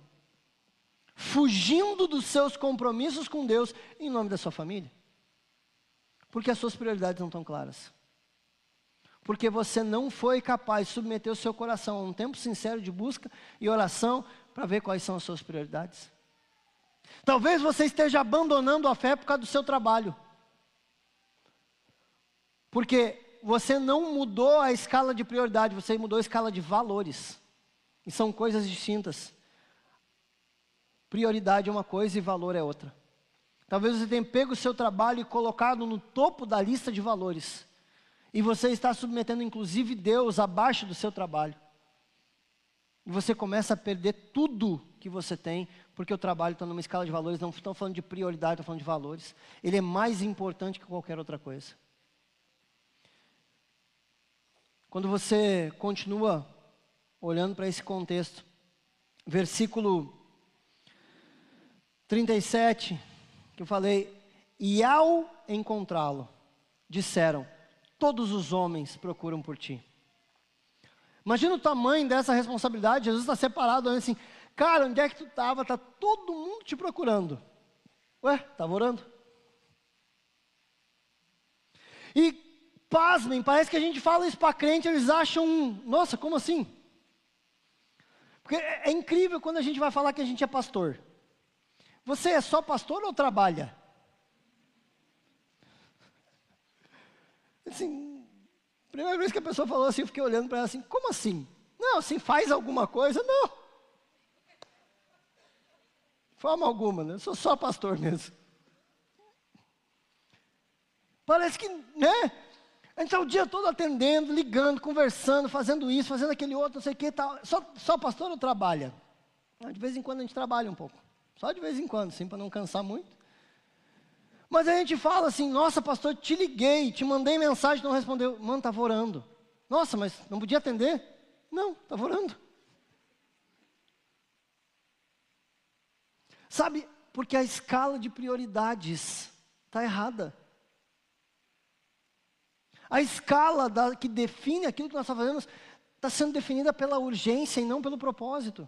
fugindo 1.15 2.07
dos 2.07 2.25
seus 2.25 2.57
compromissos 2.57 3.27
com 3.27 3.45
Deus 3.45 3.73
em 3.99 4.09
nome 4.09 4.29
da 4.29 4.37
sua 4.37 4.51
família. 4.51 4.91
Porque 6.31 6.51
as 6.51 6.57
suas 6.57 6.75
prioridades 6.75 7.19
não 7.19 7.27
estão 7.27 7.43
claras 7.43 7.93
porque 9.25 9.49
você 9.49 9.81
não 9.81 10.11
foi 10.11 10.39
capaz 10.39 10.87
de 10.87 10.93
submeter 10.93 11.33
o 11.33 11.35
seu 11.35 11.51
coração 11.51 11.97
a 11.97 12.03
um 12.03 12.13
tempo 12.13 12.37
sincero 12.37 12.79
de 12.79 12.91
busca 12.91 13.29
e 13.59 13.67
oração 13.67 14.23
para 14.53 14.67
ver 14.67 14.81
quais 14.81 15.01
são 15.01 15.15
as 15.15 15.23
suas 15.23 15.41
prioridades. 15.41 16.11
Talvez 17.25 17.59
você 17.59 17.85
esteja 17.85 18.19
abandonando 18.19 18.87
a 18.87 18.93
fé 18.93 19.15
por 19.15 19.25
causa 19.25 19.41
do 19.41 19.47
seu 19.47 19.63
trabalho. 19.63 20.15
Porque 22.75 23.39
você 23.41 23.79
não 23.79 24.13
mudou 24.13 24.59
a 24.59 24.69
escala 24.69 25.15
de 25.15 25.23
prioridade, 25.23 25.73
você 25.73 25.97
mudou 25.97 26.17
a 26.17 26.19
escala 26.19 26.51
de 26.51 26.59
valores. 26.59 27.39
E 28.05 28.11
são 28.11 28.33
coisas 28.33 28.69
distintas. 28.69 29.33
Prioridade 31.09 31.69
é 31.69 31.71
uma 31.71 31.85
coisa 31.85 32.17
e 32.17 32.21
valor 32.21 32.53
é 32.53 32.61
outra. 32.61 32.93
Talvez 33.69 33.95
você 33.95 34.05
tenha 34.05 34.25
pego 34.25 34.51
o 34.51 34.57
seu 34.57 34.73
trabalho 34.73 35.21
e 35.21 35.23
colocado 35.23 35.85
no 35.85 35.97
topo 35.97 36.45
da 36.45 36.61
lista 36.61 36.91
de 36.91 36.99
valores. 36.99 37.65
E 38.33 38.41
você 38.41 38.71
está 38.71 38.93
submetendo 38.93 39.41
inclusive 39.41 39.95
Deus 39.95 40.37
abaixo 40.37 40.85
do 40.85 40.93
seu 40.93 41.13
trabalho. 41.13 41.55
E 43.05 43.09
você 43.09 43.33
começa 43.33 43.73
a 43.73 43.77
perder 43.77 44.31
tudo 44.33 44.85
que 44.99 45.07
você 45.07 45.37
tem, 45.37 45.65
porque 45.95 46.13
o 46.13 46.17
trabalho 46.17 46.51
está 46.51 46.65
numa 46.65 46.81
escala 46.81 47.05
de 47.05 47.11
valores, 47.11 47.39
não 47.39 47.51
estou 47.51 47.73
falando 47.73 47.95
de 47.95 48.01
prioridade, 48.01 48.55
estou 48.55 48.65
falando 48.65 48.79
de 48.79 48.85
valores. 48.85 49.33
Ele 49.63 49.77
é 49.77 49.81
mais 49.81 50.21
importante 50.21 50.77
que 50.77 50.85
qualquer 50.85 51.17
outra 51.17 51.39
coisa. 51.39 51.73
Quando 54.89 55.09
você 55.09 55.71
continua 55.77 56.47
olhando 57.19 57.55
para 57.55 57.67
esse 57.67 57.83
contexto, 57.83 58.45
versículo 59.25 60.13
37, 62.07 62.99
que 63.55 63.63
eu 63.63 63.65
falei, 63.65 64.15
e 64.59 64.83
ao 64.83 65.29
encontrá-lo, 65.47 66.29
disseram: 66.89 67.45
Todos 67.97 68.31
os 68.31 68.53
homens 68.53 68.95
procuram 68.95 69.41
por 69.41 69.57
ti. 69.57 69.83
Imagina 71.25 71.55
o 71.55 71.59
tamanho 71.59 72.07
dessa 72.07 72.33
responsabilidade. 72.33 73.05
Jesus 73.05 73.23
está 73.23 73.35
separado, 73.35 73.89
assim, 73.89 74.15
cara, 74.55 74.85
onde 74.85 75.01
é 75.01 75.09
que 75.09 75.15
tu 75.15 75.25
estava? 75.25 75.63
Está 75.63 75.77
todo 75.77 76.33
mundo 76.33 76.63
te 76.63 76.75
procurando. 76.75 77.41
Ué, 78.23 78.35
estava 78.35 78.73
orando. 78.73 79.03
E, 82.15 82.31
pasmem, 82.89 83.43
parece 83.43 83.69
que 83.69 83.77
a 83.77 83.79
gente 83.79 83.99
fala 83.99 84.27
isso 84.27 84.37
para 84.37 84.53
crente, 84.53 84.87
eles 84.87 85.09
acham, 85.09 85.45
nossa, 85.85 86.17
como 86.17 86.35
assim? 86.35 86.65
Porque 88.41 88.55
é, 88.55 88.89
é 88.89 88.91
incrível 88.91 89.41
quando 89.41 89.57
a 89.57 89.61
gente 89.61 89.79
vai 89.79 89.91
falar 89.91 90.13
que 90.13 90.21
a 90.21 90.25
gente 90.25 90.43
é 90.43 90.47
pastor. 90.47 90.99
Você 92.05 92.29
é 92.29 92.41
só 92.41 92.61
pastor 92.61 93.03
ou 93.03 93.13
trabalha? 93.13 93.75
Assim, 97.67 98.23
primeira 98.91 99.17
vez 99.17 99.31
que 99.31 99.39
a 99.39 99.41
pessoa 99.41 99.67
falou 99.67 99.87
assim, 99.87 100.01
eu 100.01 100.07
fiquei 100.07 100.21
olhando 100.21 100.47
para 100.47 100.59
ela 100.59 100.65
assim, 100.65 100.81
como 100.83 101.09
assim? 101.09 101.47
Não, 101.79 101.97
assim, 101.97 102.19
faz 102.19 102.51
alguma 102.51 102.85
coisa? 102.87 103.23
Não. 103.23 103.49
Forma 106.37 106.65
alguma, 106.65 107.03
né? 107.03 107.13
Eu 107.15 107.19
sou 107.19 107.35
só 107.35 107.55
pastor 107.55 107.97
mesmo. 107.97 108.35
Parece 111.25 111.57
que, 111.57 111.67
né? 111.67 112.44
A 112.95 113.01
gente 113.01 113.09
está 113.09 113.19
o 113.19 113.25
dia 113.25 113.45
todo 113.45 113.67
atendendo, 113.67 114.33
ligando, 114.33 114.79
conversando, 114.79 115.49
fazendo 115.49 115.91
isso, 115.91 116.07
fazendo 116.07 116.31
aquele 116.31 116.55
outro, 116.55 116.75
não 116.75 116.81
sei 116.81 116.93
o 116.93 116.95
que 116.95 117.11
tal. 117.11 117.37
Só, 117.43 117.61
só 117.75 117.97
pastor 117.97 118.31
ou 118.31 118.37
trabalha? 118.37 118.93
De 119.71 119.79
vez 119.79 119.97
em 119.97 120.01
quando 120.01 120.19
a 120.19 120.21
gente 120.21 120.33
trabalha 120.33 120.71
um 120.71 120.75
pouco. 120.75 120.95
Só 121.35 121.51
de 121.51 121.59
vez 121.59 121.77
em 121.77 121.87
quando, 121.87 122.11
sim, 122.11 122.27
para 122.27 122.37
não 122.37 122.49
cansar 122.49 122.83
muito. 122.83 123.15
Mas 124.49 124.67
a 124.69 124.75
gente 124.77 124.95
fala 124.95 125.27
assim, 125.27 125.49
nossa 125.49 125.81
pastor, 125.81 126.15
te 126.15 126.35
liguei, 126.35 126.91
te 126.91 127.03
mandei 127.03 127.37
mensagem, 127.37 127.83
não 127.83 127.91
respondeu. 127.91 128.39
Mano, 128.39 128.59
estava 128.59 128.79
orando. 128.79 129.23
Nossa, 129.69 129.97
mas 129.97 130.13
não 130.29 130.39
podia 130.39 130.59
atender? 130.59 131.03
Não, 131.51 131.73
estava 131.73 132.03
orando. 132.03 132.35
Sabe, 136.47 136.87
porque 137.11 137.35
a 137.35 137.43
escala 137.43 137.99
de 137.99 138.09
prioridades 138.09 139.29
está 139.65 139.83
errada. 139.83 140.33
A 142.89 143.01
escala 143.01 143.69
da, 143.69 143.95
que 143.95 144.07
define 144.07 144.65
aquilo 144.65 144.89
que 144.89 144.95
nós 144.95 145.07
fazendo 145.07 145.43
está 145.95 146.09
sendo 146.09 146.33
definida 146.33 146.71
pela 146.71 146.99
urgência 146.99 147.61
e 147.61 147.65
não 147.65 147.81
pelo 147.81 147.97
propósito. 147.97 148.67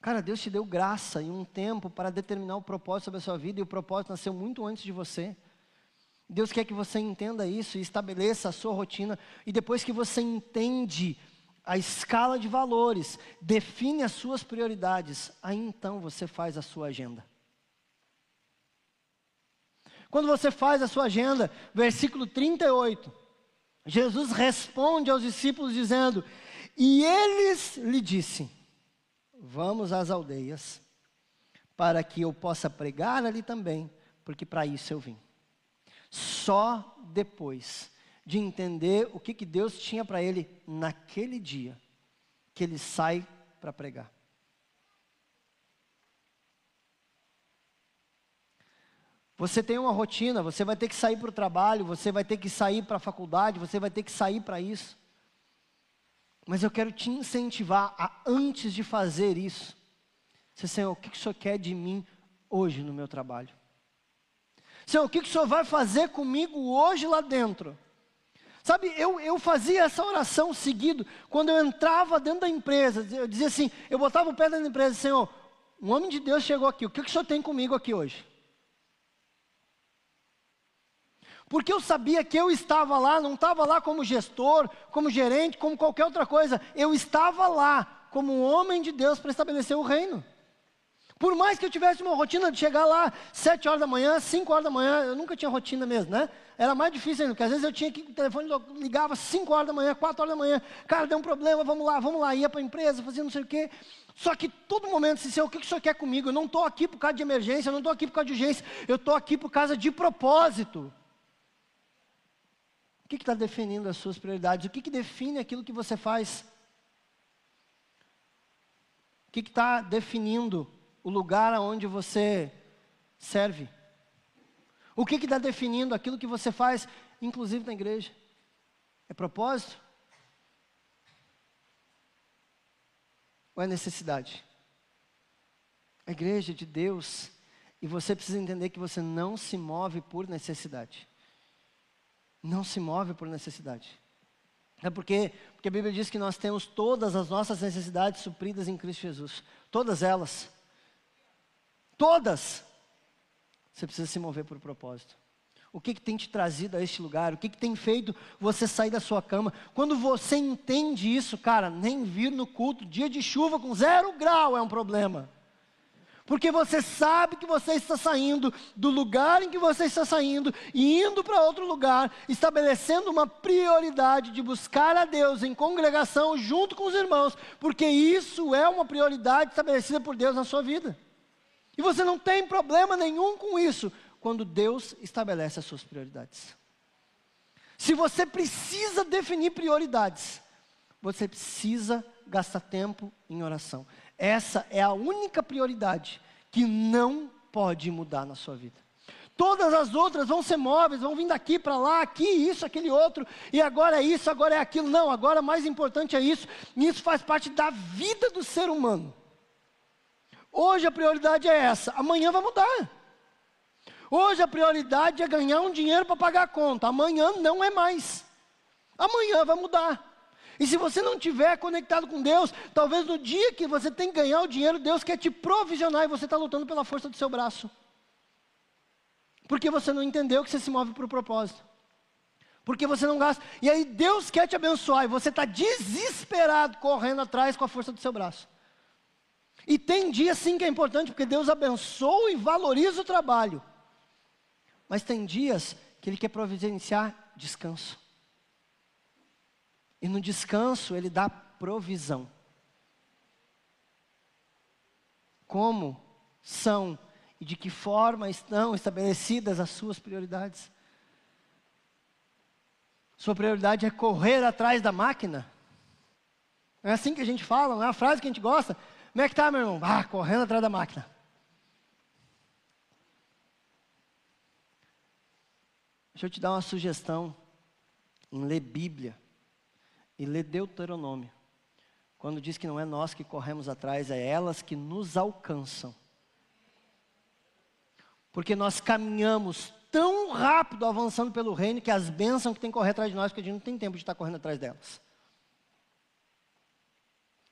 Cara, 0.00 0.20
Deus 0.20 0.40
te 0.40 0.50
deu 0.50 0.64
graça 0.64 1.22
e 1.22 1.30
um 1.30 1.44
tempo 1.44 1.88
para 1.88 2.10
determinar 2.10 2.56
o 2.56 2.62
propósito 2.62 3.04
sobre 3.04 3.18
a 3.18 3.20
sua 3.20 3.38
vida, 3.38 3.60
e 3.60 3.62
o 3.62 3.66
propósito 3.66 4.10
nasceu 4.10 4.32
muito 4.32 4.66
antes 4.66 4.82
de 4.82 4.90
você. 4.90 5.36
Deus 6.28 6.50
quer 6.50 6.64
que 6.64 6.74
você 6.74 6.98
entenda 6.98 7.46
isso 7.46 7.78
e 7.78 7.80
estabeleça 7.80 8.48
a 8.48 8.52
sua 8.52 8.74
rotina, 8.74 9.16
e 9.46 9.52
depois 9.52 9.84
que 9.84 9.92
você 9.92 10.20
entende 10.20 11.16
a 11.64 11.78
escala 11.78 12.36
de 12.36 12.48
valores, 12.48 13.16
define 13.40 14.02
as 14.02 14.10
suas 14.10 14.42
prioridades, 14.42 15.30
aí 15.40 15.56
então 15.56 16.00
você 16.00 16.26
faz 16.26 16.58
a 16.58 16.62
sua 16.62 16.88
agenda. 16.88 17.24
Quando 20.12 20.26
você 20.26 20.50
faz 20.50 20.82
a 20.82 20.86
sua 20.86 21.04
agenda, 21.04 21.50
versículo 21.72 22.26
38, 22.26 23.10
Jesus 23.86 24.30
responde 24.30 25.10
aos 25.10 25.22
discípulos 25.22 25.72
dizendo: 25.72 26.22
E 26.76 27.02
eles 27.02 27.78
lhe 27.78 27.98
disse: 27.98 28.50
vamos 29.32 29.90
às 29.90 30.10
aldeias, 30.10 30.82
para 31.74 32.04
que 32.04 32.20
eu 32.20 32.32
possa 32.34 32.68
pregar 32.68 33.24
ali 33.24 33.42
também, 33.42 33.90
porque 34.22 34.44
para 34.44 34.66
isso 34.66 34.92
eu 34.92 35.00
vim. 35.00 35.18
Só 36.10 36.94
depois 37.10 37.90
de 38.26 38.38
entender 38.38 39.08
o 39.14 39.18
que, 39.18 39.32
que 39.32 39.46
Deus 39.46 39.78
tinha 39.78 40.04
para 40.04 40.22
ele 40.22 40.46
naquele 40.66 41.40
dia, 41.40 41.80
que 42.52 42.62
ele 42.62 42.78
sai 42.78 43.26
para 43.62 43.72
pregar. 43.72 44.12
Você 49.42 49.60
tem 49.60 49.76
uma 49.76 49.90
rotina, 49.90 50.40
você 50.40 50.64
vai 50.64 50.76
ter 50.76 50.86
que 50.86 50.94
sair 50.94 51.16
para 51.16 51.28
o 51.28 51.32
trabalho, 51.32 51.84
você 51.84 52.12
vai 52.12 52.24
ter 52.24 52.36
que 52.36 52.48
sair 52.48 52.80
para 52.80 52.98
a 52.98 53.00
faculdade, 53.00 53.58
você 53.58 53.80
vai 53.80 53.90
ter 53.90 54.04
que 54.04 54.12
sair 54.12 54.40
para 54.40 54.60
isso. 54.60 54.96
Mas 56.46 56.62
eu 56.62 56.70
quero 56.70 56.92
te 56.92 57.10
incentivar 57.10 57.92
a, 57.98 58.20
antes 58.24 58.72
de 58.72 58.84
fazer 58.84 59.36
isso, 59.36 59.76
Senhor, 60.54 60.68
Senhor, 60.68 60.92
o 60.92 60.94
que, 60.94 61.10
que 61.10 61.16
o 61.16 61.20
Senhor 61.20 61.34
quer 61.34 61.58
de 61.58 61.74
mim 61.74 62.06
hoje 62.48 62.84
no 62.84 62.94
meu 62.94 63.08
trabalho? 63.08 63.48
Senhor, 64.86 65.02
o 65.02 65.08
que, 65.08 65.20
que 65.20 65.28
o 65.28 65.32
Senhor 65.32 65.48
vai 65.48 65.64
fazer 65.64 66.10
comigo 66.10 66.60
hoje 66.60 67.08
lá 67.08 67.20
dentro? 67.20 67.76
Sabe, 68.62 68.94
eu, 68.96 69.18
eu 69.18 69.40
fazia 69.40 69.82
essa 69.82 70.04
oração 70.04 70.54
seguido, 70.54 71.04
quando 71.28 71.48
eu 71.48 71.66
entrava 71.66 72.20
dentro 72.20 72.42
da 72.42 72.48
empresa, 72.48 73.04
eu 73.10 73.26
dizia 73.26 73.48
assim, 73.48 73.72
eu 73.90 73.98
botava 73.98 74.30
o 74.30 74.36
pé 74.36 74.44
dentro 74.44 74.62
da 74.62 74.68
empresa, 74.68 74.94
Senhor, 74.94 75.28
um 75.80 75.90
homem 75.90 76.08
de 76.08 76.20
Deus 76.20 76.44
chegou 76.44 76.68
aqui, 76.68 76.86
o 76.86 76.90
que, 76.90 77.02
que 77.02 77.08
o 77.08 77.12
Senhor 77.12 77.24
tem 77.24 77.42
comigo 77.42 77.74
aqui 77.74 77.92
hoje? 77.92 78.30
Porque 81.52 81.70
eu 81.70 81.80
sabia 81.80 82.24
que 82.24 82.34
eu 82.34 82.50
estava 82.50 82.98
lá, 82.98 83.20
não 83.20 83.34
estava 83.34 83.66
lá 83.66 83.78
como 83.78 84.02
gestor, 84.02 84.70
como 84.90 85.10
gerente, 85.10 85.58
como 85.58 85.76
qualquer 85.76 86.06
outra 86.06 86.24
coisa, 86.24 86.58
eu 86.74 86.94
estava 86.94 87.46
lá 87.46 88.06
como 88.10 88.32
um 88.32 88.42
homem 88.42 88.80
de 88.80 88.90
Deus 88.90 89.18
para 89.18 89.30
estabelecer 89.30 89.76
o 89.76 89.82
reino. 89.82 90.24
Por 91.18 91.34
mais 91.34 91.58
que 91.58 91.66
eu 91.66 91.70
tivesse 91.70 92.02
uma 92.02 92.16
rotina 92.16 92.50
de 92.50 92.58
chegar 92.58 92.86
lá 92.86 93.12
sete 93.34 93.68
horas 93.68 93.80
da 93.80 93.86
manhã, 93.86 94.18
cinco 94.18 94.50
horas 94.50 94.64
da 94.64 94.70
manhã, 94.70 95.04
eu 95.04 95.14
nunca 95.14 95.36
tinha 95.36 95.50
rotina 95.50 95.84
mesmo, 95.84 96.10
né? 96.10 96.30
Era 96.56 96.74
mais 96.74 96.90
difícil 96.90 97.24
ainda, 97.24 97.34
porque 97.34 97.42
às 97.42 97.50
vezes 97.50 97.64
eu 97.64 97.72
tinha 97.72 97.92
que, 97.92 98.00
o 98.00 98.14
telefone 98.14 98.48
ligava 98.78 99.14
cinco 99.14 99.52
horas 99.52 99.66
da 99.66 99.74
manhã, 99.74 99.94
quatro 99.94 100.22
horas 100.22 100.34
da 100.34 100.36
manhã, 100.36 100.62
cara, 100.86 101.06
deu 101.06 101.18
um 101.18 101.22
problema, 101.22 101.62
vamos 101.62 101.84
lá, 101.84 102.00
vamos 102.00 102.18
lá, 102.18 102.34
ia 102.34 102.48
para 102.48 102.60
a 102.60 102.64
empresa, 102.64 103.02
fazia 103.02 103.22
não 103.22 103.30
sei 103.30 103.42
o 103.42 103.46
quê. 103.46 103.68
Só 104.14 104.34
que 104.34 104.48
todo 104.48 104.88
momento, 104.88 105.18
se 105.18 105.38
o 105.38 105.50
que 105.50 105.58
o 105.58 105.64
senhor 105.64 105.82
quer 105.82 105.96
comigo? 105.96 106.30
Eu 106.30 106.32
não 106.32 106.46
estou 106.46 106.64
aqui 106.64 106.88
por 106.88 106.96
causa 106.96 107.14
de 107.14 107.22
emergência, 107.22 107.68
eu 107.68 107.72
não 107.72 107.80
estou 107.80 107.92
aqui 107.92 108.06
por 108.06 108.14
causa 108.14 108.24
de 108.28 108.32
urgência, 108.32 108.64
eu 108.88 108.96
estou 108.96 109.14
aqui 109.14 109.36
por 109.36 109.50
causa 109.50 109.76
de 109.76 109.90
propósito 109.90 110.90
que 113.16 113.22
está 113.22 113.34
definindo 113.34 113.88
as 113.88 113.96
suas 113.96 114.18
prioridades? 114.18 114.66
O 114.66 114.70
que, 114.70 114.82
que 114.82 114.90
define 114.90 115.38
aquilo 115.38 115.64
que 115.64 115.72
você 115.72 115.96
faz? 115.96 116.44
O 119.28 119.30
que 119.30 119.40
está 119.40 119.80
definindo 119.80 120.70
o 121.02 121.10
lugar 121.10 121.54
aonde 121.54 121.86
você 121.86 122.52
serve? 123.18 123.68
O 124.94 125.06
que 125.06 125.16
está 125.16 125.38
definindo 125.38 125.94
aquilo 125.94 126.18
que 126.18 126.26
você 126.26 126.50
faz, 126.52 126.88
inclusive 127.20 127.64
na 127.64 127.72
igreja? 127.72 128.12
É 129.08 129.14
propósito? 129.14 129.80
Ou 133.54 133.62
é 133.62 133.66
necessidade? 133.66 134.44
A 136.06 136.12
igreja 136.12 136.52
de 136.52 136.66
Deus, 136.66 137.30
e 137.80 137.86
você 137.86 138.14
precisa 138.14 138.38
entender 138.38 138.70
que 138.70 138.78
você 138.78 139.00
não 139.00 139.36
se 139.36 139.56
move 139.56 140.00
por 140.00 140.28
necessidade 140.28 141.08
não 142.42 142.64
se 142.64 142.80
move 142.80 143.14
por 143.14 143.28
necessidade. 143.28 144.00
É 144.82 144.90
porque, 144.90 145.32
porque 145.54 145.68
a 145.68 145.70
Bíblia 145.70 145.92
diz 145.92 146.10
que 146.10 146.18
nós 146.18 146.36
temos 146.36 146.66
todas 146.66 147.14
as 147.14 147.28
nossas 147.28 147.60
necessidades 147.60 148.20
supridas 148.20 148.66
em 148.66 148.76
Cristo 148.76 149.02
Jesus. 149.02 149.44
Todas 149.70 150.02
elas. 150.02 150.50
Todas. 151.96 152.64
Você 153.72 153.86
precisa 153.86 154.08
se 154.08 154.18
mover 154.18 154.44
por 154.44 154.58
propósito. 154.58 155.16
O 155.72 155.80
que, 155.80 155.94
que 155.94 156.02
tem 156.02 156.16
te 156.16 156.28
trazido 156.28 156.76
a 156.76 156.82
este 156.82 157.00
lugar? 157.00 157.32
O 157.32 157.38
que, 157.38 157.48
que 157.48 157.56
tem 157.56 157.74
feito 157.74 158.14
você 158.38 158.66
sair 158.66 158.90
da 158.90 159.00
sua 159.00 159.22
cama? 159.22 159.52
Quando 159.72 159.96
você 159.96 160.36
entende 160.36 161.08
isso, 161.08 161.38
cara, 161.38 161.70
nem 161.70 162.04
vir 162.04 162.30
no 162.30 162.46
culto, 162.46 162.84
dia 162.84 163.08
de 163.08 163.22
chuva 163.22 163.58
com 163.58 163.74
zero 163.74 164.12
grau 164.18 164.56
é 164.56 164.60
um 164.60 164.68
problema. 164.68 165.30
Porque 166.32 166.50
você 166.50 166.80
sabe 166.80 167.36
que 167.36 167.44
você 167.44 167.74
está 167.74 167.94
saindo 167.94 168.50
do 168.74 168.88
lugar 168.88 169.42
em 169.42 169.50
que 169.50 169.58
você 169.58 169.84
está 169.84 170.02
saindo 170.02 170.50
e 170.72 171.02
indo 171.02 171.22
para 171.22 171.42
outro 171.42 171.66
lugar, 171.66 172.10
estabelecendo 172.26 173.10
uma 173.10 173.26
prioridade 173.26 174.30
de 174.30 174.40
buscar 174.40 174.96
a 174.96 175.04
Deus 175.04 175.42
em 175.42 175.54
congregação 175.54 176.38
junto 176.38 176.74
com 176.74 176.86
os 176.86 176.94
irmãos, 176.94 177.36
porque 177.60 177.84
isso 177.84 178.54
é 178.54 178.66
uma 178.66 178.86
prioridade 178.86 179.50
estabelecida 179.50 180.00
por 180.00 180.16
Deus 180.16 180.34
na 180.34 180.42
sua 180.42 180.62
vida. 180.62 180.96
E 181.76 181.82
você 181.82 182.02
não 182.02 182.18
tem 182.18 182.46
problema 182.46 182.96
nenhum 182.96 183.36
com 183.36 183.58
isso 183.58 183.92
quando 184.18 184.42
Deus 184.42 184.96
estabelece 185.02 185.58
as 185.58 185.66
suas 185.66 185.84
prioridades. 185.84 186.56
Se 187.76 187.92
você 187.92 188.24
precisa 188.24 189.04
definir 189.04 189.50
prioridades, 189.50 190.40
você 191.02 191.28
precisa 191.28 192.02
gastar 192.26 192.60
tempo 192.60 193.12
em 193.28 193.42
oração. 193.42 193.86
Essa 194.22 194.64
é 194.70 194.80
a 194.80 194.92
única 194.92 195.42
prioridade 195.42 196.20
que 196.48 196.64
não 196.64 197.28
pode 197.50 197.90
mudar 197.90 198.24
na 198.24 198.36
sua 198.36 198.54
vida. 198.54 198.78
Todas 199.36 199.74
as 199.74 199.96
outras 199.96 200.28
vão 200.28 200.44
ser 200.44 200.56
móveis, 200.56 201.00
vão 201.00 201.16
vir 201.16 201.26
daqui 201.26 201.58
para 201.58 201.76
lá, 201.76 202.02
aqui, 202.02 202.22
isso, 202.22 202.64
aquele 202.64 202.88
outro, 202.88 203.26
e 203.52 203.60
agora 203.60 203.98
é 203.98 204.02
isso, 204.02 204.30
agora 204.30 204.54
é 204.54 204.58
aquilo. 204.58 204.88
Não, 204.88 205.10
agora 205.10 205.42
mais 205.42 205.66
importante 205.66 206.14
é 206.14 206.20
isso, 206.20 206.46
e 206.76 206.86
isso 206.86 207.02
faz 207.02 207.20
parte 207.20 207.50
da 207.50 207.70
vida 207.70 208.30
do 208.30 208.44
ser 208.44 208.70
humano. 208.70 209.12
Hoje 210.52 210.86
a 210.86 210.92
prioridade 210.92 211.48
é 211.48 211.56
essa, 211.56 211.90
amanhã 211.96 212.30
vai 212.30 212.42
mudar. 212.42 212.90
Hoje 214.08 214.40
a 214.40 214.46
prioridade 214.46 215.20
é 215.20 215.26
ganhar 215.26 215.62
um 215.62 215.72
dinheiro 215.72 216.06
para 216.06 216.14
pagar 216.14 216.42
a 216.44 216.46
conta, 216.46 216.86
amanhã 216.86 217.32
não 217.40 217.64
é 217.64 217.70
mais. 217.70 218.24
Amanhã 218.96 219.44
vai 219.44 219.56
mudar. 219.56 220.11
E 220.62 220.66
se 220.68 220.76
você 220.76 221.02
não 221.02 221.14
estiver 221.14 221.56
conectado 221.56 222.06
com 222.06 222.22
Deus, 222.22 222.54
talvez 222.72 223.04
no 223.04 223.18
dia 223.18 223.52
que 223.52 223.66
você 223.66 223.90
tem 223.90 224.12
que 224.12 224.20
ganhar 224.20 224.42
o 224.42 224.46
dinheiro, 224.46 224.78
Deus 224.78 225.02
quer 225.02 225.16
te 225.16 225.28
provisionar 225.28 226.04
e 226.04 226.06
você 226.06 226.24
está 226.24 226.36
lutando 226.36 226.64
pela 226.64 226.84
força 226.84 227.10
do 227.10 227.16
seu 227.16 227.28
braço. 227.28 227.68
Porque 229.48 229.68
você 229.68 229.92
não 229.92 230.04
entendeu 230.04 230.44
que 230.44 230.48
você 230.48 230.60
se 230.60 230.70
move 230.70 230.94
para 230.94 231.04
o 231.04 231.08
propósito. 231.08 231.60
Porque 232.64 232.86
você 232.86 233.08
não 233.08 233.18
gasta. 233.18 233.44
E 233.60 233.68
aí 233.68 233.84
Deus 233.84 234.30
quer 234.30 234.46
te 234.46 234.54
abençoar 234.54 235.02
e 235.02 235.08
você 235.08 235.30
está 235.30 235.44
desesperado 235.44 236.78
correndo 236.78 237.22
atrás 237.22 237.56
com 237.56 237.64
a 237.64 237.68
força 237.68 237.90
do 237.90 237.98
seu 237.98 238.12
braço. 238.12 238.48
E 239.66 239.80
tem 239.80 240.12
dia 240.12 240.32
sim 240.32 240.58
que 240.58 240.64
é 240.64 240.68
importante, 240.68 241.10
porque 241.10 241.26
Deus 241.26 241.48
abençoa 241.48 242.30
e 242.30 242.36
valoriza 242.36 243.00
o 243.00 243.04
trabalho. 243.04 243.60
Mas 244.88 245.02
tem 245.02 245.26
dias 245.26 245.74
que 246.00 246.08
Ele 246.08 246.16
quer 246.16 246.28
providenciar 246.28 247.32
descanso. 247.34 248.00
E 250.02 250.08
no 250.08 250.20
descanso 250.20 250.96
Ele 250.96 251.08
dá 251.08 251.30
provisão. 251.30 252.28
Como 255.46 256.02
são 256.42 256.98
e 257.40 257.44
de 257.44 257.54
que 257.54 257.70
forma 257.70 258.28
estão 258.28 258.74
estabelecidas 258.74 259.60
as 259.60 259.70
suas 259.70 260.00
prioridades? 260.00 260.72
Sua 263.16 263.34
prioridade 263.34 263.86
é 263.86 263.90
correr 263.90 264.42
atrás 264.42 264.82
da 264.82 264.90
máquina? 264.90 265.48
É 266.82 266.90
assim 266.92 267.14
que 267.14 267.20
a 267.20 267.24
gente 267.24 267.44
fala, 267.44 267.76
não 267.76 267.84
é 267.84 267.88
a 267.88 267.92
frase 267.92 268.20
que 268.20 268.26
a 268.26 268.30
gente 268.30 268.40
gosta? 268.40 268.76
Como 269.12 269.22
é 269.22 269.28
que 269.28 269.34
tá, 269.34 269.52
meu 269.52 269.60
irmão? 269.60 269.80
Ah, 269.82 270.02
correndo 270.02 270.42
atrás 270.42 270.60
da 270.60 270.68
máquina. 270.68 271.08
Deixa 276.12 276.26
eu 276.26 276.30
te 276.30 276.40
dar 276.40 276.52
uma 276.52 276.62
sugestão 276.62 277.36
em 278.32 278.44
ler 278.44 278.60
Bíblia 278.60 279.21
e 280.18 280.26
ler 280.26 280.44
Deuteronômio. 280.44 281.30
Quando 282.18 282.40
diz 282.40 282.56
que 282.56 282.66
não 282.66 282.78
é 282.78 282.84
nós 282.84 283.14
que 283.14 283.24
corremos 283.24 283.68
atrás, 283.68 284.10
é 284.10 284.24
elas 284.24 284.62
que 284.62 284.76
nos 284.76 285.16
alcançam. 285.16 285.94
Porque 288.32 288.54
nós 288.54 288.80
caminhamos 288.80 289.74
tão 289.90 290.30
rápido 290.30 290.86
avançando 290.86 291.32
pelo 291.32 291.52
reino 291.52 291.80
que 291.80 291.90
as 291.90 292.08
bênçãos 292.08 292.54
que 292.54 292.60
tem 292.60 292.70
que 292.70 292.74
correr 292.74 292.90
atrás 292.90 293.10
de 293.10 293.16
nós, 293.16 293.30
porque 293.30 293.40
a 293.40 293.44
gente 293.44 293.52
não 293.54 293.60
tem 293.60 293.76
tempo 293.76 293.96
de 293.96 294.02
estar 294.02 294.14
correndo 294.14 294.36
atrás 294.36 294.58
delas. 294.58 295.00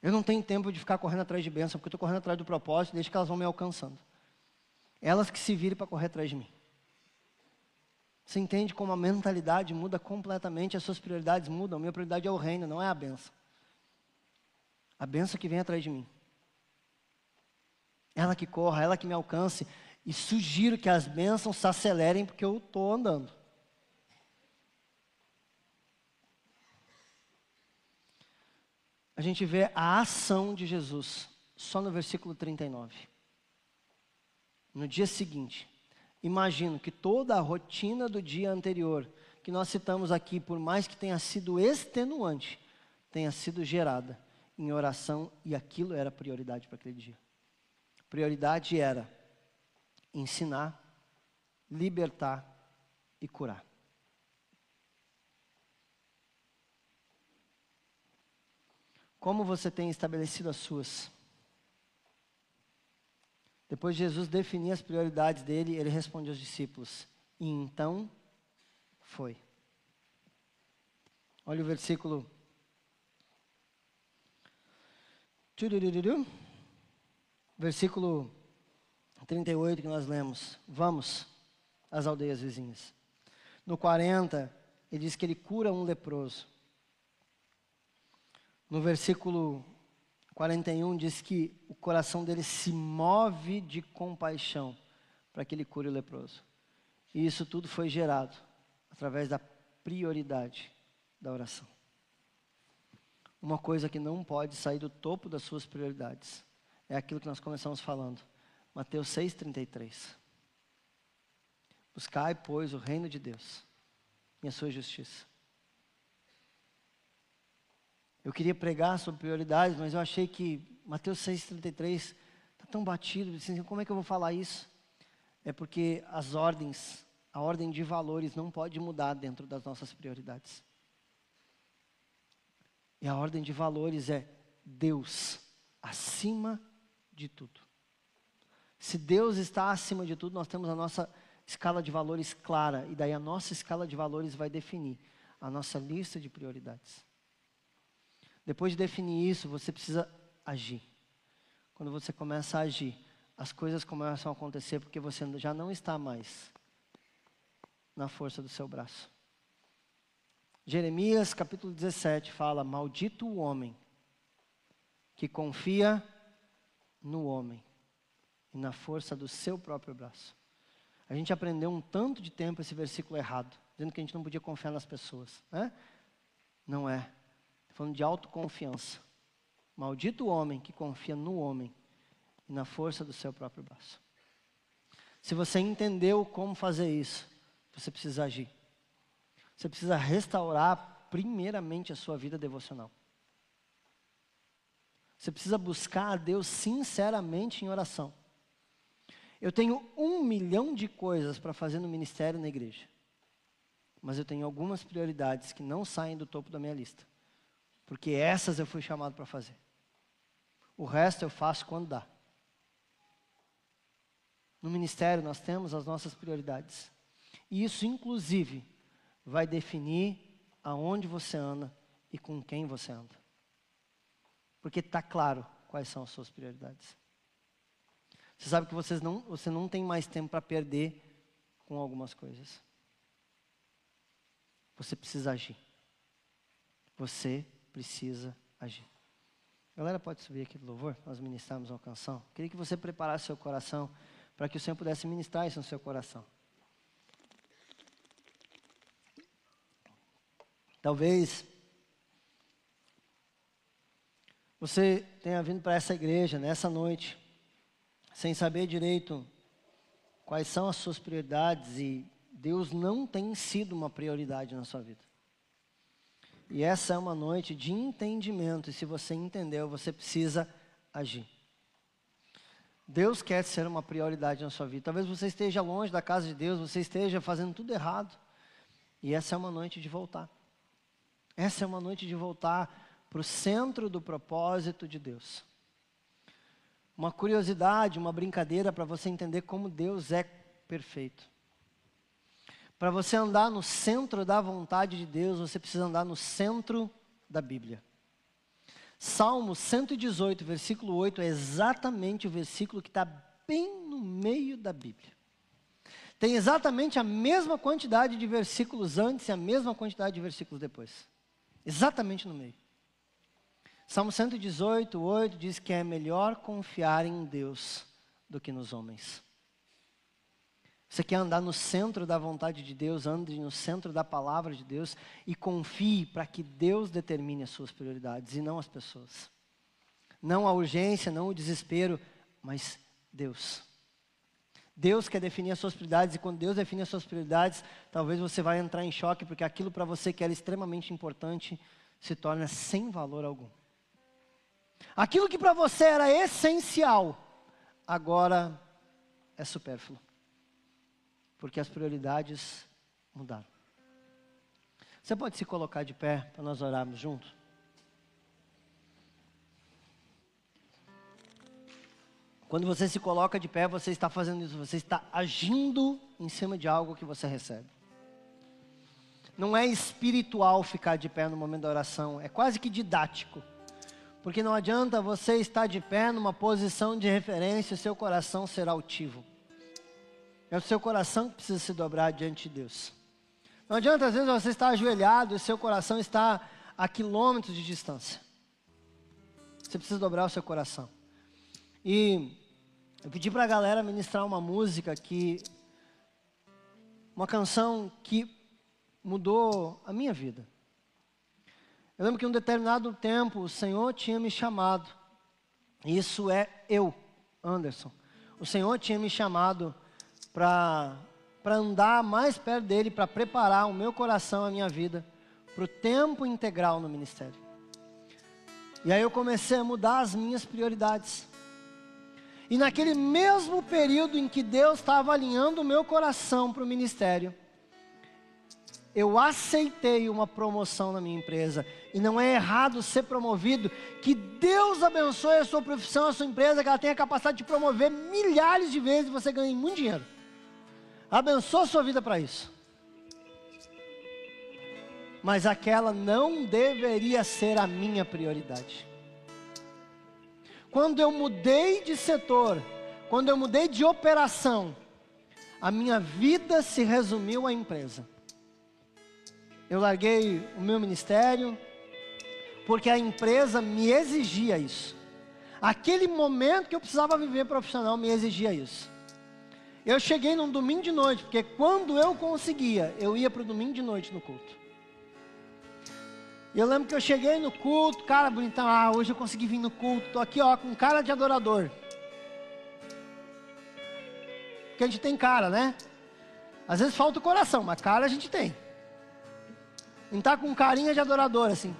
Eu 0.02 0.10
não 0.10 0.22
tenho 0.22 0.42
tempo 0.42 0.72
de 0.72 0.78
ficar 0.78 0.96
correndo 0.96 1.20
atrás 1.20 1.44
de 1.44 1.50
bênção, 1.50 1.78
porque 1.78 1.88
eu 1.88 1.90
estou 1.90 2.00
correndo 2.00 2.18
atrás 2.18 2.38
do 2.38 2.44
propósito, 2.44 2.94
desde 2.94 3.10
que 3.10 3.16
elas 3.16 3.28
vão 3.28 3.36
me 3.36 3.44
alcançando. 3.44 3.98
Elas 5.02 5.30
que 5.30 5.38
se 5.38 5.54
virem 5.54 5.76
para 5.76 5.86
correr 5.86 6.06
atrás 6.06 6.30
de 6.30 6.36
mim. 6.36 6.48
Você 8.30 8.38
entende 8.38 8.72
como 8.72 8.92
a 8.92 8.96
mentalidade 8.96 9.74
muda 9.74 9.98
completamente, 9.98 10.76
as 10.76 10.84
suas 10.84 11.00
prioridades 11.00 11.48
mudam. 11.48 11.80
Minha 11.80 11.90
prioridade 11.90 12.28
é 12.28 12.30
o 12.30 12.36
reino, 12.36 12.64
não 12.64 12.80
é 12.80 12.86
a 12.86 12.94
benção. 12.94 13.32
A 14.96 15.04
benção 15.04 15.36
que 15.36 15.48
vem 15.48 15.58
atrás 15.58 15.82
de 15.82 15.90
mim. 15.90 16.06
Ela 18.14 18.36
que 18.36 18.46
corra, 18.46 18.84
ela 18.84 18.96
que 18.96 19.04
me 19.04 19.12
alcance. 19.12 19.66
E 20.06 20.12
sugiro 20.12 20.78
que 20.78 20.88
as 20.88 21.08
bênçãos 21.08 21.56
se 21.56 21.66
acelerem, 21.66 22.24
porque 22.24 22.44
eu 22.44 22.58
estou 22.58 22.92
andando. 22.92 23.32
a 29.16 29.20
gente 29.20 29.44
vê 29.44 29.72
a 29.74 29.98
ação 29.98 30.54
de 30.54 30.66
Jesus, 30.66 31.28
só 31.56 31.82
no 31.82 31.90
versículo 31.90 32.32
39. 32.32 32.94
No 34.72 34.86
dia 34.86 35.06
seguinte, 35.06 35.68
imagino 36.22 36.78
que 36.78 36.90
toda 36.90 37.36
a 37.36 37.40
rotina 37.40 38.08
do 38.08 38.22
dia 38.22 38.50
anterior, 38.50 39.08
que 39.42 39.50
nós 39.50 39.68
citamos 39.68 40.12
aqui, 40.12 40.38
por 40.38 40.58
mais 40.58 40.86
que 40.86 40.96
tenha 40.96 41.18
sido 41.18 41.58
extenuante, 41.58 42.60
tenha 43.10 43.30
sido 43.32 43.64
gerada 43.64 44.18
em 44.58 44.72
oração 44.72 45.32
e 45.44 45.54
aquilo 45.54 45.94
era 45.94 46.10
prioridade 46.10 46.68
para 46.68 46.76
aquele 46.76 46.94
dia. 46.94 47.18
Prioridade 48.08 48.78
era 48.78 49.10
ensinar, 50.12 50.78
libertar 51.70 52.44
e 53.20 53.28
curar. 53.28 53.64
Como 59.18 59.44
você 59.44 59.70
tem 59.70 59.90
estabelecido 59.90 60.48
as 60.48 60.56
suas? 60.56 61.12
Depois 63.70 63.94
de 63.94 64.02
Jesus 64.02 64.26
definir 64.26 64.72
as 64.72 64.82
prioridades 64.82 65.44
dele, 65.44 65.76
ele 65.76 65.88
responde 65.88 66.28
aos 66.28 66.38
discípulos: 66.38 67.06
E 67.38 67.48
então 67.48 68.10
foi. 69.00 69.36
Olha 71.46 71.62
o 71.62 71.64
versículo. 71.64 72.28
Versículo 77.56 78.34
38 79.30 79.82
que 79.82 79.88
nós 79.88 80.08
lemos. 80.08 80.58
Vamos 80.66 81.24
às 81.88 82.08
aldeias 82.08 82.40
vizinhas. 82.40 82.92
No 83.64 83.78
40, 83.78 84.52
ele 84.90 85.04
diz 85.04 85.14
que 85.14 85.24
ele 85.24 85.36
cura 85.36 85.72
um 85.72 85.84
leproso. 85.84 86.48
No 88.68 88.80
versículo 88.80 89.64
41 90.40 90.96
diz 90.96 91.20
que 91.20 91.54
o 91.68 91.74
coração 91.74 92.24
dele 92.24 92.42
se 92.42 92.72
move 92.72 93.60
de 93.60 93.82
compaixão 93.82 94.74
para 95.34 95.44
que 95.44 95.54
ele 95.54 95.66
cure 95.66 95.86
o 95.86 95.92
leproso. 95.92 96.42
E 97.12 97.26
isso 97.26 97.44
tudo 97.44 97.68
foi 97.68 97.90
gerado 97.90 98.34
através 98.90 99.28
da 99.28 99.38
prioridade 99.38 100.72
da 101.20 101.30
oração. 101.30 101.68
Uma 103.42 103.58
coisa 103.58 103.86
que 103.86 103.98
não 103.98 104.24
pode 104.24 104.56
sair 104.56 104.78
do 104.78 104.88
topo 104.88 105.28
das 105.28 105.42
suas 105.42 105.66
prioridades 105.66 106.42
é 106.88 106.96
aquilo 106.96 107.20
que 107.20 107.28
nós 107.28 107.38
começamos 107.38 107.78
falando. 107.78 108.22
Mateus 108.74 109.08
6,33. 109.08 110.16
Buscai, 111.94 112.34
pois, 112.34 112.72
o 112.72 112.78
reino 112.78 113.10
de 113.10 113.18
Deus 113.18 113.62
e 114.42 114.48
a 114.48 114.52
sua 114.52 114.70
justiça. 114.70 115.26
Eu 118.30 118.32
queria 118.32 118.54
pregar 118.54 118.96
sobre 118.96 119.18
prioridades, 119.18 119.76
mas 119.76 119.92
eu 119.92 119.98
achei 119.98 120.28
que 120.28 120.62
Mateus 120.86 121.18
6,33 121.18 121.96
está 121.96 122.64
tão 122.70 122.84
batido. 122.84 123.34
Assim, 123.34 123.60
como 123.64 123.80
é 123.80 123.84
que 123.84 123.90
eu 123.90 123.96
vou 123.96 124.04
falar 124.04 124.32
isso? 124.32 124.70
É 125.44 125.52
porque 125.52 126.04
as 126.12 126.36
ordens, 126.36 127.04
a 127.32 127.40
ordem 127.40 127.72
de 127.72 127.82
valores 127.82 128.36
não 128.36 128.48
pode 128.48 128.78
mudar 128.78 129.14
dentro 129.14 129.48
das 129.48 129.64
nossas 129.64 129.92
prioridades. 129.92 130.62
E 133.02 133.08
a 133.08 133.16
ordem 133.16 133.42
de 133.42 133.52
valores 133.52 134.08
é 134.08 134.24
Deus 134.64 135.40
acima 135.82 136.62
de 137.12 137.28
tudo. 137.28 137.60
Se 138.78 138.96
Deus 138.96 139.38
está 139.38 139.72
acima 139.72 140.06
de 140.06 140.14
tudo, 140.14 140.34
nós 140.34 140.46
temos 140.46 140.68
a 140.68 140.76
nossa 140.76 141.12
escala 141.44 141.82
de 141.82 141.90
valores 141.90 142.32
clara, 142.32 142.86
e 142.86 142.94
daí 142.94 143.12
a 143.12 143.18
nossa 143.18 143.52
escala 143.52 143.88
de 143.88 143.96
valores 143.96 144.36
vai 144.36 144.48
definir 144.48 144.96
a 145.40 145.50
nossa 145.50 145.80
lista 145.80 146.20
de 146.20 146.28
prioridades. 146.28 147.09
Depois 148.50 148.72
de 148.72 148.78
definir 148.78 149.30
isso, 149.30 149.48
você 149.48 149.70
precisa 149.70 150.12
agir. 150.44 150.82
Quando 151.72 151.92
você 151.92 152.12
começa 152.12 152.58
a 152.58 152.62
agir, 152.62 152.98
as 153.38 153.52
coisas 153.52 153.84
começam 153.84 154.28
a 154.28 154.32
acontecer 154.32 154.80
porque 154.80 154.98
você 154.98 155.24
já 155.38 155.54
não 155.54 155.70
está 155.70 155.96
mais 155.96 156.50
na 157.94 158.08
força 158.08 158.42
do 158.42 158.48
seu 158.48 158.66
braço. 158.66 159.08
Jeremias 160.66 161.32
capítulo 161.32 161.72
17 161.72 162.32
fala: 162.32 162.64
Maldito 162.64 163.24
o 163.24 163.36
homem 163.36 163.76
que 165.14 165.28
confia 165.28 166.02
no 167.00 167.26
homem 167.26 167.62
e 168.52 168.58
na 168.58 168.72
força 168.72 169.14
do 169.14 169.28
seu 169.28 169.56
próprio 169.56 169.94
braço. 169.94 170.34
A 171.08 171.14
gente 171.14 171.32
aprendeu 171.32 171.70
um 171.70 171.80
tanto 171.80 172.20
de 172.20 172.32
tempo 172.32 172.62
esse 172.62 172.74
versículo 172.74 173.16
errado, 173.16 173.56
dizendo 173.76 173.92
que 173.92 174.00
a 174.00 174.02
gente 174.02 174.14
não 174.16 174.24
podia 174.24 174.40
confiar 174.40 174.72
nas 174.72 174.84
pessoas. 174.84 175.40
Né? 175.52 175.72
Não 176.66 176.88
é 176.88 177.12
falando 177.72 177.94
de 177.94 178.02
autoconfiança. 178.02 179.00
Maldito 179.76 180.26
o 180.26 180.28
homem 180.28 180.60
que 180.60 180.72
confia 180.72 181.16
no 181.16 181.36
homem 181.36 181.74
e 182.48 182.52
na 182.52 182.64
força 182.64 183.04
do 183.04 183.12
seu 183.12 183.32
próprio 183.32 183.62
braço. 183.62 184.00
Se 185.20 185.34
você 185.34 185.58
entendeu 185.58 186.24
como 186.24 186.54
fazer 186.54 186.90
isso, 186.90 187.28
você 187.72 187.90
precisa 187.90 188.24
agir. 188.24 188.48
Você 189.56 189.68
precisa 189.68 189.96
restaurar 189.96 191.08
primeiramente 191.10 191.92
a 191.92 191.96
sua 191.96 192.16
vida 192.16 192.38
devocional. 192.38 192.90
Você 195.18 195.30
precisa 195.30 195.58
buscar 195.58 196.12
a 196.12 196.16
Deus 196.16 196.46
sinceramente 196.46 197.64
em 197.64 197.68
oração. 197.68 198.12
Eu 199.40 199.52
tenho 199.52 199.86
um 199.96 200.22
milhão 200.22 200.74
de 200.74 200.88
coisas 200.88 201.38
para 201.38 201.52
fazer 201.52 201.78
no 201.78 201.88
ministério 201.88 202.40
na 202.40 202.48
igreja. 202.48 202.88
Mas 204.00 204.18
eu 204.18 204.24
tenho 204.24 204.46
algumas 204.46 204.82
prioridades 204.82 205.52
que 205.52 205.62
não 205.62 205.84
saem 205.84 206.16
do 206.16 206.24
topo 206.26 206.50
da 206.50 206.58
minha 206.58 206.74
lista. 206.74 207.06
Porque 207.90 208.12
essas 208.12 208.60
eu 208.60 208.66
fui 208.66 208.80
chamado 208.80 209.16
para 209.16 209.26
fazer. 209.26 209.56
O 210.76 210.84
resto 210.84 211.24
eu 211.24 211.28
faço 211.28 211.66
quando 211.66 211.88
dá. 211.88 212.06
No 214.62 214.70
ministério 214.70 215.24
nós 215.24 215.40
temos 215.40 215.74
as 215.74 215.84
nossas 215.84 216.14
prioridades. 216.14 216.88
E 217.50 217.64
isso, 217.64 217.84
inclusive, 217.84 218.64
vai 219.26 219.44
definir 219.44 220.16
aonde 220.62 221.08
você 221.08 221.36
anda 221.36 221.76
e 222.12 222.16
com 222.16 222.40
quem 222.40 222.64
você 222.64 222.92
anda. 222.92 223.18
Porque 224.62 224.78
está 224.78 225.02
claro 225.02 225.44
quais 225.66 225.88
são 225.88 226.04
as 226.04 226.10
suas 226.10 226.30
prioridades. 226.30 226.96
Você 228.38 228.50
sabe 228.50 228.68
que 228.68 228.74
vocês 228.74 229.00
não, 229.00 229.22
você 229.22 229.50
não 229.50 229.68
tem 229.68 229.82
mais 229.82 230.06
tempo 230.06 230.28
para 230.28 230.40
perder 230.40 231.26
com 231.66 231.76
algumas 231.76 232.14
coisas. 232.14 232.62
Você 234.76 234.94
precisa 234.94 235.32
agir. 235.32 235.56
Você 236.96 237.44
precisa 237.70 238.36
agir. 238.60 238.86
Galera, 239.76 239.98
pode 239.98 240.20
subir 240.20 240.42
aqui 240.42 240.58
do 240.58 240.66
louvor, 240.66 240.96
nós 241.06 241.20
ministrarmos 241.20 241.70
uma 241.70 241.78
canção. 241.78 242.22
Queria 242.34 242.50
que 242.50 242.56
você 242.56 242.76
preparasse 242.76 243.26
seu 243.26 243.36
coração 243.36 243.90
para 244.36 244.48
que 244.48 244.56
o 244.56 244.60
Senhor 244.60 244.76
pudesse 244.76 245.06
ministrar 245.06 245.46
isso 245.46 245.58
no 245.58 245.64
seu 245.64 245.78
coração. 245.78 246.24
Talvez 250.82 251.44
você 254.58 255.06
tenha 255.22 255.42
vindo 255.42 255.62
para 255.62 255.74
essa 255.74 255.94
igreja 255.94 256.38
nessa 256.38 256.68
noite, 256.68 257.18
sem 258.14 258.34
saber 258.34 258.66
direito 258.66 259.26
quais 260.24 260.46
são 260.46 260.68
as 260.68 260.76
suas 260.76 260.98
prioridades 260.98 261.78
e 261.78 262.06
Deus 262.32 262.72
não 262.72 263.06
tem 263.06 263.34
sido 263.34 263.74
uma 263.74 263.90
prioridade 263.90 264.54
na 264.54 264.64
sua 264.64 264.80
vida. 264.80 265.09
E 266.50 266.64
essa 266.64 266.94
é 266.94 266.98
uma 266.98 267.14
noite 267.14 267.54
de 267.54 267.72
entendimento, 267.72 268.70
e 268.70 268.72
se 268.72 268.84
você 268.84 269.14
entendeu, 269.14 269.68
você 269.68 269.92
precisa 269.92 270.52
agir. 270.92 271.24
Deus 272.86 273.22
quer 273.22 273.44
ser 273.44 273.68
uma 273.68 273.84
prioridade 273.84 274.42
na 274.42 274.50
sua 274.50 274.66
vida. 274.66 274.86
Talvez 274.86 275.06
você 275.06 275.28
esteja 275.28 275.62
longe 275.62 275.92
da 275.92 276.02
casa 276.02 276.26
de 276.26 276.34
Deus, 276.34 276.58
você 276.58 276.80
esteja 276.80 277.20
fazendo 277.20 277.54
tudo 277.54 277.72
errado. 277.72 278.18
E 279.00 279.14
essa 279.14 279.36
é 279.36 279.38
uma 279.38 279.52
noite 279.52 279.80
de 279.80 279.88
voltar. 279.88 280.28
Essa 281.36 281.62
é 281.62 281.66
uma 281.68 281.80
noite 281.80 282.04
de 282.04 282.16
voltar 282.16 282.68
para 283.08 283.20
o 283.20 283.24
centro 283.24 283.88
do 283.88 284.00
propósito 284.00 284.88
de 284.88 284.98
Deus. 284.98 285.44
Uma 286.98 287.12
curiosidade, 287.12 287.96
uma 287.96 288.12
brincadeira 288.12 288.72
para 288.72 288.84
você 288.84 289.08
entender 289.08 289.42
como 289.42 289.70
Deus 289.70 290.10
é 290.10 290.24
perfeito. 290.66 291.29
Para 292.80 292.90
você 292.90 293.14
andar 293.14 293.50
no 293.50 293.62
centro 293.62 294.24
da 294.24 294.40
vontade 294.40 294.96
de 294.96 295.04
Deus, 295.04 295.38
você 295.38 295.58
precisa 295.58 295.84
andar 295.84 296.02
no 296.02 296.16
centro 296.16 296.90
da 297.28 297.42
Bíblia. 297.42 297.84
Salmo 298.98 299.54
118, 299.54 300.42
versículo 300.46 300.94
8, 300.94 301.20
é 301.20 301.26
exatamente 301.26 302.26
o 302.26 302.30
versículo 302.30 302.80
que 302.80 302.88
está 302.88 303.04
bem 303.46 303.86
no 303.86 304.00
meio 304.00 304.56
da 304.56 304.72
Bíblia. 304.72 305.12
Tem 306.18 306.36
exatamente 306.36 306.98
a 306.98 307.04
mesma 307.04 307.58
quantidade 307.58 308.16
de 308.16 308.26
versículos 308.26 308.96
antes 308.96 309.28
e 309.28 309.32
a 309.32 309.36
mesma 309.36 309.74
quantidade 309.74 310.14
de 310.14 310.20
versículos 310.22 310.58
depois. 310.58 311.06
Exatamente 311.66 312.26
no 312.26 312.32
meio. 312.32 312.54
Salmo 313.86 314.10
118, 314.10 314.98
8 314.98 315.36
diz 315.36 315.58
que 315.58 315.74
é 315.74 315.84
melhor 315.84 316.36
confiar 316.36 317.04
em 317.04 317.26
Deus 317.26 317.84
do 318.26 318.40
que 318.40 318.50
nos 318.50 318.72
homens. 318.72 319.22
Você 320.90 321.04
quer 321.04 321.14
andar 321.14 321.40
no 321.40 321.52
centro 321.52 322.04
da 322.04 322.18
vontade 322.18 322.64
de 322.64 322.74
Deus, 322.74 323.06
ande 323.06 323.38
no 323.38 323.52
centro 323.52 323.92
da 323.92 324.02
palavra 324.02 324.52
de 324.52 324.64
Deus 324.64 324.96
e 325.24 325.36
confie 325.36 326.04
para 326.04 326.26
que 326.26 326.42
Deus 326.42 326.90
determine 326.90 327.44
as 327.44 327.50
suas 327.50 327.70
prioridades 327.70 328.34
e 328.34 328.42
não 328.42 328.58
as 328.58 328.66
pessoas. 328.66 329.30
Não 330.20 330.48
a 330.48 330.52
urgência, 330.52 331.12
não 331.12 331.28
o 331.28 331.34
desespero, 331.34 331.98
mas 332.42 332.76
Deus. 333.12 333.62
Deus 334.74 335.08
quer 335.08 335.20
definir 335.20 335.52
as 335.52 335.60
suas 335.60 335.74
prioridades 335.74 336.16
e 336.16 336.18
quando 336.18 336.38
Deus 336.38 336.56
define 336.56 336.82
as 336.82 336.88
suas 336.88 337.06
prioridades, 337.06 337.62
talvez 337.92 338.18
você 338.18 338.42
vai 338.42 338.58
entrar 338.58 338.84
em 338.84 338.90
choque 338.90 339.24
porque 339.24 339.44
aquilo 339.44 339.70
para 339.70 339.84
você 339.84 340.12
que 340.12 340.24
era 340.24 340.32
extremamente 340.32 340.92
importante 340.92 341.60
se 342.00 342.16
torna 342.16 342.48
sem 342.48 342.90
valor 342.90 343.24
algum. 343.24 343.48
Aquilo 344.96 345.28
que 345.28 345.38
para 345.38 345.52
você 345.52 345.84
era 345.84 346.10
essencial, 346.10 347.46
agora 347.86 348.60
é 349.36 349.44
supérfluo. 349.44 350.09
Porque 351.40 351.58
as 351.58 351.68
prioridades 351.68 352.66
mudaram. 353.14 353.44
Você 355.02 355.16
pode 355.16 355.36
se 355.36 355.44
colocar 355.44 355.82
de 355.82 355.94
pé 355.94 356.30
para 356.32 356.44
nós 356.44 356.60
orarmos 356.62 356.98
juntos? 356.98 357.34
Quando 362.48 362.66
você 362.66 362.88
se 362.88 362.98
coloca 362.98 363.38
de 363.38 363.48
pé, 363.48 363.66
você 363.68 363.92
está 363.92 364.10
fazendo 364.10 364.44
isso, 364.44 364.58
você 364.58 364.76
está 364.76 365.04
agindo 365.12 365.98
em 366.18 366.28
cima 366.28 366.58
de 366.58 366.66
algo 366.68 366.96
que 366.96 367.04
você 367.04 367.26
recebe. 367.26 367.68
Não 369.38 369.56
é 369.56 369.64
espiritual 369.64 370.62
ficar 370.62 370.96
de 370.96 371.08
pé 371.08 371.28
no 371.28 371.36
momento 371.36 371.62
da 371.62 371.70
oração, 371.70 372.20
é 372.20 372.28
quase 372.28 372.58
que 372.58 372.68
didático. 372.68 373.40
Porque 374.22 374.42
não 374.42 374.52
adianta 374.52 375.00
você 375.00 375.36
estar 375.36 375.66
de 375.66 375.80
pé 375.80 376.12
numa 376.12 376.32
posição 376.32 376.98
de 376.98 377.08
referência, 377.08 377.74
o 377.74 377.78
seu 377.78 377.96
coração 377.96 378.46
será 378.46 378.72
altivo. 378.72 379.24
É 380.50 380.56
o 380.56 380.60
seu 380.60 380.80
coração 380.80 381.28
que 381.28 381.36
precisa 381.36 381.60
se 381.60 381.72
dobrar 381.72 382.10
diante 382.10 382.48
de 382.48 382.56
Deus. 382.56 382.92
Não 383.68 383.76
adianta, 383.76 384.06
às 384.06 384.14
vezes, 384.14 384.28
você 384.28 384.48
estar 384.50 384.68
ajoelhado 384.70 385.34
e 385.34 385.38
seu 385.38 385.56
coração 385.56 385.96
está 385.96 386.40
a 386.76 386.88
quilômetros 386.88 387.54
de 387.54 387.64
distância. 387.64 388.20
Você 389.62 389.78
precisa 389.78 390.00
dobrar 390.00 390.24
o 390.24 390.28
seu 390.28 390.42
coração. 390.42 390.88
E 391.84 392.36
eu 393.04 393.10
pedi 393.10 393.30
para 393.30 393.44
a 393.44 393.46
galera 393.46 393.80
ministrar 393.80 394.26
uma 394.26 394.40
música 394.40 394.96
que. 394.96 395.40
Uma 397.14 397.28
canção 397.28 397.92
que 398.02 398.28
mudou 399.04 399.80
a 399.86 399.92
minha 399.92 400.12
vida. 400.12 400.46
Eu 401.96 402.04
lembro 402.04 402.18
que 402.18 402.24
em 402.24 402.28
um 402.28 402.32
determinado 402.32 402.92
tempo 402.94 403.40
o 403.40 403.48
Senhor 403.48 403.94
tinha 403.94 404.18
me 404.18 404.30
chamado. 404.30 404.88
Isso 405.84 406.28
é 406.28 406.48
eu, 406.68 406.92
Anderson. 407.44 407.92
O 408.38 408.46
Senhor 408.46 408.78
tinha 408.78 408.98
me 408.98 409.08
chamado 409.08 409.74
para 410.32 410.96
andar 411.44 412.02
mais 412.02 412.38
perto 412.38 412.64
dele, 412.64 412.90
para 412.90 413.06
preparar 413.06 413.68
o 413.68 413.74
meu 413.74 413.92
coração, 413.92 414.44
a 414.44 414.50
minha 414.50 414.68
vida, 414.68 415.04
para 415.54 415.64
o 415.64 415.68
tempo 415.68 416.24
integral 416.24 416.80
no 416.80 416.88
ministério. 416.88 417.34
E 418.84 418.92
aí 418.92 419.02
eu 419.02 419.10
comecei 419.10 419.58
a 419.58 419.64
mudar 419.64 420.00
as 420.00 420.14
minhas 420.14 420.44
prioridades. 420.44 421.28
E 422.48 422.56
naquele 422.56 422.94
mesmo 422.94 423.62
período 423.62 424.18
em 424.18 424.28
que 424.28 424.42
Deus 424.42 424.78
estava 424.78 425.12
alinhando 425.12 425.60
o 425.60 425.64
meu 425.64 425.84
coração 425.84 426.52
para 426.52 426.62
o 426.62 426.66
ministério, 426.66 427.34
eu 428.94 429.18
aceitei 429.18 430.08
uma 430.08 430.26
promoção 430.26 430.92
na 430.92 431.00
minha 431.00 431.18
empresa. 431.18 431.64
E 431.94 432.00
não 432.00 432.20
é 432.20 432.34
errado 432.34 432.82
ser 432.82 433.04
promovido. 433.04 433.70
Que 434.02 434.14
Deus 434.14 434.82
abençoe 434.82 435.38
a 435.38 435.44
sua 435.44 435.62
profissão, 435.62 436.08
a 436.08 436.12
sua 436.12 436.26
empresa, 436.26 436.62
que 436.62 436.68
ela 436.68 436.78
tenha 436.78 436.92
a 436.92 436.96
capacidade 436.96 437.38
de 437.38 437.44
promover 437.44 437.90
milhares 437.90 438.72
de 438.72 438.80
vezes 438.80 439.08
e 439.08 439.12
você 439.12 439.30
ganhe 439.30 439.54
muito 439.54 439.76
dinheiro. 439.76 440.04
Abençoe 441.10 441.62
a 441.62 441.66
sua 441.66 441.82
vida 441.82 442.00
para 442.00 442.18
isso. 442.18 442.52
Mas 445.22 445.44
aquela 445.44 445.92
não 445.92 446.44
deveria 446.44 447.24
ser 447.24 447.58
a 447.58 447.66
minha 447.66 448.04
prioridade. 448.04 448.86
Quando 450.70 451.00
eu 451.00 451.10
mudei 451.10 451.82
de 451.82 451.96
setor, 451.96 452.62
quando 453.08 453.28
eu 453.28 453.36
mudei 453.36 453.66
de 453.66 453.84
operação, 453.84 454.74
a 455.60 455.70
minha 455.70 455.98
vida 455.98 456.62
se 456.62 456.84
resumiu 456.84 457.46
à 457.46 457.52
empresa 457.52 458.06
eu 459.70 459.78
larguei 459.78 460.44
o 460.58 460.60
meu 460.60 460.80
ministério, 460.80 461.56
porque 462.66 462.90
a 462.90 462.98
empresa 462.98 463.62
me 463.62 463.88
exigia 463.92 464.58
isso. 464.58 464.96
Aquele 465.62 466.08
momento 466.08 466.68
que 466.68 466.74
eu 466.74 466.80
precisava 466.80 467.16
viver 467.16 467.44
profissional 467.44 467.96
me 467.96 468.08
exigia 468.08 468.52
isso. 468.52 468.89
Eu 469.84 469.98
cheguei 469.98 470.36
num 470.36 470.50
domingo 470.50 470.82
de 470.82 470.92
noite, 470.92 471.22
porque 471.22 471.42
quando 471.42 471.98
eu 471.98 472.14
conseguia, 472.14 472.94
eu 472.98 473.16
ia 473.16 473.30
para 473.30 473.42
o 473.42 473.44
domingo 473.44 473.72
de 473.72 473.82
noite 473.82 474.12
no 474.12 474.20
culto. 474.20 474.60
Eu 476.54 476.66
lembro 476.66 476.88
que 476.88 476.94
eu 476.94 477.00
cheguei 477.00 477.38
no 477.38 477.50
culto, 477.50 478.04
cara 478.04 478.28
bonitão, 478.28 478.66
ah, 478.66 478.90
hoje 478.94 479.12
eu 479.12 479.16
consegui 479.16 479.46
vir 479.46 479.58
no 479.58 479.70
culto, 479.70 480.10
tô 480.12 480.18
aqui 480.18 480.40
ó, 480.40 480.56
com 480.56 480.74
cara 480.74 481.00
de 481.00 481.10
adorador. 481.10 481.70
Porque 484.70 484.84
a 484.84 484.86
gente 484.86 485.00
tem 485.00 485.16
cara, 485.16 485.48
né? 485.48 485.74
Às 486.66 486.80
vezes 486.80 486.94
falta 486.94 487.18
o 487.18 487.22
coração, 487.22 487.62
mas 487.62 487.80
cara 487.80 488.04
a 488.04 488.08
gente 488.08 488.28
tem. 488.28 488.54
Não 490.10 490.18
está 490.18 490.36
com 490.36 490.54
carinha 490.54 490.92
de 490.92 491.00
adorador 491.00 491.50
assim. 491.50 491.74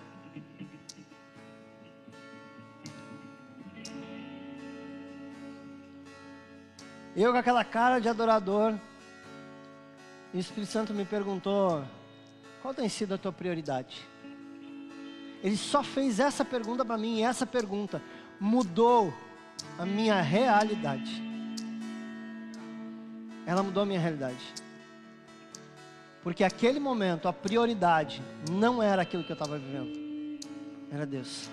Eu 7.20 7.32
com 7.32 7.38
aquela 7.38 7.62
cara 7.62 7.98
de 7.98 8.08
adorador. 8.08 8.74
E 10.32 10.38
o 10.38 10.40
Espírito 10.40 10.72
Santo 10.72 10.94
me 10.94 11.04
perguntou: 11.04 11.84
qual 12.62 12.72
tem 12.72 12.88
sido 12.88 13.12
a 13.12 13.18
tua 13.18 13.30
prioridade? 13.30 14.08
Ele 15.42 15.56
só 15.56 15.82
fez 15.82 16.18
essa 16.18 16.46
pergunta 16.46 16.82
para 16.82 16.96
mim, 16.96 17.18
e 17.18 17.22
essa 17.22 17.44
pergunta 17.44 18.00
mudou 18.40 19.12
a 19.78 19.84
minha 19.84 20.22
realidade. 20.22 21.22
Ela 23.44 23.62
mudou 23.62 23.82
a 23.82 23.86
minha 23.86 24.00
realidade. 24.00 24.54
Porque 26.22 26.42
aquele 26.42 26.80
momento, 26.80 27.28
a 27.28 27.34
prioridade 27.34 28.22
não 28.50 28.82
era 28.82 29.02
aquilo 29.02 29.24
que 29.24 29.32
eu 29.32 29.34
estava 29.34 29.58
vivendo, 29.58 30.40
era 30.90 31.04
Deus. 31.04 31.50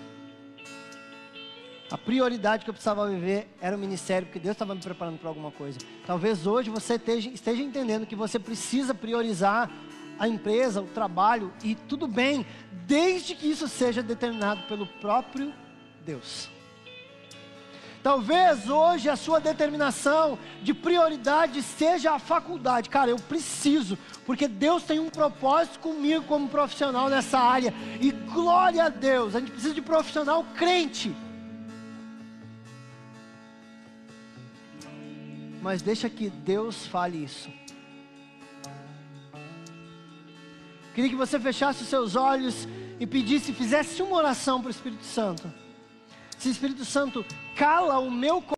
A 1.90 1.96
prioridade 1.96 2.64
que 2.64 2.70
eu 2.70 2.74
precisava 2.74 3.08
viver 3.08 3.48
era 3.60 3.74
o 3.74 3.78
ministério, 3.78 4.26
porque 4.26 4.38
Deus 4.38 4.54
estava 4.54 4.74
me 4.74 4.80
preparando 4.80 5.18
para 5.18 5.28
alguma 5.28 5.50
coisa. 5.50 5.78
Talvez 6.06 6.46
hoje 6.46 6.68
você 6.68 6.94
esteja, 6.94 7.30
esteja 7.30 7.62
entendendo 7.62 8.06
que 8.06 8.14
você 8.14 8.38
precisa 8.38 8.94
priorizar 8.94 9.70
a 10.18 10.28
empresa, 10.28 10.82
o 10.82 10.86
trabalho, 10.86 11.52
e 11.64 11.74
tudo 11.74 12.06
bem, 12.06 12.44
desde 12.86 13.34
que 13.34 13.50
isso 13.50 13.66
seja 13.68 14.02
determinado 14.02 14.62
pelo 14.64 14.86
próprio 14.86 15.54
Deus. 16.04 16.50
Talvez 18.02 18.68
hoje 18.68 19.08
a 19.08 19.16
sua 19.16 19.40
determinação 19.40 20.38
de 20.62 20.74
prioridade 20.74 21.62
seja 21.62 22.12
a 22.12 22.18
faculdade. 22.18 22.90
Cara, 22.90 23.10
eu 23.10 23.16
preciso, 23.16 23.98
porque 24.26 24.46
Deus 24.46 24.82
tem 24.82 24.98
um 24.98 25.10
propósito 25.10 25.78
comigo 25.80 26.24
como 26.24 26.48
profissional 26.48 27.08
nessa 27.08 27.38
área. 27.38 27.72
E 28.00 28.10
glória 28.10 28.84
a 28.84 28.88
Deus, 28.88 29.34
a 29.34 29.40
gente 29.40 29.52
precisa 29.52 29.74
de 29.74 29.82
profissional 29.82 30.44
crente. 30.56 31.14
Mas 35.60 35.82
deixa 35.82 36.08
que 36.08 36.30
Deus 36.30 36.86
fale 36.86 37.24
isso. 37.24 37.50
Queria 40.94 41.10
que 41.10 41.16
você 41.16 41.38
fechasse 41.38 41.82
os 41.82 41.88
seus 41.88 42.16
olhos 42.16 42.66
e 42.98 43.06
pedisse, 43.06 43.52
fizesse 43.52 44.02
uma 44.02 44.16
oração 44.16 44.60
para 44.60 44.68
o 44.68 44.70
Espírito 44.70 45.04
Santo. 45.04 45.52
Se 46.36 46.48
o 46.48 46.50
Espírito 46.50 46.84
Santo 46.84 47.24
cala 47.56 47.98
o 47.98 48.10
meu 48.10 48.40
coração, 48.40 48.56